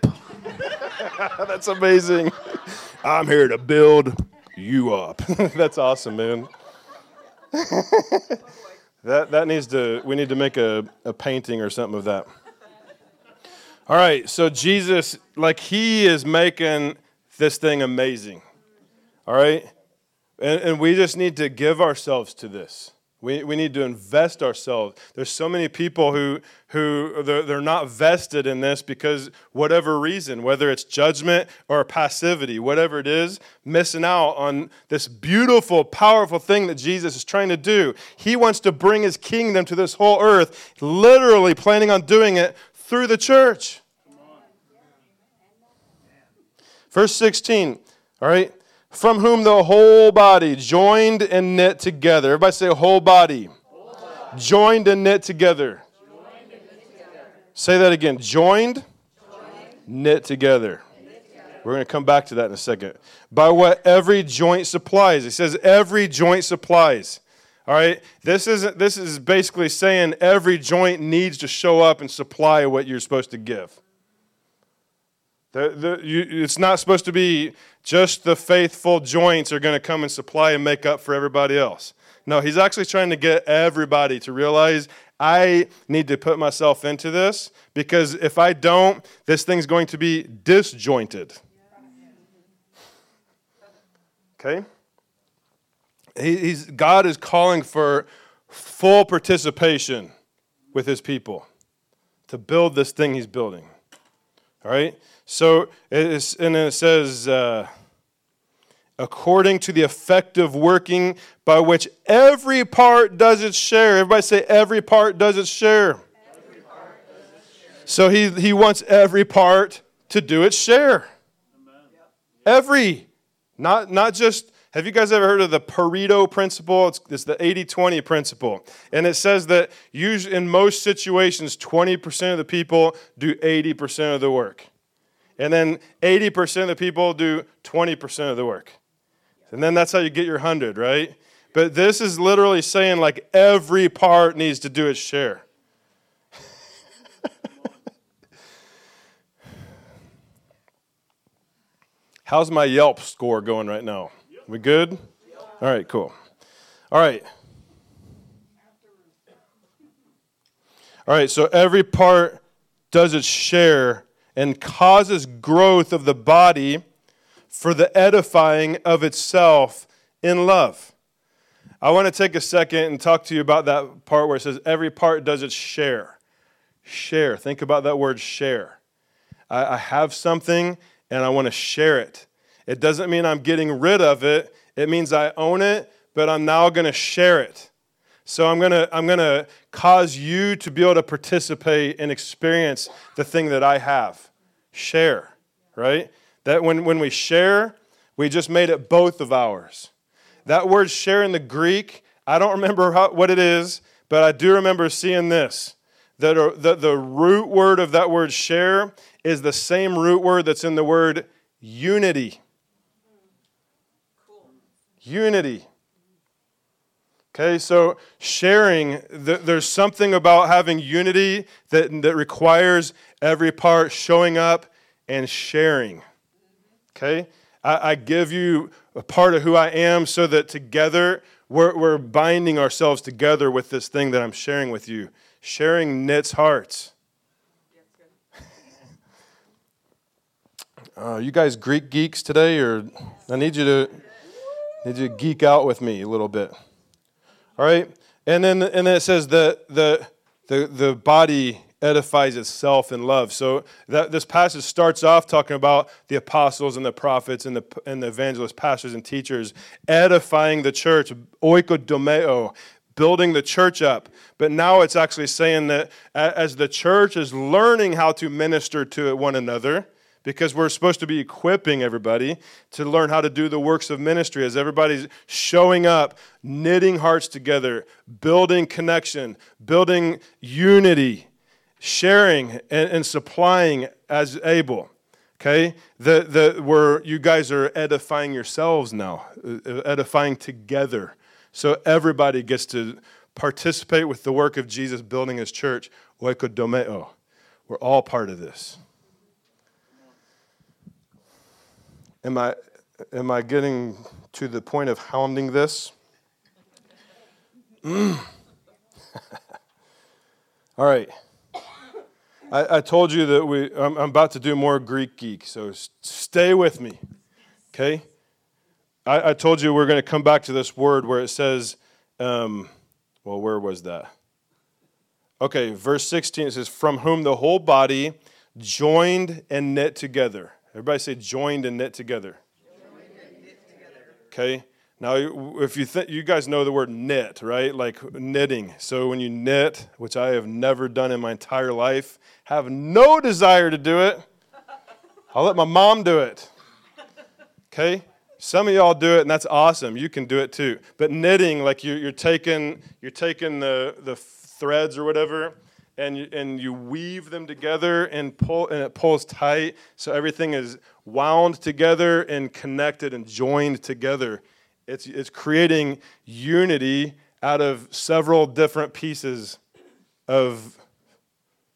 That's 1.49 1.67
amazing. 1.67 2.31
I'm 3.03 3.27
here 3.27 3.49
to 3.49 3.59
build 3.59 4.15
you 4.57 4.95
up. 4.95 5.17
That's 5.57 5.79
awesome, 5.79 6.17
man. 6.17 6.49
That, 9.05 9.31
that 9.31 9.47
needs 9.47 9.69
to, 9.69 10.03
we 10.05 10.17
need 10.17 10.29
to 10.29 10.35
make 10.35 10.57
a, 10.57 10.85
a 11.05 11.13
painting 11.13 11.63
or 11.63 11.71
something 11.71 11.97
of 11.97 12.05
that. 12.05 12.27
All 13.87 13.97
right, 13.97 14.29
so 14.29 14.51
Jesus, 14.51 15.17
like, 15.37 15.61
he 15.61 16.05
is 16.05 16.27
making 16.27 16.97
this 17.39 17.59
thing 17.59 17.81
amazing. 17.81 18.43
All 19.27 19.35
right? 19.35 19.65
And, 20.41 20.61
and 20.61 20.81
we 20.81 20.97
just 20.97 21.17
need 21.17 21.37
to 21.37 21.49
give 21.49 21.81
ourselves 21.81 22.35
to 22.35 22.49
this. 22.49 22.91
We, 23.21 23.43
we 23.43 23.57
need 23.57 23.75
to 23.75 23.83
invest 23.83 24.45
ourselves. 24.45 25.01
There's 25.15 25.31
so 25.31 25.49
many 25.49 25.67
people 25.67 26.13
who, 26.13 26.41
who 26.69 27.21
they're, 27.25 27.43
they're 27.43 27.61
not 27.61 27.89
vested 27.89 28.47
in 28.47 28.61
this 28.61 28.81
because 28.81 29.33
whatever 29.51 29.99
reason, 29.99 30.45
whether 30.45 30.71
it's 30.71 30.85
judgment 30.85 31.49
or 31.67 31.85
passivity, 31.85 32.61
whatever 32.61 33.01
it 33.01 33.09
is, 33.09 33.41
missing 33.65 34.05
out 34.05 34.35
on 34.35 34.71
this 34.89 35.09
beautiful, 35.09 35.83
powerful 35.83 36.39
thing 36.39 36.69
that 36.69 36.77
Jesus 36.77 37.17
is 37.17 37.25
trying 37.25 37.49
to 37.49 37.57
do. 37.57 37.93
He 38.17 38.37
wants 38.37 38.61
to 38.61 38.71
bring 38.71 39.03
his 39.03 39.17
kingdom 39.17 39.65
to 39.65 39.75
this 39.75 39.95
whole 39.95 40.23
earth, 40.23 40.75
literally 40.81 41.55
planning 41.55 41.91
on 41.91 42.03
doing 42.03 42.37
it 42.37 42.57
through 42.73 43.09
the 43.09 43.19
church. 43.19 43.81
Verse 46.93 47.15
16, 47.17 47.81
all 48.23 48.29
right? 48.29 48.53
From 48.91 49.19
whom 49.19 49.45
the 49.45 49.63
whole 49.65 50.13
body, 50.13 50.57
joined 50.57 51.23
and 51.23 51.57
knit 51.57 51.79
together. 51.79 52.31
Everybody 52.31 52.53
say, 52.53 52.69
whole 52.69 53.01
body. 53.01 53.49
Whole 53.65 53.93
body. 53.93 54.43
Joined 54.43 54.89
and 54.89 55.05
knit 55.05 55.23
together. 55.23 55.83
And 56.11 56.51
knit 56.51 56.69
together. 56.71 57.27
Say 57.55 57.79
that 57.79 57.93
again. 57.93 58.19
Joined, 58.19 58.77
Joined. 58.77 58.85
knit 59.87 60.25
together. 60.25 60.83
We're 61.65 61.75
going 61.75 61.85
to 61.85 61.93
come 61.93 62.05
back 62.05 62.25
to 62.27 62.35
that 62.37 62.47
in 62.47 62.53
a 62.53 62.57
second. 62.57 62.95
By 63.31 63.51
what 63.51 63.87
every 63.87 64.23
joint 64.23 64.67
supplies. 64.67 65.27
It 65.27 65.33
says 65.33 65.55
every 65.57 66.09
joint 66.09 66.45
supplies. 66.45 67.21
All 67.67 67.75
right? 67.75 68.03
This 68.23 68.47
isn't 68.47 68.79
this 68.79 68.97
is 68.97 69.19
basically 69.19 69.69
saying 69.69 70.15
every 70.21 70.57
joint 70.57 71.03
needs 71.03 71.37
to 71.39 71.47
show 71.47 71.81
up 71.81 72.01
and 72.01 72.11
supply 72.11 72.65
what 72.65 72.87
you're 72.87 73.01
supposed 73.01 73.31
to 73.33 73.39
give. 73.39 73.79
The, 75.53 75.71
the, 75.71 76.01
you, 76.07 76.27
it's 76.29 76.59
not 76.59 76.79
supposed 76.79 77.05
to 77.07 77.13
be 77.13 77.53
just 77.83 78.25
the 78.25 78.37
faithful 78.37 79.01
joints 79.01 79.53
are 79.53 79.61
going 79.61 79.75
to 79.75 79.81
come 79.81 80.03
and 80.03 80.13
supply 80.13 80.53
and 80.53 80.63
make 80.63 80.85
up 80.85 81.01
for 81.01 81.15
everybody 81.15 81.59
else. 81.59 81.95
No, 82.27 82.41
he's 82.41 82.59
actually 82.59 82.85
trying 82.85 83.09
to 83.11 83.17
get 83.17 83.45
everybody 83.45 84.21
to 84.21 84.33
realize 84.33 84.89
I 85.19 85.69
need 85.89 86.07
to 86.09 86.19
put 86.19 86.39
myself 86.39 86.85
into 86.85 87.11
this 87.11 87.51
because 87.73 88.15
if 88.15 88.37
I 88.37 88.53
don't, 88.53 89.05
this 89.25 89.45
thing's 89.45 89.65
going 89.65 89.87
to 89.87 89.99
be 89.99 90.25
disjointed. 90.45 91.33
Okay? 94.39 94.67
He's, 96.21 96.67
God 96.67 97.07
is 97.07 97.17
calling 97.17 97.63
for 97.63 98.07
full 98.49 99.05
participation 99.05 100.13
with 100.75 100.87
his 100.87 101.01
people 101.01 101.47
to 102.29 102.39
build 102.39 102.75
this 102.75 102.93
thing 102.93 103.15
he's 103.15 103.27
building. 103.27 103.65
All 104.65 104.71
right? 104.71 104.97
So, 105.31 105.69
it's, 105.91 106.37
and 106.37 106.57
it 106.57 106.73
says, 106.73 107.29
uh, 107.29 107.67
according 108.99 109.59
to 109.59 109.75
the 109.75 109.83
effective 109.83 110.57
working 110.57 111.19
by 111.45 111.61
which 111.61 111.87
every 112.07 112.65
part 112.65 113.19
does 113.19 113.43
its 113.43 113.55
share. 113.55 113.99
Everybody 113.99 114.23
say, 114.23 114.45
every 114.45 114.81
part 114.81 115.19
does 115.19 115.37
its 115.37 115.51
share. 115.51 115.93
Does 115.93 116.03
its 116.57 116.65
share. 116.65 117.71
So, 117.85 118.09
he, 118.09 118.31
he 118.31 118.55
wants 118.55 118.81
every 118.89 119.27
part 119.27 119.83
to 120.09 120.23
do 120.23 120.45
its 120.45 120.57
share. 120.57 121.11
Amen. 121.61 121.83
Every. 122.47 123.07
Not, 123.59 123.91
not 123.91 124.15
just, 124.15 124.51
have 124.71 124.87
you 124.87 124.93
guys 124.93 125.13
ever 125.13 125.27
heard 125.27 125.43
of 125.43 125.51
the 125.51 125.61
Pareto 125.61 126.31
principle? 126.31 126.89
It's, 126.89 127.01
it's 127.11 127.25
the 127.25 127.37
80 127.39 127.67
20 127.67 128.01
principle. 128.01 128.65
And 128.93 129.07
it 129.07 129.13
says 129.13 129.47
that 129.49 129.73
usually 129.93 130.35
in 130.35 130.49
most 130.49 130.83
situations, 130.83 131.55
20% 131.55 132.33
of 132.33 132.39
the 132.39 132.47
people 132.47 132.97
do 133.19 133.35
80% 133.35 134.15
of 134.15 134.23
the 134.23 134.31
work 134.31 134.65
and 135.39 135.53
then 135.53 135.79
80% 136.03 136.63
of 136.63 136.69
the 136.69 136.77
people 136.77 137.15
do 137.15 137.45
20% 137.65 138.31
of 138.31 138.37
the 138.37 138.45
work. 138.45 138.73
And 139.51 139.63
then 139.63 139.75
that's 139.75 139.93
how 139.93 140.01
you 140.01 140.11
get 140.11 140.27
your 140.27 140.39
100, 140.39 140.77
right? 140.77 141.15
But 141.55 141.75
this 141.75 142.01
is 142.01 142.21
literally 142.21 142.61
saying 142.61 142.99
like 142.99 143.29
every 143.33 143.89
part 143.89 144.37
needs 144.37 144.59
to 144.61 144.69
do 144.69 144.87
its 144.89 144.99
share. 144.99 145.45
How's 152.25 152.51
my 152.51 152.65
Yelp 152.65 153.01
score 153.01 153.41
going 153.41 153.67
right 153.69 153.85
now? 153.85 154.11
We 154.47 154.59
good? 154.59 154.99
All 155.61 155.69
right, 155.69 155.89
cool. 155.89 156.13
All 156.93 157.01
right. 157.01 157.25
All 161.07 161.15
right, 161.15 161.31
so 161.31 161.47
every 161.47 161.83
part 161.83 162.43
does 162.91 163.15
its 163.15 163.27
share 163.27 164.05
and 164.39 164.61
causes 164.61 165.27
growth 165.27 165.93
of 165.93 166.05
the 166.05 166.15
body 166.15 166.85
for 167.49 167.75
the 167.75 167.91
edifying 167.99 168.77
of 168.85 169.03
itself 169.03 169.89
in 170.23 170.47
love. 170.47 170.95
I 171.83 171.91
want 171.91 172.07
to 172.07 172.13
take 172.13 172.37
a 172.37 172.41
second 172.41 172.85
and 172.85 173.01
talk 173.01 173.25
to 173.25 173.35
you 173.35 173.41
about 173.41 173.65
that 173.65 174.05
part 174.05 174.29
where 174.29 174.37
it 174.37 174.41
says 174.41 174.61
every 174.65 174.93
part 174.93 175.25
does 175.25 175.43
its 175.43 175.55
share. 175.55 176.21
Share. 176.85 177.37
Think 177.37 177.63
about 177.63 177.83
that 177.83 177.97
word 177.99 178.21
share. 178.21 178.79
I, 179.51 179.75
I 179.75 179.77
have 179.77 180.15
something 180.15 180.79
and 181.11 181.25
I 181.25 181.31
want 181.31 181.47
to 181.47 181.51
share 181.51 181.99
it. 181.99 182.29
It 182.65 182.79
doesn't 182.79 183.11
mean 183.11 183.27
I'm 183.27 183.41
getting 183.41 183.73
rid 183.81 184.01
of 184.01 184.23
it, 184.23 184.55
it 184.77 184.89
means 184.89 185.13
I 185.13 185.33
own 185.37 185.63
it, 185.63 185.93
but 186.15 186.29
I'm 186.29 186.45
now 186.45 186.71
going 186.71 186.85
to 186.87 186.93
share 186.93 187.43
it. 187.43 187.73
So 188.25 188.47
I'm 188.47 188.61
going 188.61 188.71
to 188.71 188.89
I'm 188.93 189.07
going 189.07 189.19
to 189.19 189.49
cause 189.73 190.17
you 190.17 190.55
to 190.55 190.71
be 190.71 190.83
able 190.83 190.95
to 190.95 191.03
participate 191.03 191.99
and 191.99 192.13
experience 192.13 192.89
the 193.17 193.25
thing 193.25 193.47
that 193.47 193.65
I 193.65 193.79
have 193.79 194.28
share, 194.73 195.35
right? 195.77 196.11
That 196.45 196.63
when, 196.63 196.85
when 196.85 196.99
we 196.99 197.11
share, 197.11 197.75
we 198.17 198.29
just 198.29 198.51
made 198.51 198.71
it 198.71 198.89
both 198.89 199.21
of 199.21 199.33
ours. 199.33 199.91
That 200.47 200.69
word 200.69 200.91
share 200.91 201.23
in 201.23 201.33
the 201.33 201.39
Greek, 201.39 202.03
I 202.27 202.39
don't 202.39 202.53
remember 202.53 202.93
how, 202.93 203.13
what 203.13 203.31
it 203.31 203.39
is, 203.39 203.81
but 204.09 204.23
I 204.23 204.33
do 204.33 204.55
remember 204.55 204.89
seeing 204.89 205.29
this. 205.29 205.75
That 206.19 206.35
the, 206.57 206.75
the 206.75 206.97
root 206.97 207.49
word 207.49 207.79
of 207.79 207.93
that 207.93 208.11
word 208.11 208.33
share 208.33 208.95
is 209.23 209.43
the 209.43 209.53
same 209.53 209.97
root 209.97 210.23
word 210.23 210.47
that's 210.47 210.65
in 210.65 210.75
the 210.75 210.83
word 210.83 211.27
unity. 211.61 212.41
Cool. 214.27 214.51
Unity. 215.03 215.65
Okay, 217.41 217.59
so 217.59 217.97
sharing, 218.19 219.01
there's 219.11 219.65
something 219.65 220.13
about 220.13 220.49
having 220.49 220.81
unity 220.81 221.47
that, 221.69 222.03
that 222.03 222.17
requires 222.17 222.93
every 223.23 223.53
part 223.53 223.93
showing 223.93 224.37
up 224.37 224.67
and 225.07 225.31
sharing. 225.31 226.03
Okay? 226.97 227.29
I, 227.63 227.91
I 227.91 227.95
give 227.95 228.33
you 228.33 228.71
a 228.97 229.05
part 229.05 229.35
of 229.35 229.43
who 229.43 229.55
I 229.55 229.69
am 229.69 230.05
so 230.05 230.27
that 230.27 230.49
together 230.49 231.23
we're, 231.49 231.79
we're 231.79 231.97
binding 231.97 232.59
ourselves 232.59 233.01
together 233.01 233.53
with 233.53 233.71
this 233.71 233.87
thing 233.87 234.11
that 234.11 234.21
I'm 234.21 234.33
sharing 234.33 234.73
with 234.73 234.89
you. 234.89 235.11
Sharing 235.41 236.05
knits 236.05 236.33
hearts. 236.33 236.93
Uh, 240.97 241.19
you 241.19 241.31
guys 241.31 241.55
Greek 241.55 241.91
geeks 241.91 242.25
today, 242.25 242.59
or 242.59 242.85
I 243.31 243.37
need 243.37 243.55
you 243.55 243.65
to 243.65 243.89
need 244.85 244.97
you 244.97 245.07
to 245.07 245.15
geek 245.15 245.45
out 245.45 245.65
with 245.65 245.81
me 245.81 246.03
a 246.03 246.09
little 246.09 246.27
bit. 246.27 246.53
All 247.59 247.65
right? 247.65 247.91
And 248.27 248.45
then 248.45 248.63
and 248.63 248.87
then 248.87 248.97
it 248.97 249.01
says 249.01 249.29
the 249.29 249.59
the 249.69 250.07
the 250.47 250.67
the 250.67 250.95
body 250.95 251.61
edifies 251.81 252.37
itself 252.37 252.93
in 252.93 253.05
love. 253.05 253.33
So 253.33 253.65
that 253.89 254.11
this 254.11 254.25
passage 254.25 254.65
starts 254.65 255.03
off 255.03 255.27
talking 255.27 255.57
about 255.57 255.89
the 256.09 256.17
apostles 256.17 256.77
and 256.77 256.85
the 256.85 256.93
prophets 256.93 257.47
and 257.47 257.57
the 257.57 257.65
and 257.87 258.03
the 258.03 258.09
evangelists, 258.09 258.53
pastors 258.53 258.95
and 258.95 259.05
teachers 259.05 259.55
edifying 259.87 260.63
the 260.63 260.73
church, 260.73 261.13
oikodomeo, 261.43 262.55
building 262.95 263.33
the 263.33 263.43
church 263.43 263.81
up. 263.81 264.09
But 264.39 264.51
now 264.51 264.81
it's 264.81 264.97
actually 264.97 265.29
saying 265.29 265.69
that 265.69 265.91
as 266.15 266.57
the 266.57 266.69
church 266.69 267.17
is 267.17 267.33
learning 267.33 267.95
how 267.95 268.13
to 268.13 268.29
minister 268.29 268.85
to 268.85 269.17
one 269.17 269.37
another, 269.37 269.87
because 270.29 270.55
we're 270.55 270.69
supposed 270.69 271.01
to 271.01 271.07
be 271.07 271.19
equipping 271.19 271.83
everybody 271.83 272.37
to 272.71 272.85
learn 272.85 273.09
how 273.09 273.19
to 273.19 273.31
do 273.31 273.49
the 273.49 273.59
works 273.59 273.89
of 273.89 273.99
ministry 273.99 274.45
as 274.45 274.59
everybody's 274.59 275.09
showing 275.27 275.87
up, 275.87 276.19
knitting 276.43 276.99
hearts 276.99 277.29
together, 277.29 277.87
building 278.21 278.67
connection, 278.67 279.39
building 279.65 280.21
unity, 280.39 281.29
sharing 281.79 282.61
and, 282.71 282.91
and 282.91 283.07
supplying 283.07 283.89
as 284.11 284.39
able. 284.45 284.91
Okay, 285.41 285.75
the 285.99 286.21
the 286.29 286.63
where 286.63 287.03
you 287.05 287.19
guys 287.19 287.51
are 287.51 287.73
edifying 287.75 288.35
yourselves 288.35 288.93
now, 288.93 289.25
uh, 289.43 289.81
edifying 289.87 290.37
together, 290.37 291.15
so 291.53 291.81
everybody 291.87 292.43
gets 292.43 292.67
to 292.67 292.99
participate 293.35 294.07
with 294.07 294.25
the 294.25 294.33
work 294.35 294.59
of 294.59 294.67
Jesus 294.67 295.01
building 295.01 295.39
His 295.39 295.51
church. 295.51 295.91
Oikodomeo, 296.21 297.09
we're 297.67 297.77
all 297.77 298.03
part 298.03 298.29
of 298.29 298.39
this. 298.39 298.77
Am 302.29 302.37
I, 302.37 302.55
am 303.11 303.31
I 303.31 303.41
getting 303.41 303.97
to 304.33 304.49
the 304.49 304.61
point 304.61 304.91
of 304.91 304.99
hounding 304.99 305.51
this? 305.51 305.93
Mm. 307.83 308.19
All 310.77 310.85
right. 310.85 311.09
I, 312.53 312.77
I, 312.77 312.81
told 312.83 313.15
you 313.15 313.25
that 313.25 313.47
we, 313.47 313.75
I'm, 313.75 313.97
I'm, 313.97 314.11
about 314.11 314.33
to 314.33 314.41
do 314.41 314.55
more 314.55 314.79
Greek 314.79 315.17
geek, 315.17 315.47
so 315.47 315.73
stay 316.03 316.53
with 316.53 316.83
me. 316.83 317.01
Okay? 317.73 318.03
I, 319.07 319.31
I 319.31 319.33
told 319.33 319.63
you 319.63 319.73
we're 319.73 319.87
going 319.87 319.97
to 319.97 320.03
come 320.03 320.23
back 320.23 320.43
to 320.43 320.53
this 320.53 320.77
word 320.77 321.07
where 321.07 321.21
it 321.21 321.29
says, 321.29 321.79
um, 322.21 322.69
well, 323.25 323.41
where 323.41 323.59
was 323.59 323.85
that? 323.85 324.13
Okay, 325.41 325.73
verse 325.73 326.07
16 326.07 326.49
it 326.49 326.51
says, 326.51 326.69
From 326.69 326.99
whom 326.99 327.23
the 327.23 327.37
whole 327.37 327.59
body 327.59 328.13
joined 328.59 329.45
and 329.49 329.75
knit 329.75 329.97
together 329.97 330.53
Everybody 330.73 330.99
say 330.99 331.15
joined 331.15 331.65
and 331.67 331.77
knit 331.77 331.95
together. 331.95 332.39
Okay. 334.27 334.65
Now, 335.01 335.15
if 335.15 335.77
you 335.77 335.85
think 335.85 336.11
you 336.11 336.23
guys 336.23 336.49
know 336.49 336.65
the 336.65 336.73
word 336.73 336.91
knit, 336.91 337.41
right? 337.41 337.75
Like 337.75 338.15
knitting. 338.15 338.75
So 338.79 339.09
when 339.09 339.21
you 339.21 339.31
knit, 339.31 339.89
which 339.97 340.17
I 340.17 340.31
have 340.31 340.47
never 340.47 340.89
done 340.89 341.13
in 341.13 341.21
my 341.21 341.31
entire 341.31 341.73
life, 341.73 342.19
have 342.45 342.69
no 342.69 343.21
desire 343.21 343.71
to 343.71 343.79
do 343.79 344.01
it. 344.01 344.21
I'll 345.35 345.45
let 345.45 345.57
my 345.57 345.65
mom 345.65 346.03
do 346.03 346.19
it. 346.19 346.51
Okay. 347.73 348.03
Some 348.39 348.69
of 348.69 348.75
y'all 348.75 348.95
do 348.95 349.19
it, 349.19 349.23
and 349.23 349.31
that's 349.31 349.47
awesome. 349.47 349.97
You 349.97 350.09
can 350.09 350.25
do 350.25 350.39
it 350.39 350.53
too. 350.53 350.79
But 350.97 351.11
knitting, 351.11 351.63
like 351.63 351.83
you're, 351.85 351.99
you're 351.99 352.13
taking 352.13 352.83
you're 353.01 353.11
taking 353.11 353.61
the 353.61 353.97
the 353.99 354.17
threads 354.17 354.97
or 354.99 355.05
whatever, 355.05 355.55
and 355.99 356.17
and 356.33 356.59
you 356.61 356.73
weave 356.73 357.29
them 357.29 357.47
together 357.47 358.07
and 358.07 358.37
pull 358.37 358.69
and 358.69 358.83
it 358.83 358.95
pulls 358.95 359.25
tight. 359.25 359.77
So 359.97 360.13
everything 360.13 360.55
is 360.55 360.79
wound 361.05 361.61
together 361.61 362.23
and 362.23 362.53
connected 362.53 363.13
and 363.13 363.27
joined 363.27 363.83
together. 363.83 364.43
It's, 364.87 365.07
it's 365.07 365.29
creating 365.29 365.99
unity 366.25 367.15
out 367.43 367.61
of 367.61 367.89
several 367.91 368.47
different 368.47 368.95
pieces 368.95 369.59
of 370.27 370.79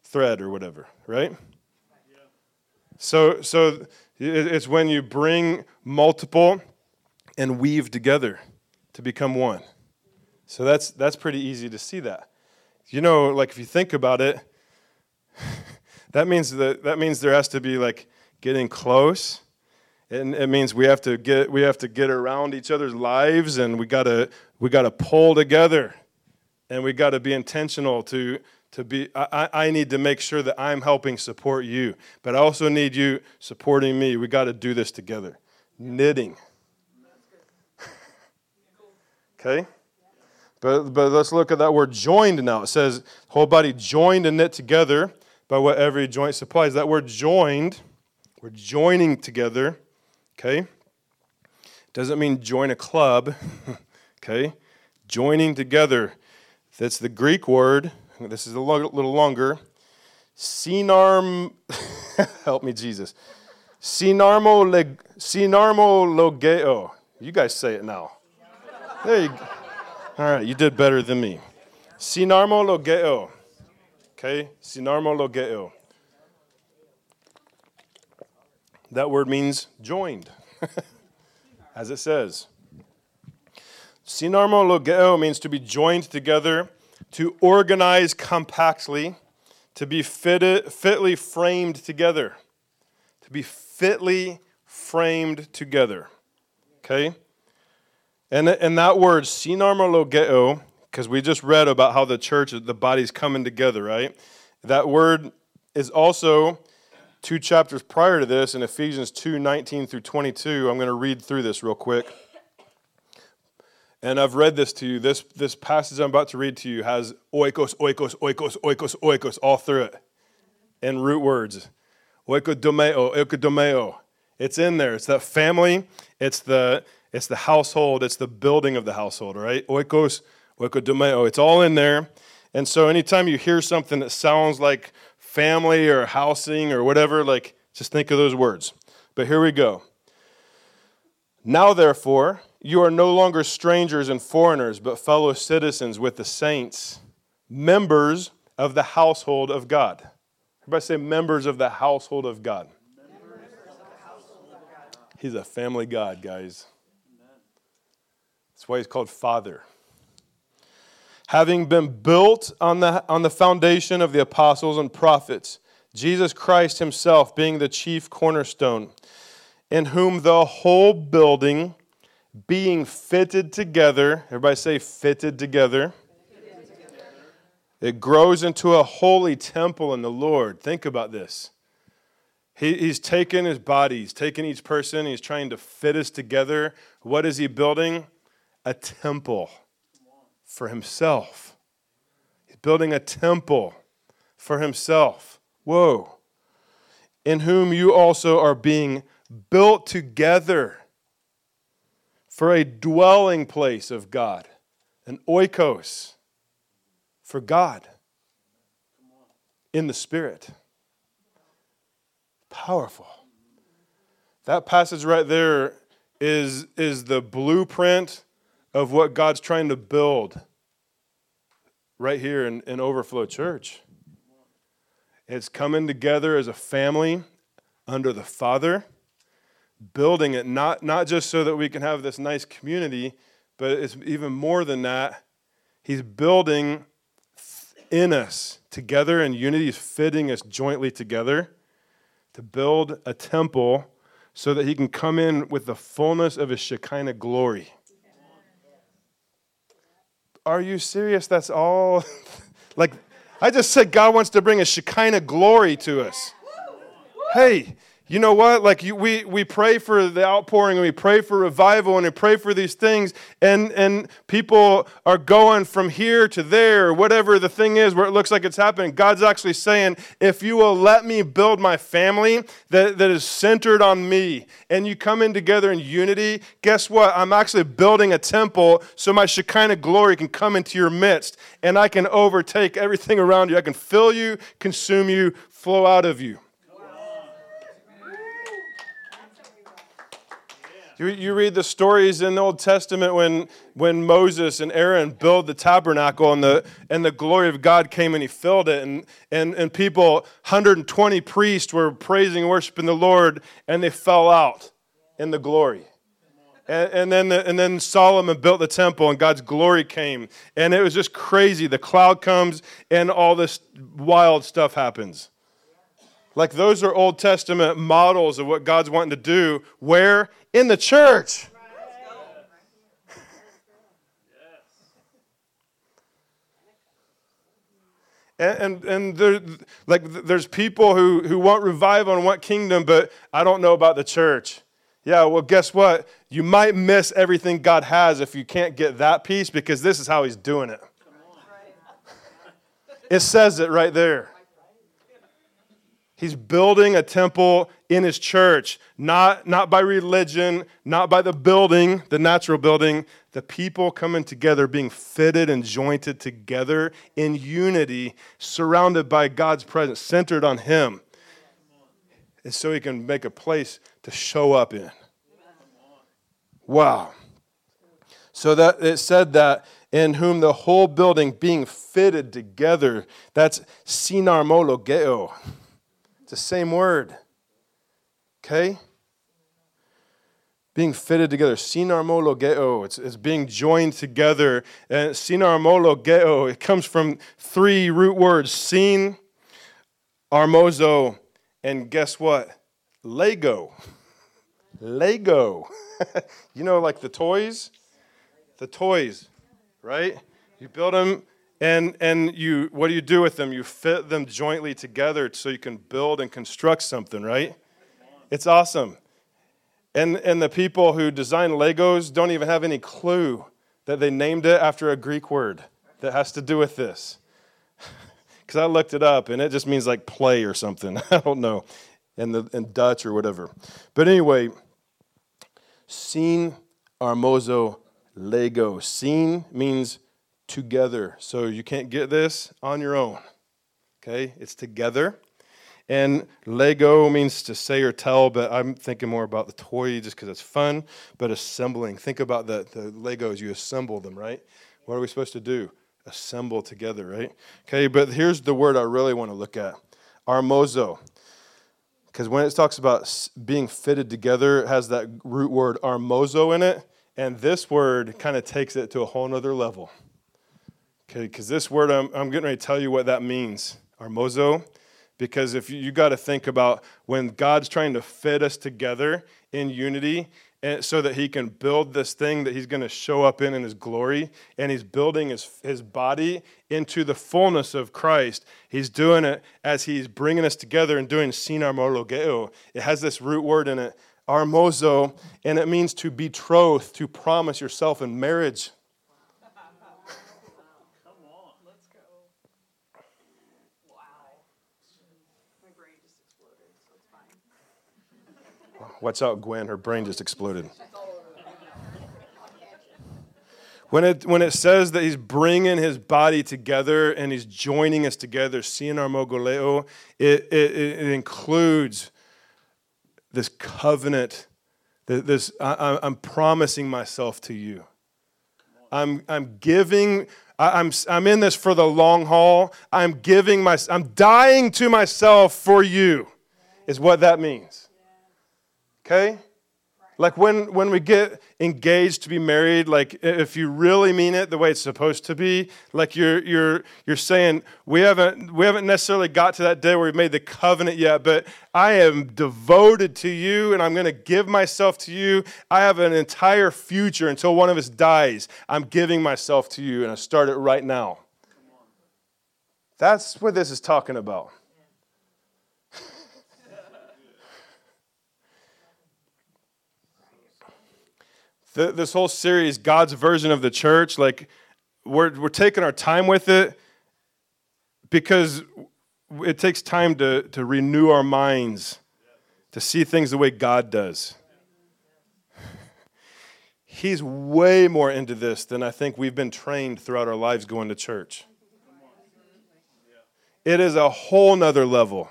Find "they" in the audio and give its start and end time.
303.82-303.90, 414.00-414.10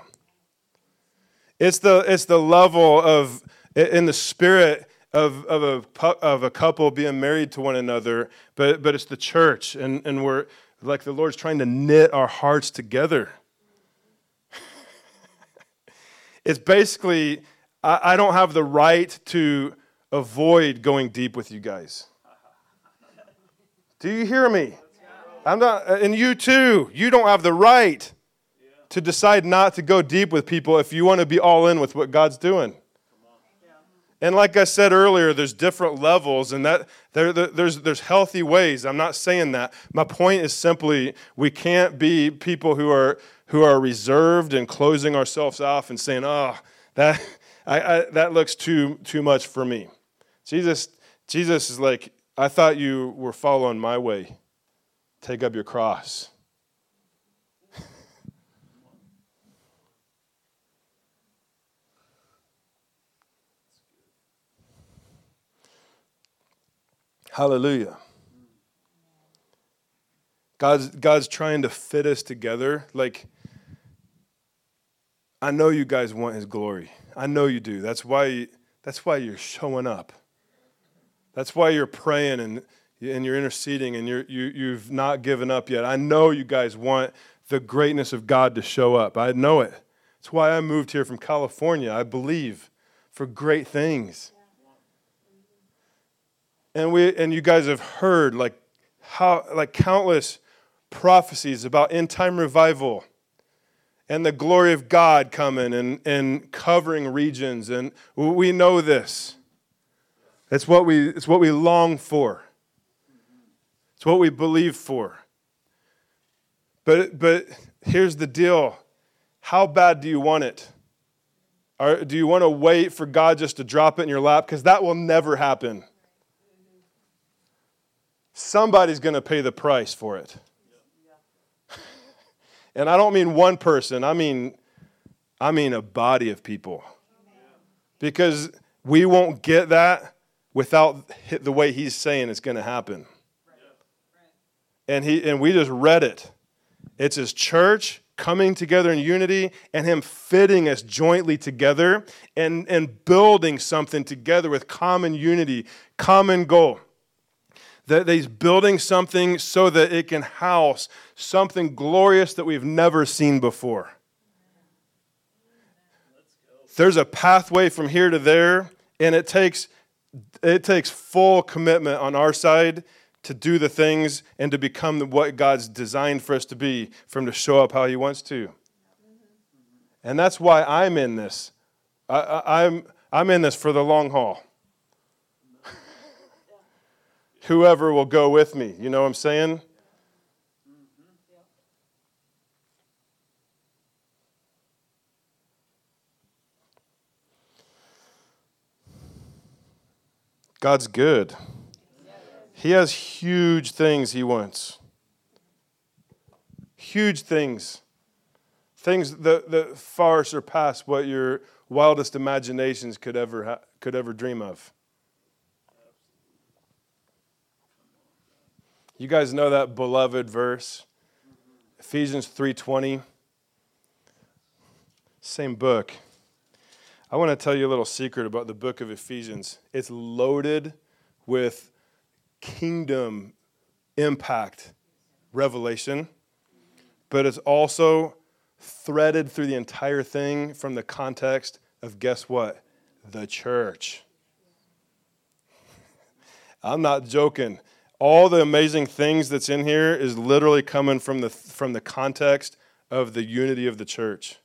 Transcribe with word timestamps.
It's 1.58 1.78
the, 1.78 2.04
it's 2.08 2.24
the 2.24 2.40
level 2.40 3.00
of, 3.00 3.42
in 3.76 4.06
the 4.06 4.12
spirit, 4.12 4.90
of, 5.12 5.44
of, 5.46 5.62
a, 5.62 6.06
of 6.22 6.42
a 6.42 6.50
couple 6.50 6.90
being 6.90 7.20
married 7.20 7.52
to 7.52 7.60
one 7.60 7.76
another, 7.76 8.30
but, 8.54 8.82
but 8.82 8.94
it's 8.94 9.04
the 9.04 9.16
church, 9.16 9.74
and, 9.74 10.06
and 10.06 10.24
we're 10.24 10.46
like 10.80 11.04
the 11.04 11.12
Lord's 11.12 11.36
trying 11.36 11.58
to 11.58 11.66
knit 11.66 12.12
our 12.12 12.26
hearts 12.26 12.70
together. 12.70 13.30
it's 16.44 16.58
basically, 16.58 17.42
I, 17.82 18.00
I 18.02 18.16
don't 18.16 18.32
have 18.32 18.52
the 18.52 18.64
right 18.64 19.16
to 19.26 19.74
avoid 20.10 20.82
going 20.82 21.10
deep 21.10 21.36
with 21.36 21.50
you 21.50 21.60
guys. 21.60 22.06
Do 24.00 24.10
you 24.10 24.26
hear 24.26 24.48
me? 24.48 24.76
I'm 25.44 25.58
not, 25.58 25.88
and 25.88 26.14
you 26.14 26.34
too. 26.34 26.90
You 26.92 27.10
don't 27.10 27.26
have 27.26 27.42
the 27.42 27.52
right 27.52 28.12
to 28.90 29.00
decide 29.00 29.44
not 29.44 29.74
to 29.74 29.82
go 29.82 30.02
deep 30.02 30.32
with 30.32 30.46
people 30.46 30.78
if 30.78 30.92
you 30.92 31.04
want 31.04 31.20
to 31.20 31.26
be 31.26 31.38
all 31.38 31.66
in 31.66 31.80
with 31.80 31.94
what 31.94 32.10
God's 32.10 32.38
doing. 32.38 32.74
And 34.22 34.36
like 34.36 34.56
I 34.56 34.62
said 34.62 34.92
earlier, 34.92 35.34
there's 35.34 35.52
different 35.52 36.00
levels, 36.00 36.52
and 36.52 36.64
that 36.64 36.88
there, 37.12 37.32
there's, 37.32 37.80
there's 37.80 38.00
healthy 38.00 38.44
ways. 38.44 38.86
I'm 38.86 38.96
not 38.96 39.16
saying 39.16 39.50
that. 39.52 39.74
My 39.92 40.04
point 40.04 40.42
is 40.42 40.54
simply 40.54 41.14
we 41.34 41.50
can't 41.50 41.98
be 41.98 42.30
people 42.30 42.76
who 42.76 42.88
are, 42.88 43.18
who 43.46 43.62
are 43.62 43.80
reserved 43.80 44.54
and 44.54 44.68
closing 44.68 45.16
ourselves 45.16 45.60
off 45.60 45.90
and 45.90 45.98
saying, 45.98 46.22
oh, 46.24 46.56
that, 46.94 47.20
I, 47.66 47.80
I, 47.80 48.10
that 48.12 48.32
looks 48.32 48.54
too, 48.54 49.00
too 49.02 49.22
much 49.22 49.48
for 49.48 49.64
me. 49.64 49.88
Jesus, 50.44 50.88
Jesus 51.26 51.68
is 51.68 51.80
like, 51.80 52.12
I 52.38 52.46
thought 52.46 52.76
you 52.76 53.14
were 53.16 53.32
following 53.32 53.78
my 53.80 53.98
way. 53.98 54.36
Take 55.20 55.42
up 55.42 55.52
your 55.52 55.64
cross. 55.64 56.30
Hallelujah. 67.32 67.96
God's, 70.58 70.88
God's 70.88 71.28
trying 71.28 71.62
to 71.62 71.70
fit 71.70 72.04
us 72.04 72.22
together. 72.22 72.84
Like, 72.92 73.24
I 75.40 75.50
know 75.50 75.70
you 75.70 75.86
guys 75.86 76.12
want 76.12 76.34
his 76.34 76.44
glory. 76.44 76.92
I 77.16 77.26
know 77.26 77.46
you 77.46 77.58
do. 77.58 77.80
That's 77.80 78.04
why, 78.04 78.48
that's 78.82 79.06
why 79.06 79.16
you're 79.16 79.38
showing 79.38 79.86
up. 79.86 80.12
That's 81.32 81.56
why 81.56 81.70
you're 81.70 81.86
praying 81.86 82.38
and, 82.38 82.62
and 83.00 83.24
you're 83.24 83.38
interceding 83.38 83.96
and 83.96 84.06
you're, 84.06 84.24
you, 84.28 84.52
you've 84.54 84.92
not 84.92 85.22
given 85.22 85.50
up 85.50 85.70
yet. 85.70 85.86
I 85.86 85.96
know 85.96 86.32
you 86.32 86.44
guys 86.44 86.76
want 86.76 87.14
the 87.48 87.60
greatness 87.60 88.12
of 88.12 88.26
God 88.26 88.54
to 88.56 88.62
show 88.62 88.94
up. 88.94 89.16
I 89.16 89.32
know 89.32 89.62
it. 89.62 89.72
That's 90.18 90.34
why 90.34 90.50
I 90.50 90.60
moved 90.60 90.90
here 90.90 91.06
from 91.06 91.16
California. 91.16 91.90
I 91.90 92.02
believe 92.02 92.70
for 93.10 93.24
great 93.24 93.66
things. 93.66 94.31
And 96.74 96.92
we 96.92 97.14
and 97.16 97.34
you 97.34 97.42
guys 97.42 97.66
have 97.66 97.80
heard 97.80 98.34
like 98.34 98.54
how 99.00 99.44
like 99.54 99.72
countless 99.72 100.38
prophecies 100.90 101.64
about 101.64 101.92
end 101.92 102.10
time 102.10 102.38
revival 102.38 103.04
and 104.08 104.24
the 104.24 104.32
glory 104.32 104.72
of 104.72 104.88
God 104.88 105.30
coming 105.30 105.72
and, 105.72 106.00
and 106.06 106.50
covering 106.52 107.08
regions. 107.08 107.70
And 107.70 107.92
we 108.14 108.52
know 108.52 108.80
this. 108.80 109.36
It's 110.50 110.66
what 110.66 110.86
we 110.86 111.08
it's 111.08 111.28
what 111.28 111.40
we 111.40 111.50
long 111.50 111.98
for. 111.98 112.42
It's 113.96 114.06
what 114.06 114.18
we 114.18 114.30
believe 114.30 114.76
for. 114.76 115.18
But 116.84 117.18
but 117.18 117.46
here's 117.82 118.16
the 118.16 118.26
deal. 118.26 118.78
How 119.40 119.66
bad 119.66 120.00
do 120.00 120.08
you 120.08 120.20
want 120.20 120.44
it? 120.44 120.70
Or 121.78 122.04
do 122.04 122.16
you 122.16 122.26
want 122.26 122.42
to 122.42 122.48
wait 122.48 122.92
for 122.92 123.06
God 123.06 123.38
just 123.38 123.56
to 123.56 123.64
drop 123.64 123.98
it 123.98 124.04
in 124.04 124.08
your 124.08 124.20
lap? 124.20 124.46
Because 124.46 124.62
that 124.62 124.82
will 124.84 124.94
never 124.94 125.36
happen 125.36 125.84
somebody's 128.32 129.00
going 129.00 129.14
to 129.14 129.22
pay 129.22 129.40
the 129.40 129.52
price 129.52 129.94
for 129.94 130.16
it. 130.16 130.36
and 132.74 132.88
I 132.88 132.96
don't 132.96 133.12
mean 133.12 133.34
one 133.34 133.56
person, 133.56 134.04
I 134.04 134.12
mean 134.12 134.54
I 135.40 135.50
mean 135.50 135.72
a 135.72 135.82
body 135.82 136.30
of 136.30 136.42
people. 136.42 136.84
Because 137.98 138.50
we 138.84 139.04
won't 139.06 139.42
get 139.42 139.68
that 139.70 140.14
without 140.54 141.10
the 141.30 141.52
way 141.52 141.72
he's 141.72 141.94
saying 141.94 142.28
it's 142.28 142.40
going 142.40 142.56
to 142.56 142.62
happen. 142.62 143.06
And 144.88 145.04
he 145.04 145.28
and 145.28 145.40
we 145.40 145.52
just 145.52 145.70
read 145.70 146.04
it. 146.04 146.30
It's 146.98 147.16
his 147.16 147.32
church 147.32 148.02
coming 148.16 148.54
together 148.54 148.92
in 148.92 148.98
unity 148.98 149.50
and 149.72 149.86
him 149.86 150.00
fitting 150.00 150.68
us 150.68 150.82
jointly 150.82 151.36
together 151.36 152.04
and, 152.36 152.68
and 152.68 153.04
building 153.04 153.58
something 153.58 154.04
together 154.04 154.50
with 154.50 154.68
common 154.68 155.14
unity, 155.14 155.66
common 155.96 156.44
goal 156.44 156.78
that 157.86 158.08
he's 158.08 158.26
building 158.26 158.78
something 158.78 159.38
so 159.38 159.68
that 159.70 159.92
it 159.92 160.08
can 160.08 160.22
house 160.22 160.88
something 161.14 161.74
glorious 161.74 162.34
that 162.34 162.44
we've 162.44 162.64
never 162.64 163.04
seen 163.04 163.40
before. 163.40 163.92
There's 166.76 166.96
a 166.96 167.04
pathway 167.04 167.68
from 167.68 167.88
here 167.88 168.08
to 168.08 168.18
there, 168.18 168.70
and 168.98 169.14
it 169.14 169.26
takes, 169.26 169.68
it 170.42 170.64
takes 170.64 170.88
full 170.88 171.42
commitment 171.42 172.00
on 172.00 172.14
our 172.14 172.32
side 172.32 172.84
to 173.24 173.34
do 173.34 173.58
the 173.58 173.68
things 173.68 174.22
and 174.38 174.50
to 174.50 174.58
become 174.58 174.98
what 175.10 175.36
God's 175.36 175.68
designed 175.68 176.22
for 176.22 176.34
us 176.34 176.44
to 176.46 176.56
be, 176.56 176.90
for 177.06 177.18
Him 177.18 177.26
to 177.26 177.32
show 177.32 177.62
up 177.62 177.72
how 177.72 177.86
He 177.86 177.96
wants 177.96 178.22
to. 178.22 178.50
And 180.02 180.18
that's 180.18 180.40
why 180.40 180.64
I'm 180.64 180.96
in 180.96 181.16
this. 181.16 181.52
I, 182.08 182.64
am 182.64 182.74
I'm, 182.74 182.84
I'm 183.12 183.30
in 183.30 183.42
this 183.42 183.54
for 183.54 183.72
the 183.72 183.84
long 183.84 184.10
haul. 184.10 184.42
Whoever 187.42 187.92
will 187.92 188.04
go 188.04 188.28
with 188.28 188.54
me. 188.54 188.74
You 188.78 188.90
know 188.90 189.02
what 189.02 189.08
I'm 189.08 189.14
saying? 189.14 189.60
God's 200.60 200.86
good. 200.86 201.34
He 202.52 202.70
has 202.70 202.92
huge 202.92 203.72
things 203.72 204.12
He 204.12 204.22
wants. 204.22 204.78
Huge 206.76 207.22
things. 207.22 207.80
Things 208.76 209.16
that, 209.16 209.50
that 209.50 209.76
far 209.76 210.22
surpass 210.22 210.86
what 210.86 211.06
your 211.06 211.42
wildest 211.68 212.14
imaginations 212.14 212.98
could 212.98 213.16
ever, 213.16 213.44
ha- 213.44 213.60
could 213.80 213.96
ever 213.96 214.12
dream 214.12 214.40
of. 214.40 214.72
You 219.02 219.08
guys 219.08 219.34
know 219.34 219.50
that 219.50 219.74
beloved 219.74 220.30
verse, 220.30 220.86
Ephesians 221.80 222.28
3:20. 222.28 223.02
Same 225.20 225.56
book. 225.56 225.90
I 227.10 227.16
want 227.16 227.36
to 227.36 227.44
tell 227.44 227.52
you 227.52 227.66
a 227.66 227.70
little 227.70 227.84
secret 227.84 228.26
about 228.26 228.46
the 228.46 228.54
book 228.54 228.80
of 228.80 228.92
Ephesians. 228.92 229.58
It's 229.72 229.90
loaded 229.90 230.74
with 231.26 231.72
kingdom 232.40 233.32
impact 233.96 234.72
revelation, 235.32 236.08
but 237.10 237.26
it's 237.26 237.38
also 237.38 238.14
threaded 238.60 239.28
through 239.32 239.48
the 239.48 239.56
entire 239.56 240.04
thing 240.04 240.54
from 240.54 240.76
the 240.76 240.84
context 240.84 241.58
of 241.82 241.98
guess 241.98 242.28
what? 242.28 242.62
The 243.10 243.26
church. 243.26 244.04
I'm 246.62 246.82
not 246.82 247.04
joking. 247.04 247.58
All 248.04 248.28
the 248.28 248.42
amazing 248.42 248.86
things 248.86 249.28
that's 249.28 249.48
in 249.48 249.64
here 249.64 249.94
is 249.94 250.18
literally 250.18 250.60
coming 250.60 250.98
from 250.98 251.20
the, 251.20 251.30
from 251.30 251.72
the 251.72 251.80
context 251.80 252.56
of 252.90 253.14
the 253.14 253.22
unity 253.22 253.68
of 253.68 253.78
the 253.78 253.84
church. 253.84 254.40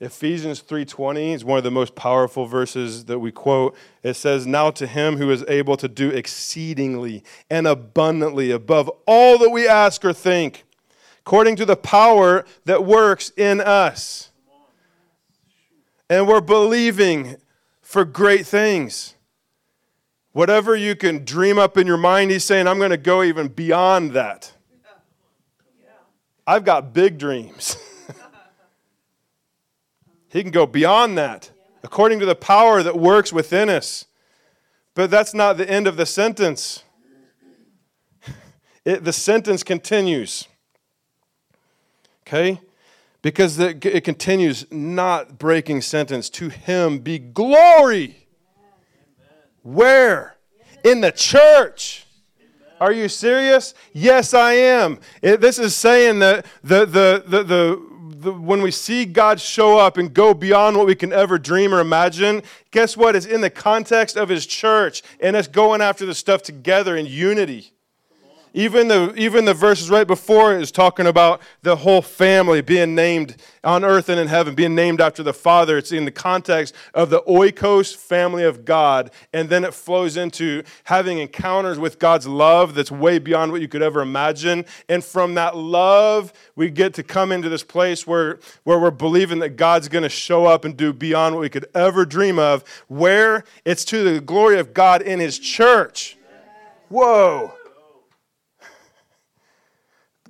Ephesians 0.00 0.62
3:20 0.62 1.34
is 1.34 1.44
one 1.44 1.58
of 1.58 1.64
the 1.64 1.70
most 1.70 1.94
powerful 1.94 2.46
verses 2.46 3.04
that 3.04 3.18
we 3.18 3.30
quote. 3.30 3.76
It 4.02 4.14
says, 4.14 4.46
"Now 4.46 4.70
to 4.70 4.86
him 4.86 5.18
who 5.18 5.30
is 5.30 5.44
able 5.48 5.76
to 5.76 5.86
do 5.86 6.08
exceedingly 6.08 7.22
and 7.50 7.66
abundantly 7.66 8.50
above 8.50 8.90
all 9.06 9.36
that 9.36 9.50
we 9.50 9.68
ask 9.68 10.02
or 10.02 10.14
think, 10.14 10.64
according 11.18 11.56
to 11.56 11.66
the 11.66 11.76
power 11.76 12.46
that 12.64 12.86
works 12.86 13.32
in 13.36 13.60
us." 13.60 14.30
And 16.08 16.26
we're 16.26 16.40
believing 16.40 17.36
for 17.82 18.06
great 18.06 18.46
things. 18.46 19.14
Whatever 20.32 20.76
you 20.76 20.94
can 20.94 21.24
dream 21.24 21.58
up 21.58 21.76
in 21.76 21.86
your 21.86 21.96
mind, 21.96 22.30
he's 22.30 22.44
saying, 22.44 22.68
I'm 22.68 22.78
going 22.78 22.90
to 22.90 22.96
go 22.96 23.22
even 23.22 23.48
beyond 23.48 24.12
that. 24.12 24.52
I've 26.46 26.64
got 26.64 26.92
big 26.92 27.18
dreams. 27.18 27.76
He 30.30 30.42
can 30.42 30.52
go 30.52 30.64
beyond 30.64 31.18
that 31.18 31.50
according 31.82 32.20
to 32.20 32.26
the 32.26 32.36
power 32.36 32.82
that 32.82 32.96
works 32.96 33.32
within 33.32 33.68
us. 33.68 34.06
But 34.94 35.10
that's 35.10 35.34
not 35.34 35.56
the 35.56 35.68
end 35.68 35.86
of 35.86 35.96
the 35.96 36.06
sentence. 36.06 36.84
It, 38.82 39.04
the 39.04 39.12
sentence 39.12 39.62
continues. 39.62 40.48
Okay? 42.26 42.60
Because 43.20 43.58
it, 43.58 43.84
it 43.84 44.04
continues, 44.04 44.64
not 44.70 45.36
breaking 45.38 45.82
sentence. 45.82 46.30
To 46.30 46.48
him 46.48 47.00
be 47.00 47.18
glory. 47.18 48.19
Where? 49.62 50.36
In 50.84 51.00
the 51.00 51.12
church. 51.12 52.06
Are 52.80 52.92
you 52.92 53.08
serious? 53.08 53.74
Yes, 53.92 54.32
I 54.32 54.52
am. 54.54 55.00
It, 55.20 55.40
this 55.40 55.58
is 55.58 55.76
saying 55.76 56.20
that 56.20 56.46
the, 56.62 56.86
the, 56.86 57.24
the, 57.26 57.42
the 57.42 57.90
the, 58.20 58.32
when 58.32 58.62
we 58.62 58.70
see 58.70 59.04
God 59.04 59.40
show 59.40 59.78
up 59.78 59.96
and 59.96 60.12
go 60.12 60.34
beyond 60.34 60.76
what 60.76 60.86
we 60.86 60.94
can 60.94 61.12
ever 61.12 61.38
dream 61.38 61.74
or 61.74 61.80
imagine, 61.80 62.42
guess 62.70 62.96
what? 62.96 63.16
It's 63.16 63.26
in 63.26 63.40
the 63.40 63.50
context 63.50 64.16
of 64.16 64.28
His 64.28 64.46
church 64.46 65.02
and 65.20 65.36
us 65.36 65.46
going 65.46 65.80
after 65.80 66.06
the 66.06 66.14
stuff 66.14 66.42
together 66.42 66.96
in 66.96 67.06
unity. 67.06 67.72
Even 68.52 68.88
the, 68.88 69.14
even 69.16 69.44
the 69.44 69.54
verses 69.54 69.90
right 69.90 70.06
before 70.06 70.56
is 70.56 70.72
talking 70.72 71.06
about 71.06 71.40
the 71.62 71.76
whole 71.76 72.02
family 72.02 72.60
being 72.60 72.96
named 72.96 73.36
on 73.62 73.84
earth 73.84 74.08
and 74.08 74.18
in 74.18 74.26
heaven, 74.26 74.56
being 74.56 74.74
named 74.74 75.00
after 75.00 75.22
the 75.22 75.32
Father. 75.32 75.78
It's 75.78 75.92
in 75.92 76.04
the 76.04 76.10
context 76.10 76.74
of 76.92 77.10
the 77.10 77.22
oikos 77.22 77.94
family 77.94 78.42
of 78.42 78.64
God. 78.64 79.12
And 79.32 79.48
then 79.48 79.62
it 79.62 79.72
flows 79.72 80.16
into 80.16 80.64
having 80.84 81.18
encounters 81.18 81.78
with 81.78 82.00
God's 82.00 82.26
love 82.26 82.74
that's 82.74 82.90
way 82.90 83.20
beyond 83.20 83.52
what 83.52 83.60
you 83.60 83.68
could 83.68 83.82
ever 83.82 84.00
imagine. 84.00 84.64
And 84.88 85.04
from 85.04 85.34
that 85.34 85.56
love, 85.56 86.32
we 86.56 86.70
get 86.70 86.94
to 86.94 87.04
come 87.04 87.30
into 87.30 87.48
this 87.48 87.62
place 87.62 88.04
where, 88.04 88.40
where 88.64 88.80
we're 88.80 88.90
believing 88.90 89.38
that 89.40 89.50
God's 89.50 89.88
going 89.88 90.02
to 90.02 90.08
show 90.08 90.46
up 90.46 90.64
and 90.64 90.76
do 90.76 90.92
beyond 90.92 91.36
what 91.36 91.42
we 91.42 91.50
could 91.50 91.66
ever 91.72 92.04
dream 92.04 92.40
of, 92.40 92.64
where 92.88 93.44
it's 93.64 93.84
to 93.86 94.02
the 94.02 94.20
glory 94.20 94.58
of 94.58 94.74
God 94.74 95.02
in 95.02 95.20
His 95.20 95.38
church. 95.38 96.16
Whoa. 96.88 97.54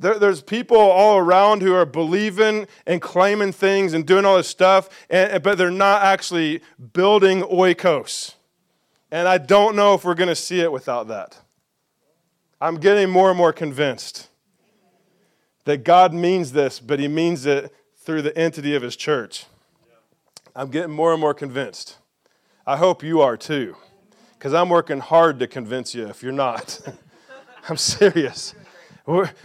There, 0.01 0.18
there's 0.18 0.40
people 0.40 0.78
all 0.78 1.18
around 1.18 1.61
who 1.61 1.74
are 1.74 1.84
believing 1.84 2.66
and 2.86 3.03
claiming 3.03 3.53
things 3.53 3.92
and 3.92 4.07
doing 4.07 4.24
all 4.24 4.38
this 4.38 4.48
stuff, 4.48 4.88
and, 5.11 5.42
but 5.42 5.59
they're 5.59 5.70
not 5.70 6.03
actually 6.03 6.62
building 6.94 7.42
oikos. 7.42 8.34
And 9.11 9.28
I 9.28 9.36
don't 9.36 9.76
know 9.76 9.92
if 9.92 10.03
we're 10.03 10.14
going 10.14 10.30
to 10.30 10.34
see 10.34 10.61
it 10.61 10.72
without 10.72 11.09
that. 11.09 11.38
I'm 12.62 12.76
getting 12.76 13.11
more 13.11 13.28
and 13.28 13.36
more 13.36 13.53
convinced 13.53 14.28
that 15.64 15.84
God 15.84 16.14
means 16.14 16.53
this, 16.53 16.80
but 16.80 16.98
He 16.98 17.07
means 17.07 17.44
it 17.44 17.70
through 17.98 18.22
the 18.22 18.36
entity 18.38 18.74
of 18.74 18.80
His 18.80 18.96
church. 18.96 19.44
I'm 20.57 20.70
getting 20.70 20.92
more 20.92 21.12
and 21.12 21.20
more 21.20 21.34
convinced. 21.34 21.98
I 22.66 22.78
hope 22.78 23.03
you 23.03 23.20
are 23.20 23.36
too, 23.36 23.76
because 24.38 24.55
I'm 24.55 24.70
working 24.70 25.01
hard 25.01 25.38
to 25.40 25.46
convince 25.46 25.94
you 25.94 26.07
if 26.09 26.22
you're 26.22 26.32
not. 26.32 26.80
I'm 27.68 27.76
serious 27.76 28.55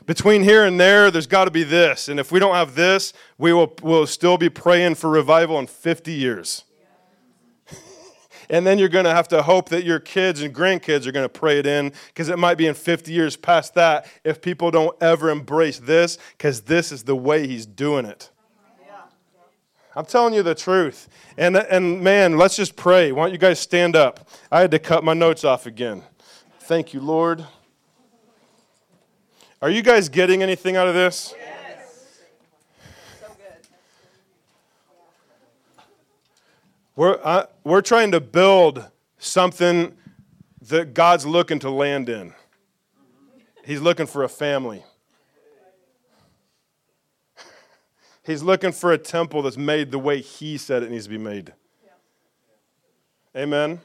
between 0.05 0.43
here 0.43 0.65
and 0.65 0.79
there, 0.79 1.11
there's 1.11 1.27
got 1.27 1.45
to 1.45 1.51
be 1.51 1.63
this. 1.63 2.09
And 2.09 2.19
if 2.19 2.31
we 2.31 2.39
don't 2.39 2.55
have 2.55 2.75
this, 2.75 3.13
we 3.37 3.53
will 3.53 3.73
we'll 3.81 4.07
still 4.07 4.37
be 4.37 4.49
praying 4.49 4.95
for 4.95 5.09
revival 5.09 5.59
in 5.59 5.67
50 5.67 6.11
years. 6.11 6.63
and 8.49 8.65
then 8.65 8.77
you're 8.77 8.89
going 8.89 9.05
to 9.05 9.13
have 9.13 9.27
to 9.29 9.41
hope 9.41 9.69
that 9.69 9.83
your 9.83 9.99
kids 9.99 10.41
and 10.41 10.53
grandkids 10.53 11.05
are 11.07 11.11
going 11.11 11.25
to 11.25 11.29
pray 11.29 11.59
it 11.59 11.65
in 11.65 11.93
because 12.07 12.29
it 12.29 12.37
might 12.37 12.55
be 12.55 12.67
in 12.67 12.73
50 12.73 13.11
years 13.11 13.35
past 13.35 13.73
that 13.75 14.07
if 14.23 14.41
people 14.41 14.71
don't 14.71 14.95
ever 15.01 15.29
embrace 15.29 15.79
this 15.79 16.17
because 16.37 16.61
this 16.61 16.91
is 16.91 17.03
the 17.03 17.15
way 17.15 17.47
he's 17.47 17.65
doing 17.65 18.05
it. 18.05 18.29
I'm 19.97 20.05
telling 20.05 20.33
you 20.33 20.43
the 20.43 20.55
truth. 20.55 21.07
And, 21.37 21.55
and 21.55 22.01
man, 22.01 22.37
let's 22.37 22.57
just 22.57 22.75
pray. 22.75 23.13
Why 23.13 23.23
don't 23.23 23.31
you 23.31 23.37
guys 23.37 23.59
stand 23.59 23.95
up? 23.95 24.27
I 24.51 24.59
had 24.59 24.71
to 24.71 24.79
cut 24.79 25.05
my 25.05 25.13
notes 25.13 25.45
off 25.45 25.65
again. 25.65 26.03
Thank 26.59 26.93
you, 26.93 26.99
Lord. 26.99 27.45
Are 29.65 29.71
you 29.71 29.81
guys 29.81 30.09
getting 30.09 30.43
anything 30.43 30.75
out 30.75 30.87
of 30.87 30.93
this? 30.93 31.33
Yes. 31.39 32.19
So. 33.19 33.27
We're, 36.95 37.19
uh, 37.23 37.47
we're 37.63 37.81
trying 37.81 38.11
to 38.11 38.21
build 38.21 38.85
something 39.17 39.97
that 40.67 40.93
God's 40.93 41.25
looking 41.25 41.57
to 41.61 41.71
land 41.71 42.09
in. 42.09 42.35
He's 43.65 43.81
looking 43.81 44.05
for 44.05 44.23
a 44.23 44.29
family. 44.29 44.83
He's 48.21 48.43
looking 48.43 48.71
for 48.71 48.91
a 48.93 48.99
temple 48.99 49.41
that's 49.41 49.57
made 49.57 49.89
the 49.89 49.97
way 49.97 50.21
He 50.21 50.59
said 50.59 50.83
it 50.83 50.91
needs 50.91 51.05
to 51.05 51.09
be 51.09 51.17
made. 51.17 51.53
Amen. 53.35 53.81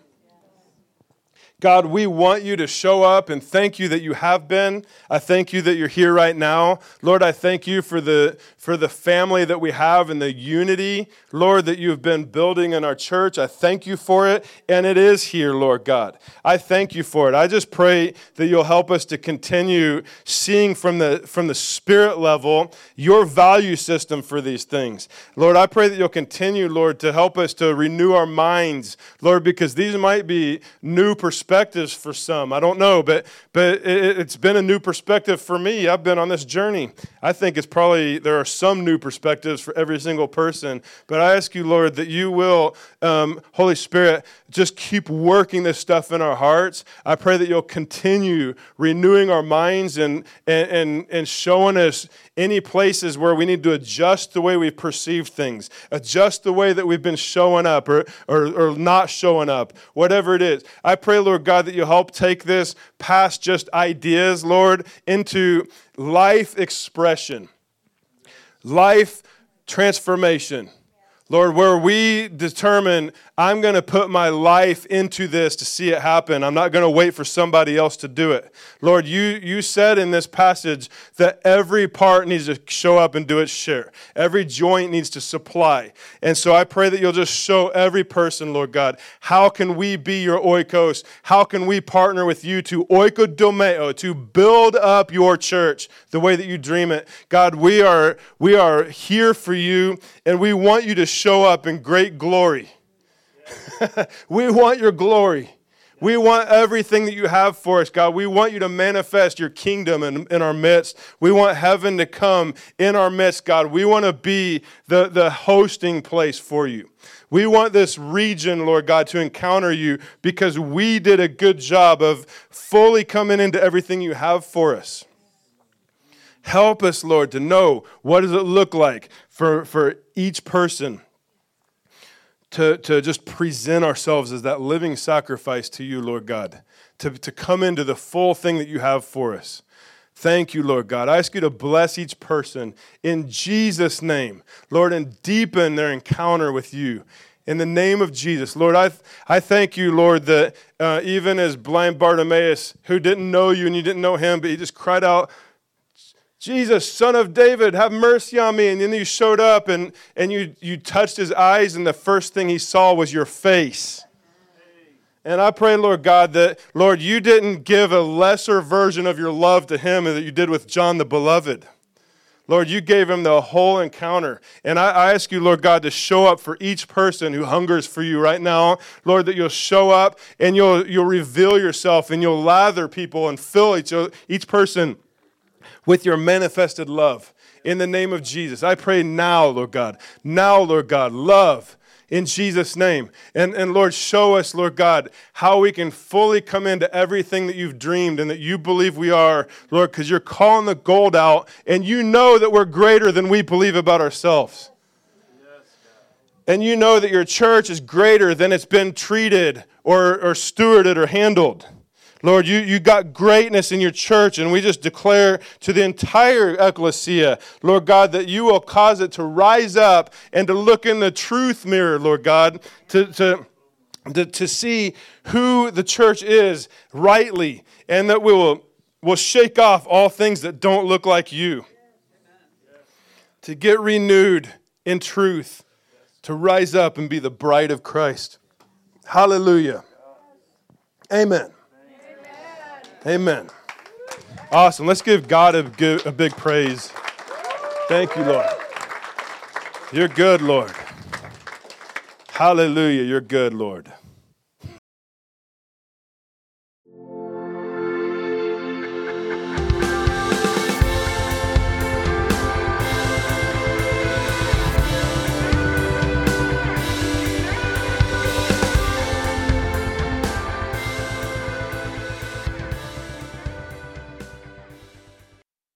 God, 1.60 1.84
we 1.84 2.06
want 2.06 2.42
you 2.42 2.56
to 2.56 2.66
show 2.66 3.02
up 3.02 3.28
and 3.28 3.44
thank 3.44 3.78
you 3.78 3.86
that 3.88 4.00
you 4.00 4.14
have 4.14 4.48
been. 4.48 4.82
I 5.10 5.18
thank 5.18 5.52
you 5.52 5.60
that 5.62 5.74
you're 5.74 5.88
here 5.88 6.14
right 6.14 6.34
now. 6.34 6.78
Lord, 7.02 7.22
I 7.22 7.32
thank 7.32 7.66
you 7.66 7.82
for 7.82 8.00
the, 8.00 8.38
for 8.56 8.78
the 8.78 8.88
family 8.88 9.44
that 9.44 9.60
we 9.60 9.72
have 9.72 10.08
and 10.08 10.22
the 10.22 10.32
unity, 10.32 11.08
Lord, 11.32 11.66
that 11.66 11.78
you've 11.78 12.00
been 12.00 12.24
building 12.24 12.72
in 12.72 12.82
our 12.82 12.94
church. 12.94 13.36
I 13.36 13.46
thank 13.46 13.86
you 13.86 13.98
for 13.98 14.26
it, 14.26 14.46
and 14.70 14.86
it 14.86 14.96
is 14.96 15.24
here, 15.24 15.52
Lord 15.52 15.84
God. 15.84 16.18
I 16.42 16.56
thank 16.56 16.94
you 16.94 17.02
for 17.02 17.28
it. 17.28 17.34
I 17.34 17.46
just 17.46 17.70
pray 17.70 18.14
that 18.36 18.46
you'll 18.46 18.64
help 18.64 18.90
us 18.90 19.04
to 19.06 19.18
continue 19.18 20.02
seeing 20.24 20.74
from 20.74 20.96
the, 20.96 21.18
from 21.26 21.46
the 21.46 21.54
spirit 21.54 22.18
level 22.18 22.72
your 22.96 23.26
value 23.26 23.76
system 23.76 24.22
for 24.22 24.40
these 24.40 24.64
things. 24.64 25.10
Lord, 25.36 25.56
I 25.56 25.66
pray 25.66 25.88
that 25.90 25.98
you'll 25.98 26.08
continue, 26.08 26.70
Lord, 26.70 26.98
to 27.00 27.12
help 27.12 27.36
us 27.36 27.52
to 27.54 27.74
renew 27.74 28.12
our 28.12 28.24
minds, 28.24 28.96
Lord, 29.20 29.44
because 29.44 29.74
these 29.74 29.94
might 29.98 30.26
be 30.26 30.60
new 30.80 31.14
perspectives 31.14 31.49
perspectives 31.50 31.92
for 31.92 32.12
some. 32.12 32.52
I 32.52 32.60
don't 32.60 32.78
know, 32.78 33.02
but 33.02 33.26
but 33.52 33.84
it, 33.84 34.18
it's 34.20 34.36
been 34.36 34.54
a 34.54 34.62
new 34.62 34.78
perspective 34.78 35.40
for 35.40 35.58
me. 35.58 35.88
I've 35.88 36.04
been 36.04 36.16
on 36.16 36.28
this 36.28 36.44
journey. 36.44 36.92
I 37.22 37.32
think 37.32 37.58
it's 37.58 37.66
probably 37.66 38.20
there 38.20 38.38
are 38.38 38.44
some 38.44 38.84
new 38.84 38.98
perspectives 38.98 39.60
for 39.60 39.76
every 39.76 39.98
single 39.98 40.28
person. 40.28 40.80
But 41.08 41.20
I 41.20 41.34
ask 41.34 41.52
you, 41.56 41.64
Lord, 41.64 41.96
that 41.96 42.06
you 42.06 42.30
will, 42.30 42.76
um, 43.02 43.40
Holy 43.54 43.74
Spirit, 43.74 44.24
just 44.48 44.76
keep 44.76 45.10
working 45.10 45.64
this 45.64 45.76
stuff 45.76 46.12
in 46.12 46.22
our 46.22 46.36
hearts. 46.36 46.84
I 47.04 47.16
pray 47.16 47.36
that 47.36 47.48
you'll 47.48 47.62
continue 47.62 48.54
renewing 48.78 49.28
our 49.28 49.42
minds 49.42 49.98
and 49.98 50.24
and 50.46 50.70
and, 50.70 51.06
and 51.10 51.26
showing 51.26 51.76
us 51.76 52.08
any 52.36 52.60
places 52.60 53.18
where 53.18 53.34
we 53.34 53.44
need 53.44 53.64
to 53.64 53.72
adjust 53.72 54.34
the 54.34 54.40
way 54.40 54.56
we 54.56 54.70
perceive 54.70 55.28
things, 55.28 55.68
adjust 55.90 56.44
the 56.44 56.52
way 56.52 56.72
that 56.72 56.86
we've 56.86 57.02
been 57.02 57.16
showing 57.16 57.66
up 57.66 57.88
or, 57.88 58.04
or, 58.28 58.46
or 58.54 58.78
not 58.78 59.10
showing 59.10 59.48
up, 59.48 59.72
whatever 59.94 60.34
it 60.36 60.42
is. 60.42 60.62
I 60.84 60.94
pray, 60.94 61.18
Lord 61.18 61.39
God, 61.44 61.66
that 61.66 61.74
you 61.74 61.84
help 61.84 62.10
take 62.10 62.44
this 62.44 62.74
past 62.98 63.42
just 63.42 63.68
ideas, 63.74 64.44
Lord, 64.44 64.86
into 65.06 65.66
life 65.96 66.58
expression, 66.58 67.48
life 68.62 69.22
transformation. 69.66 70.70
Lord, 71.30 71.54
where 71.54 71.78
we 71.78 72.26
determine 72.26 73.12
I'm 73.38 73.60
going 73.60 73.76
to 73.76 73.82
put 73.82 74.10
my 74.10 74.30
life 74.30 74.84
into 74.86 75.28
this 75.28 75.54
to 75.56 75.64
see 75.64 75.90
it 75.90 76.02
happen. 76.02 76.42
I'm 76.42 76.54
not 76.54 76.72
going 76.72 76.82
to 76.82 76.90
wait 76.90 77.14
for 77.14 77.24
somebody 77.24 77.78
else 77.78 77.96
to 77.98 78.08
do 78.08 78.32
it. 78.32 78.52
Lord, 78.82 79.06
you, 79.06 79.38
you 79.40 79.62
said 79.62 79.96
in 79.96 80.10
this 80.10 80.26
passage 80.26 80.90
that 81.18 81.40
every 81.44 81.86
part 81.86 82.26
needs 82.26 82.46
to 82.46 82.60
show 82.66 82.98
up 82.98 83.14
and 83.14 83.28
do 83.28 83.38
its 83.38 83.52
share. 83.52 83.92
Every 84.16 84.44
joint 84.44 84.90
needs 84.90 85.08
to 85.10 85.20
supply. 85.20 85.92
And 86.20 86.36
so 86.36 86.52
I 86.52 86.64
pray 86.64 86.88
that 86.88 87.00
you'll 87.00 87.12
just 87.12 87.32
show 87.32 87.68
every 87.68 88.02
person, 88.02 88.52
Lord 88.52 88.72
God, 88.72 88.98
how 89.20 89.48
can 89.50 89.76
we 89.76 89.94
be 89.94 90.22
your 90.22 90.40
oikos? 90.40 91.04
How 91.22 91.44
can 91.44 91.64
we 91.64 91.80
partner 91.80 92.24
with 92.24 92.44
you 92.44 92.60
to 92.62 92.86
oikodomeo, 92.86 93.94
to 93.98 94.14
build 94.14 94.74
up 94.74 95.12
your 95.12 95.36
church 95.36 95.88
the 96.10 96.18
way 96.18 96.34
that 96.34 96.46
you 96.46 96.58
dream 96.58 96.90
it? 96.90 97.06
God, 97.28 97.54
we 97.54 97.80
are, 97.82 98.18
we 98.40 98.56
are 98.56 98.82
here 98.84 99.32
for 99.32 99.54
you, 99.54 99.96
and 100.26 100.40
we 100.40 100.52
want 100.52 100.84
you 100.84 100.96
to 100.96 101.06
show 101.20 101.44
up 101.44 101.66
in 101.66 101.82
great 101.82 102.16
glory. 102.16 102.70
we 104.28 104.50
want 104.50 104.80
your 104.80 104.92
glory. 104.92 105.50
We 106.00 106.16
want 106.16 106.48
everything 106.48 107.04
that 107.04 107.12
you 107.12 107.26
have 107.26 107.58
for 107.58 107.82
us, 107.82 107.90
God. 107.90 108.14
We 108.14 108.26
want 108.26 108.54
you 108.54 108.58
to 108.60 108.70
manifest 108.70 109.38
your 109.38 109.50
kingdom 109.50 110.02
in, 110.02 110.26
in 110.30 110.40
our 110.40 110.54
midst. 110.54 110.98
We 111.20 111.30
want 111.30 111.58
heaven 111.58 111.98
to 111.98 112.06
come 112.06 112.54
in 112.78 112.96
our 112.96 113.10
midst, 113.10 113.44
God. 113.44 113.66
We 113.66 113.84
want 113.84 114.06
to 114.06 114.14
be 114.14 114.62
the, 114.86 115.08
the 115.08 115.28
hosting 115.28 116.00
place 116.00 116.38
for 116.38 116.66
you. 116.66 116.88
We 117.28 117.46
want 117.46 117.74
this 117.74 117.98
region, 117.98 118.64
Lord 118.64 118.86
God, 118.86 119.06
to 119.08 119.20
encounter 119.20 119.72
you 119.72 119.98
because 120.22 120.58
we 120.58 120.98
did 121.00 121.20
a 121.20 121.28
good 121.28 121.58
job 121.58 122.00
of 122.00 122.24
fully 122.48 123.04
coming 123.04 123.38
into 123.38 123.62
everything 123.62 124.00
you 124.00 124.14
have 124.14 124.46
for 124.46 124.74
us. 124.74 125.04
Help 126.42 126.82
us, 126.82 127.04
Lord, 127.04 127.30
to 127.32 127.40
know 127.40 127.84
what 128.00 128.22
does 128.22 128.32
it 128.32 128.44
look 128.44 128.72
like 128.72 129.10
for, 129.28 129.66
for 129.66 129.96
each 130.16 130.46
person 130.46 131.02
to, 132.50 132.76
to 132.78 133.00
just 133.00 133.24
present 133.24 133.84
ourselves 133.84 134.32
as 134.32 134.42
that 134.42 134.60
living 134.60 134.96
sacrifice 134.96 135.68
to 135.70 135.84
you, 135.84 136.00
Lord 136.00 136.26
God, 136.26 136.62
to, 136.98 137.10
to 137.10 137.32
come 137.32 137.62
into 137.62 137.84
the 137.84 137.96
full 137.96 138.34
thing 138.34 138.58
that 138.58 138.68
you 138.68 138.80
have 138.80 139.04
for 139.04 139.34
us. 139.34 139.62
Thank 140.14 140.52
you, 140.52 140.62
Lord 140.62 140.88
God. 140.88 141.08
I 141.08 141.18
ask 141.18 141.34
you 141.34 141.40
to 141.40 141.48
bless 141.48 141.96
each 141.96 142.20
person 142.20 142.74
in 143.02 143.30
Jesus' 143.30 144.02
name, 144.02 144.42
Lord, 144.68 144.92
and 144.92 145.20
deepen 145.22 145.76
their 145.76 145.90
encounter 145.90 146.52
with 146.52 146.74
you. 146.74 147.04
In 147.46 147.56
the 147.56 147.66
name 147.66 148.02
of 148.02 148.12
Jesus, 148.12 148.54
Lord, 148.54 148.76
I, 148.76 148.90
I 149.26 149.40
thank 149.40 149.76
you, 149.76 149.92
Lord, 149.92 150.26
that 150.26 150.54
uh, 150.78 151.00
even 151.02 151.38
as 151.38 151.56
blind 151.56 151.98
Bartimaeus, 151.98 152.74
who 152.84 153.00
didn't 153.00 153.30
know 153.30 153.50
you 153.50 153.66
and 153.66 153.74
you 153.74 153.82
didn't 153.82 154.02
know 154.02 154.16
him, 154.16 154.40
but 154.40 154.50
he 154.50 154.56
just 154.56 154.74
cried 154.74 155.02
out, 155.02 155.30
Jesus, 156.40 156.90
son 156.90 157.16
of 157.16 157.34
David, 157.34 157.74
have 157.74 157.92
mercy 157.92 158.38
on 158.38 158.56
me. 158.56 158.68
And 158.68 158.80
then 158.80 158.94
you 158.94 159.04
showed 159.04 159.40
up 159.40 159.68
and, 159.68 159.92
and 160.16 160.32
you, 160.32 160.56
you 160.60 160.78
touched 160.78 161.18
his 161.18 161.30
eyes, 161.32 161.76
and 161.76 161.86
the 161.86 161.92
first 161.92 162.32
thing 162.32 162.48
he 162.48 162.56
saw 162.56 162.94
was 162.94 163.12
your 163.12 163.26
face. 163.26 164.02
And 165.22 165.38
I 165.38 165.50
pray, 165.50 165.76
Lord 165.76 166.02
God, 166.02 166.32
that, 166.32 166.58
Lord, 166.72 167.02
you 167.02 167.20
didn't 167.20 167.64
give 167.64 167.92
a 167.92 168.00
lesser 168.00 168.62
version 168.62 169.06
of 169.06 169.18
your 169.18 169.30
love 169.30 169.66
to 169.66 169.76
him 169.76 170.04
that 170.04 170.22
you 170.22 170.32
did 170.32 170.48
with 170.48 170.66
John 170.66 170.96
the 170.96 171.04
Beloved. 171.04 171.66
Lord, 172.48 172.70
you 172.70 172.80
gave 172.80 173.10
him 173.10 173.22
the 173.22 173.42
whole 173.42 173.78
encounter. 173.78 174.40
And 174.64 174.78
I, 174.78 174.90
I, 174.90 175.12
ask 175.12 175.30
you, 175.30 175.40
Lord 175.40 175.60
God, 175.60 175.82
to 175.82 175.90
show 175.90 176.26
up 176.26 176.40
for 176.40 176.56
each 176.58 176.88
person 176.88 177.34
who 177.34 177.44
hungers 177.44 177.86
for 177.86 178.02
you 178.02 178.18
right 178.18 178.40
now. 178.40 178.78
Lord, 179.04 179.26
that 179.26 179.36
you'll 179.36 179.50
show 179.50 179.90
up 179.90 180.18
and 180.38 180.56
you'll, 180.56 180.88
you'll 180.88 181.04
reveal 181.04 181.60
yourself 181.60 182.10
and 182.10 182.22
you'll 182.22 182.42
lather 182.42 182.88
people 182.88 183.28
and 183.28 183.38
fill 183.38 183.76
each, 183.76 183.92
each 184.26 184.48
person 184.48 184.96
with 185.90 186.04
your 186.04 186.16
manifested 186.16 186.88
love 186.88 187.34
in 187.64 187.78
the 187.78 187.86
name 187.86 188.12
of 188.12 188.22
Jesus. 188.22 188.62
I 188.62 188.76
pray 188.76 189.02
now, 189.02 189.46
Lord 189.46 189.72
God. 189.72 189.98
Now, 190.22 190.60
Lord 190.60 190.86
God, 190.86 191.10
love 191.10 191.76
in 192.08 192.26
Jesus' 192.26 192.76
name. 192.76 193.10
And, 193.34 193.54
and 193.54 193.74
Lord, 193.74 193.92
show 193.92 194.36
us, 194.36 194.54
Lord 194.54 194.76
God, 194.76 195.10
how 195.32 195.58
we 195.58 195.72
can 195.72 195.90
fully 195.90 196.40
come 196.40 196.68
into 196.68 196.88
everything 196.94 197.48
that 197.48 197.56
you've 197.56 197.76
dreamed 197.76 198.20
and 198.20 198.30
that 198.30 198.38
you 198.38 198.56
believe 198.56 198.96
we 198.96 199.10
are, 199.10 199.48
Lord, 199.72 199.90
because 199.90 200.08
you're 200.08 200.20
calling 200.20 200.66
the 200.66 200.76
gold 200.76 201.16
out 201.16 201.48
and 201.66 201.84
you 201.84 202.04
know 202.04 202.38
that 202.38 202.52
we're 202.52 202.66
greater 202.66 203.10
than 203.10 203.28
we 203.28 203.42
believe 203.42 203.74
about 203.74 204.00
ourselves. 204.00 204.70
And 206.46 206.62
you 206.62 206.76
know 206.76 207.00
that 207.00 207.10
your 207.10 207.24
church 207.24 207.68
is 207.68 207.80
greater 207.80 208.32
than 208.32 208.52
it's 208.52 208.64
been 208.64 208.92
treated 208.92 209.64
or, 209.82 210.20
or 210.20 210.34
stewarded 210.34 210.96
or 210.96 211.06
handled. 211.06 211.66
Lord, 212.22 212.46
you, 212.46 212.58
you 212.58 212.80
got 212.80 213.14
greatness 213.14 213.72
in 213.72 213.80
your 213.80 213.90
church, 213.90 214.38
and 214.38 214.52
we 214.52 214.60
just 214.60 214.82
declare 214.82 215.40
to 215.60 215.72
the 215.72 215.82
entire 215.82 216.54
ecclesia, 216.54 217.38
Lord 217.62 217.86
God, 217.86 218.12
that 218.12 218.28
you 218.28 218.44
will 218.44 218.60
cause 218.60 219.00
it 219.00 219.12
to 219.12 219.24
rise 219.24 219.76
up 219.76 220.12
and 220.32 220.46
to 220.46 220.54
look 220.54 220.84
in 220.84 221.00
the 221.00 221.10
truth 221.10 221.64
mirror, 221.64 221.98
Lord 221.98 222.22
God, 222.22 222.60
to, 222.88 223.06
to, 223.06 223.46
to, 224.12 224.26
to 224.26 224.48
see 224.48 224.94
who 225.28 225.70
the 225.70 225.82
church 225.82 226.22
is 226.22 226.68
rightly, 226.92 227.64
and 227.88 228.10
that 228.10 228.22
we 228.22 228.34
will, 228.34 228.66
will 229.02 229.16
shake 229.16 229.58
off 229.58 229.86
all 229.86 230.10
things 230.10 230.42
that 230.42 230.60
don't 230.60 230.86
look 230.86 231.06
like 231.06 231.32
you. 231.32 231.64
To 233.42 233.54
get 233.54 233.80
renewed 233.80 234.52
in 234.84 235.00
truth, 235.00 235.64
to 236.22 236.34
rise 236.34 236.74
up 236.74 236.98
and 236.98 237.08
be 237.08 237.18
the 237.18 237.30
bride 237.30 237.70
of 237.70 237.82
Christ. 237.82 238.38
Hallelujah. 239.06 239.84
Amen. 241.10 241.50
Amen. 243.06 243.48
Awesome. 244.52 244.86
Let's 244.86 245.00
give 245.00 245.26
God 245.26 245.54
a, 245.54 245.62
good, 245.62 246.04
a 246.04 246.12
big 246.12 246.32
praise. 246.32 246.92
Thank 247.88 248.14
you, 248.14 248.22
Lord. 248.24 248.46
You're 249.92 250.08
good, 250.08 250.42
Lord. 250.42 250.72
Hallelujah. 252.32 253.02
You're 253.02 253.20
good, 253.20 253.54
Lord. 253.54 253.92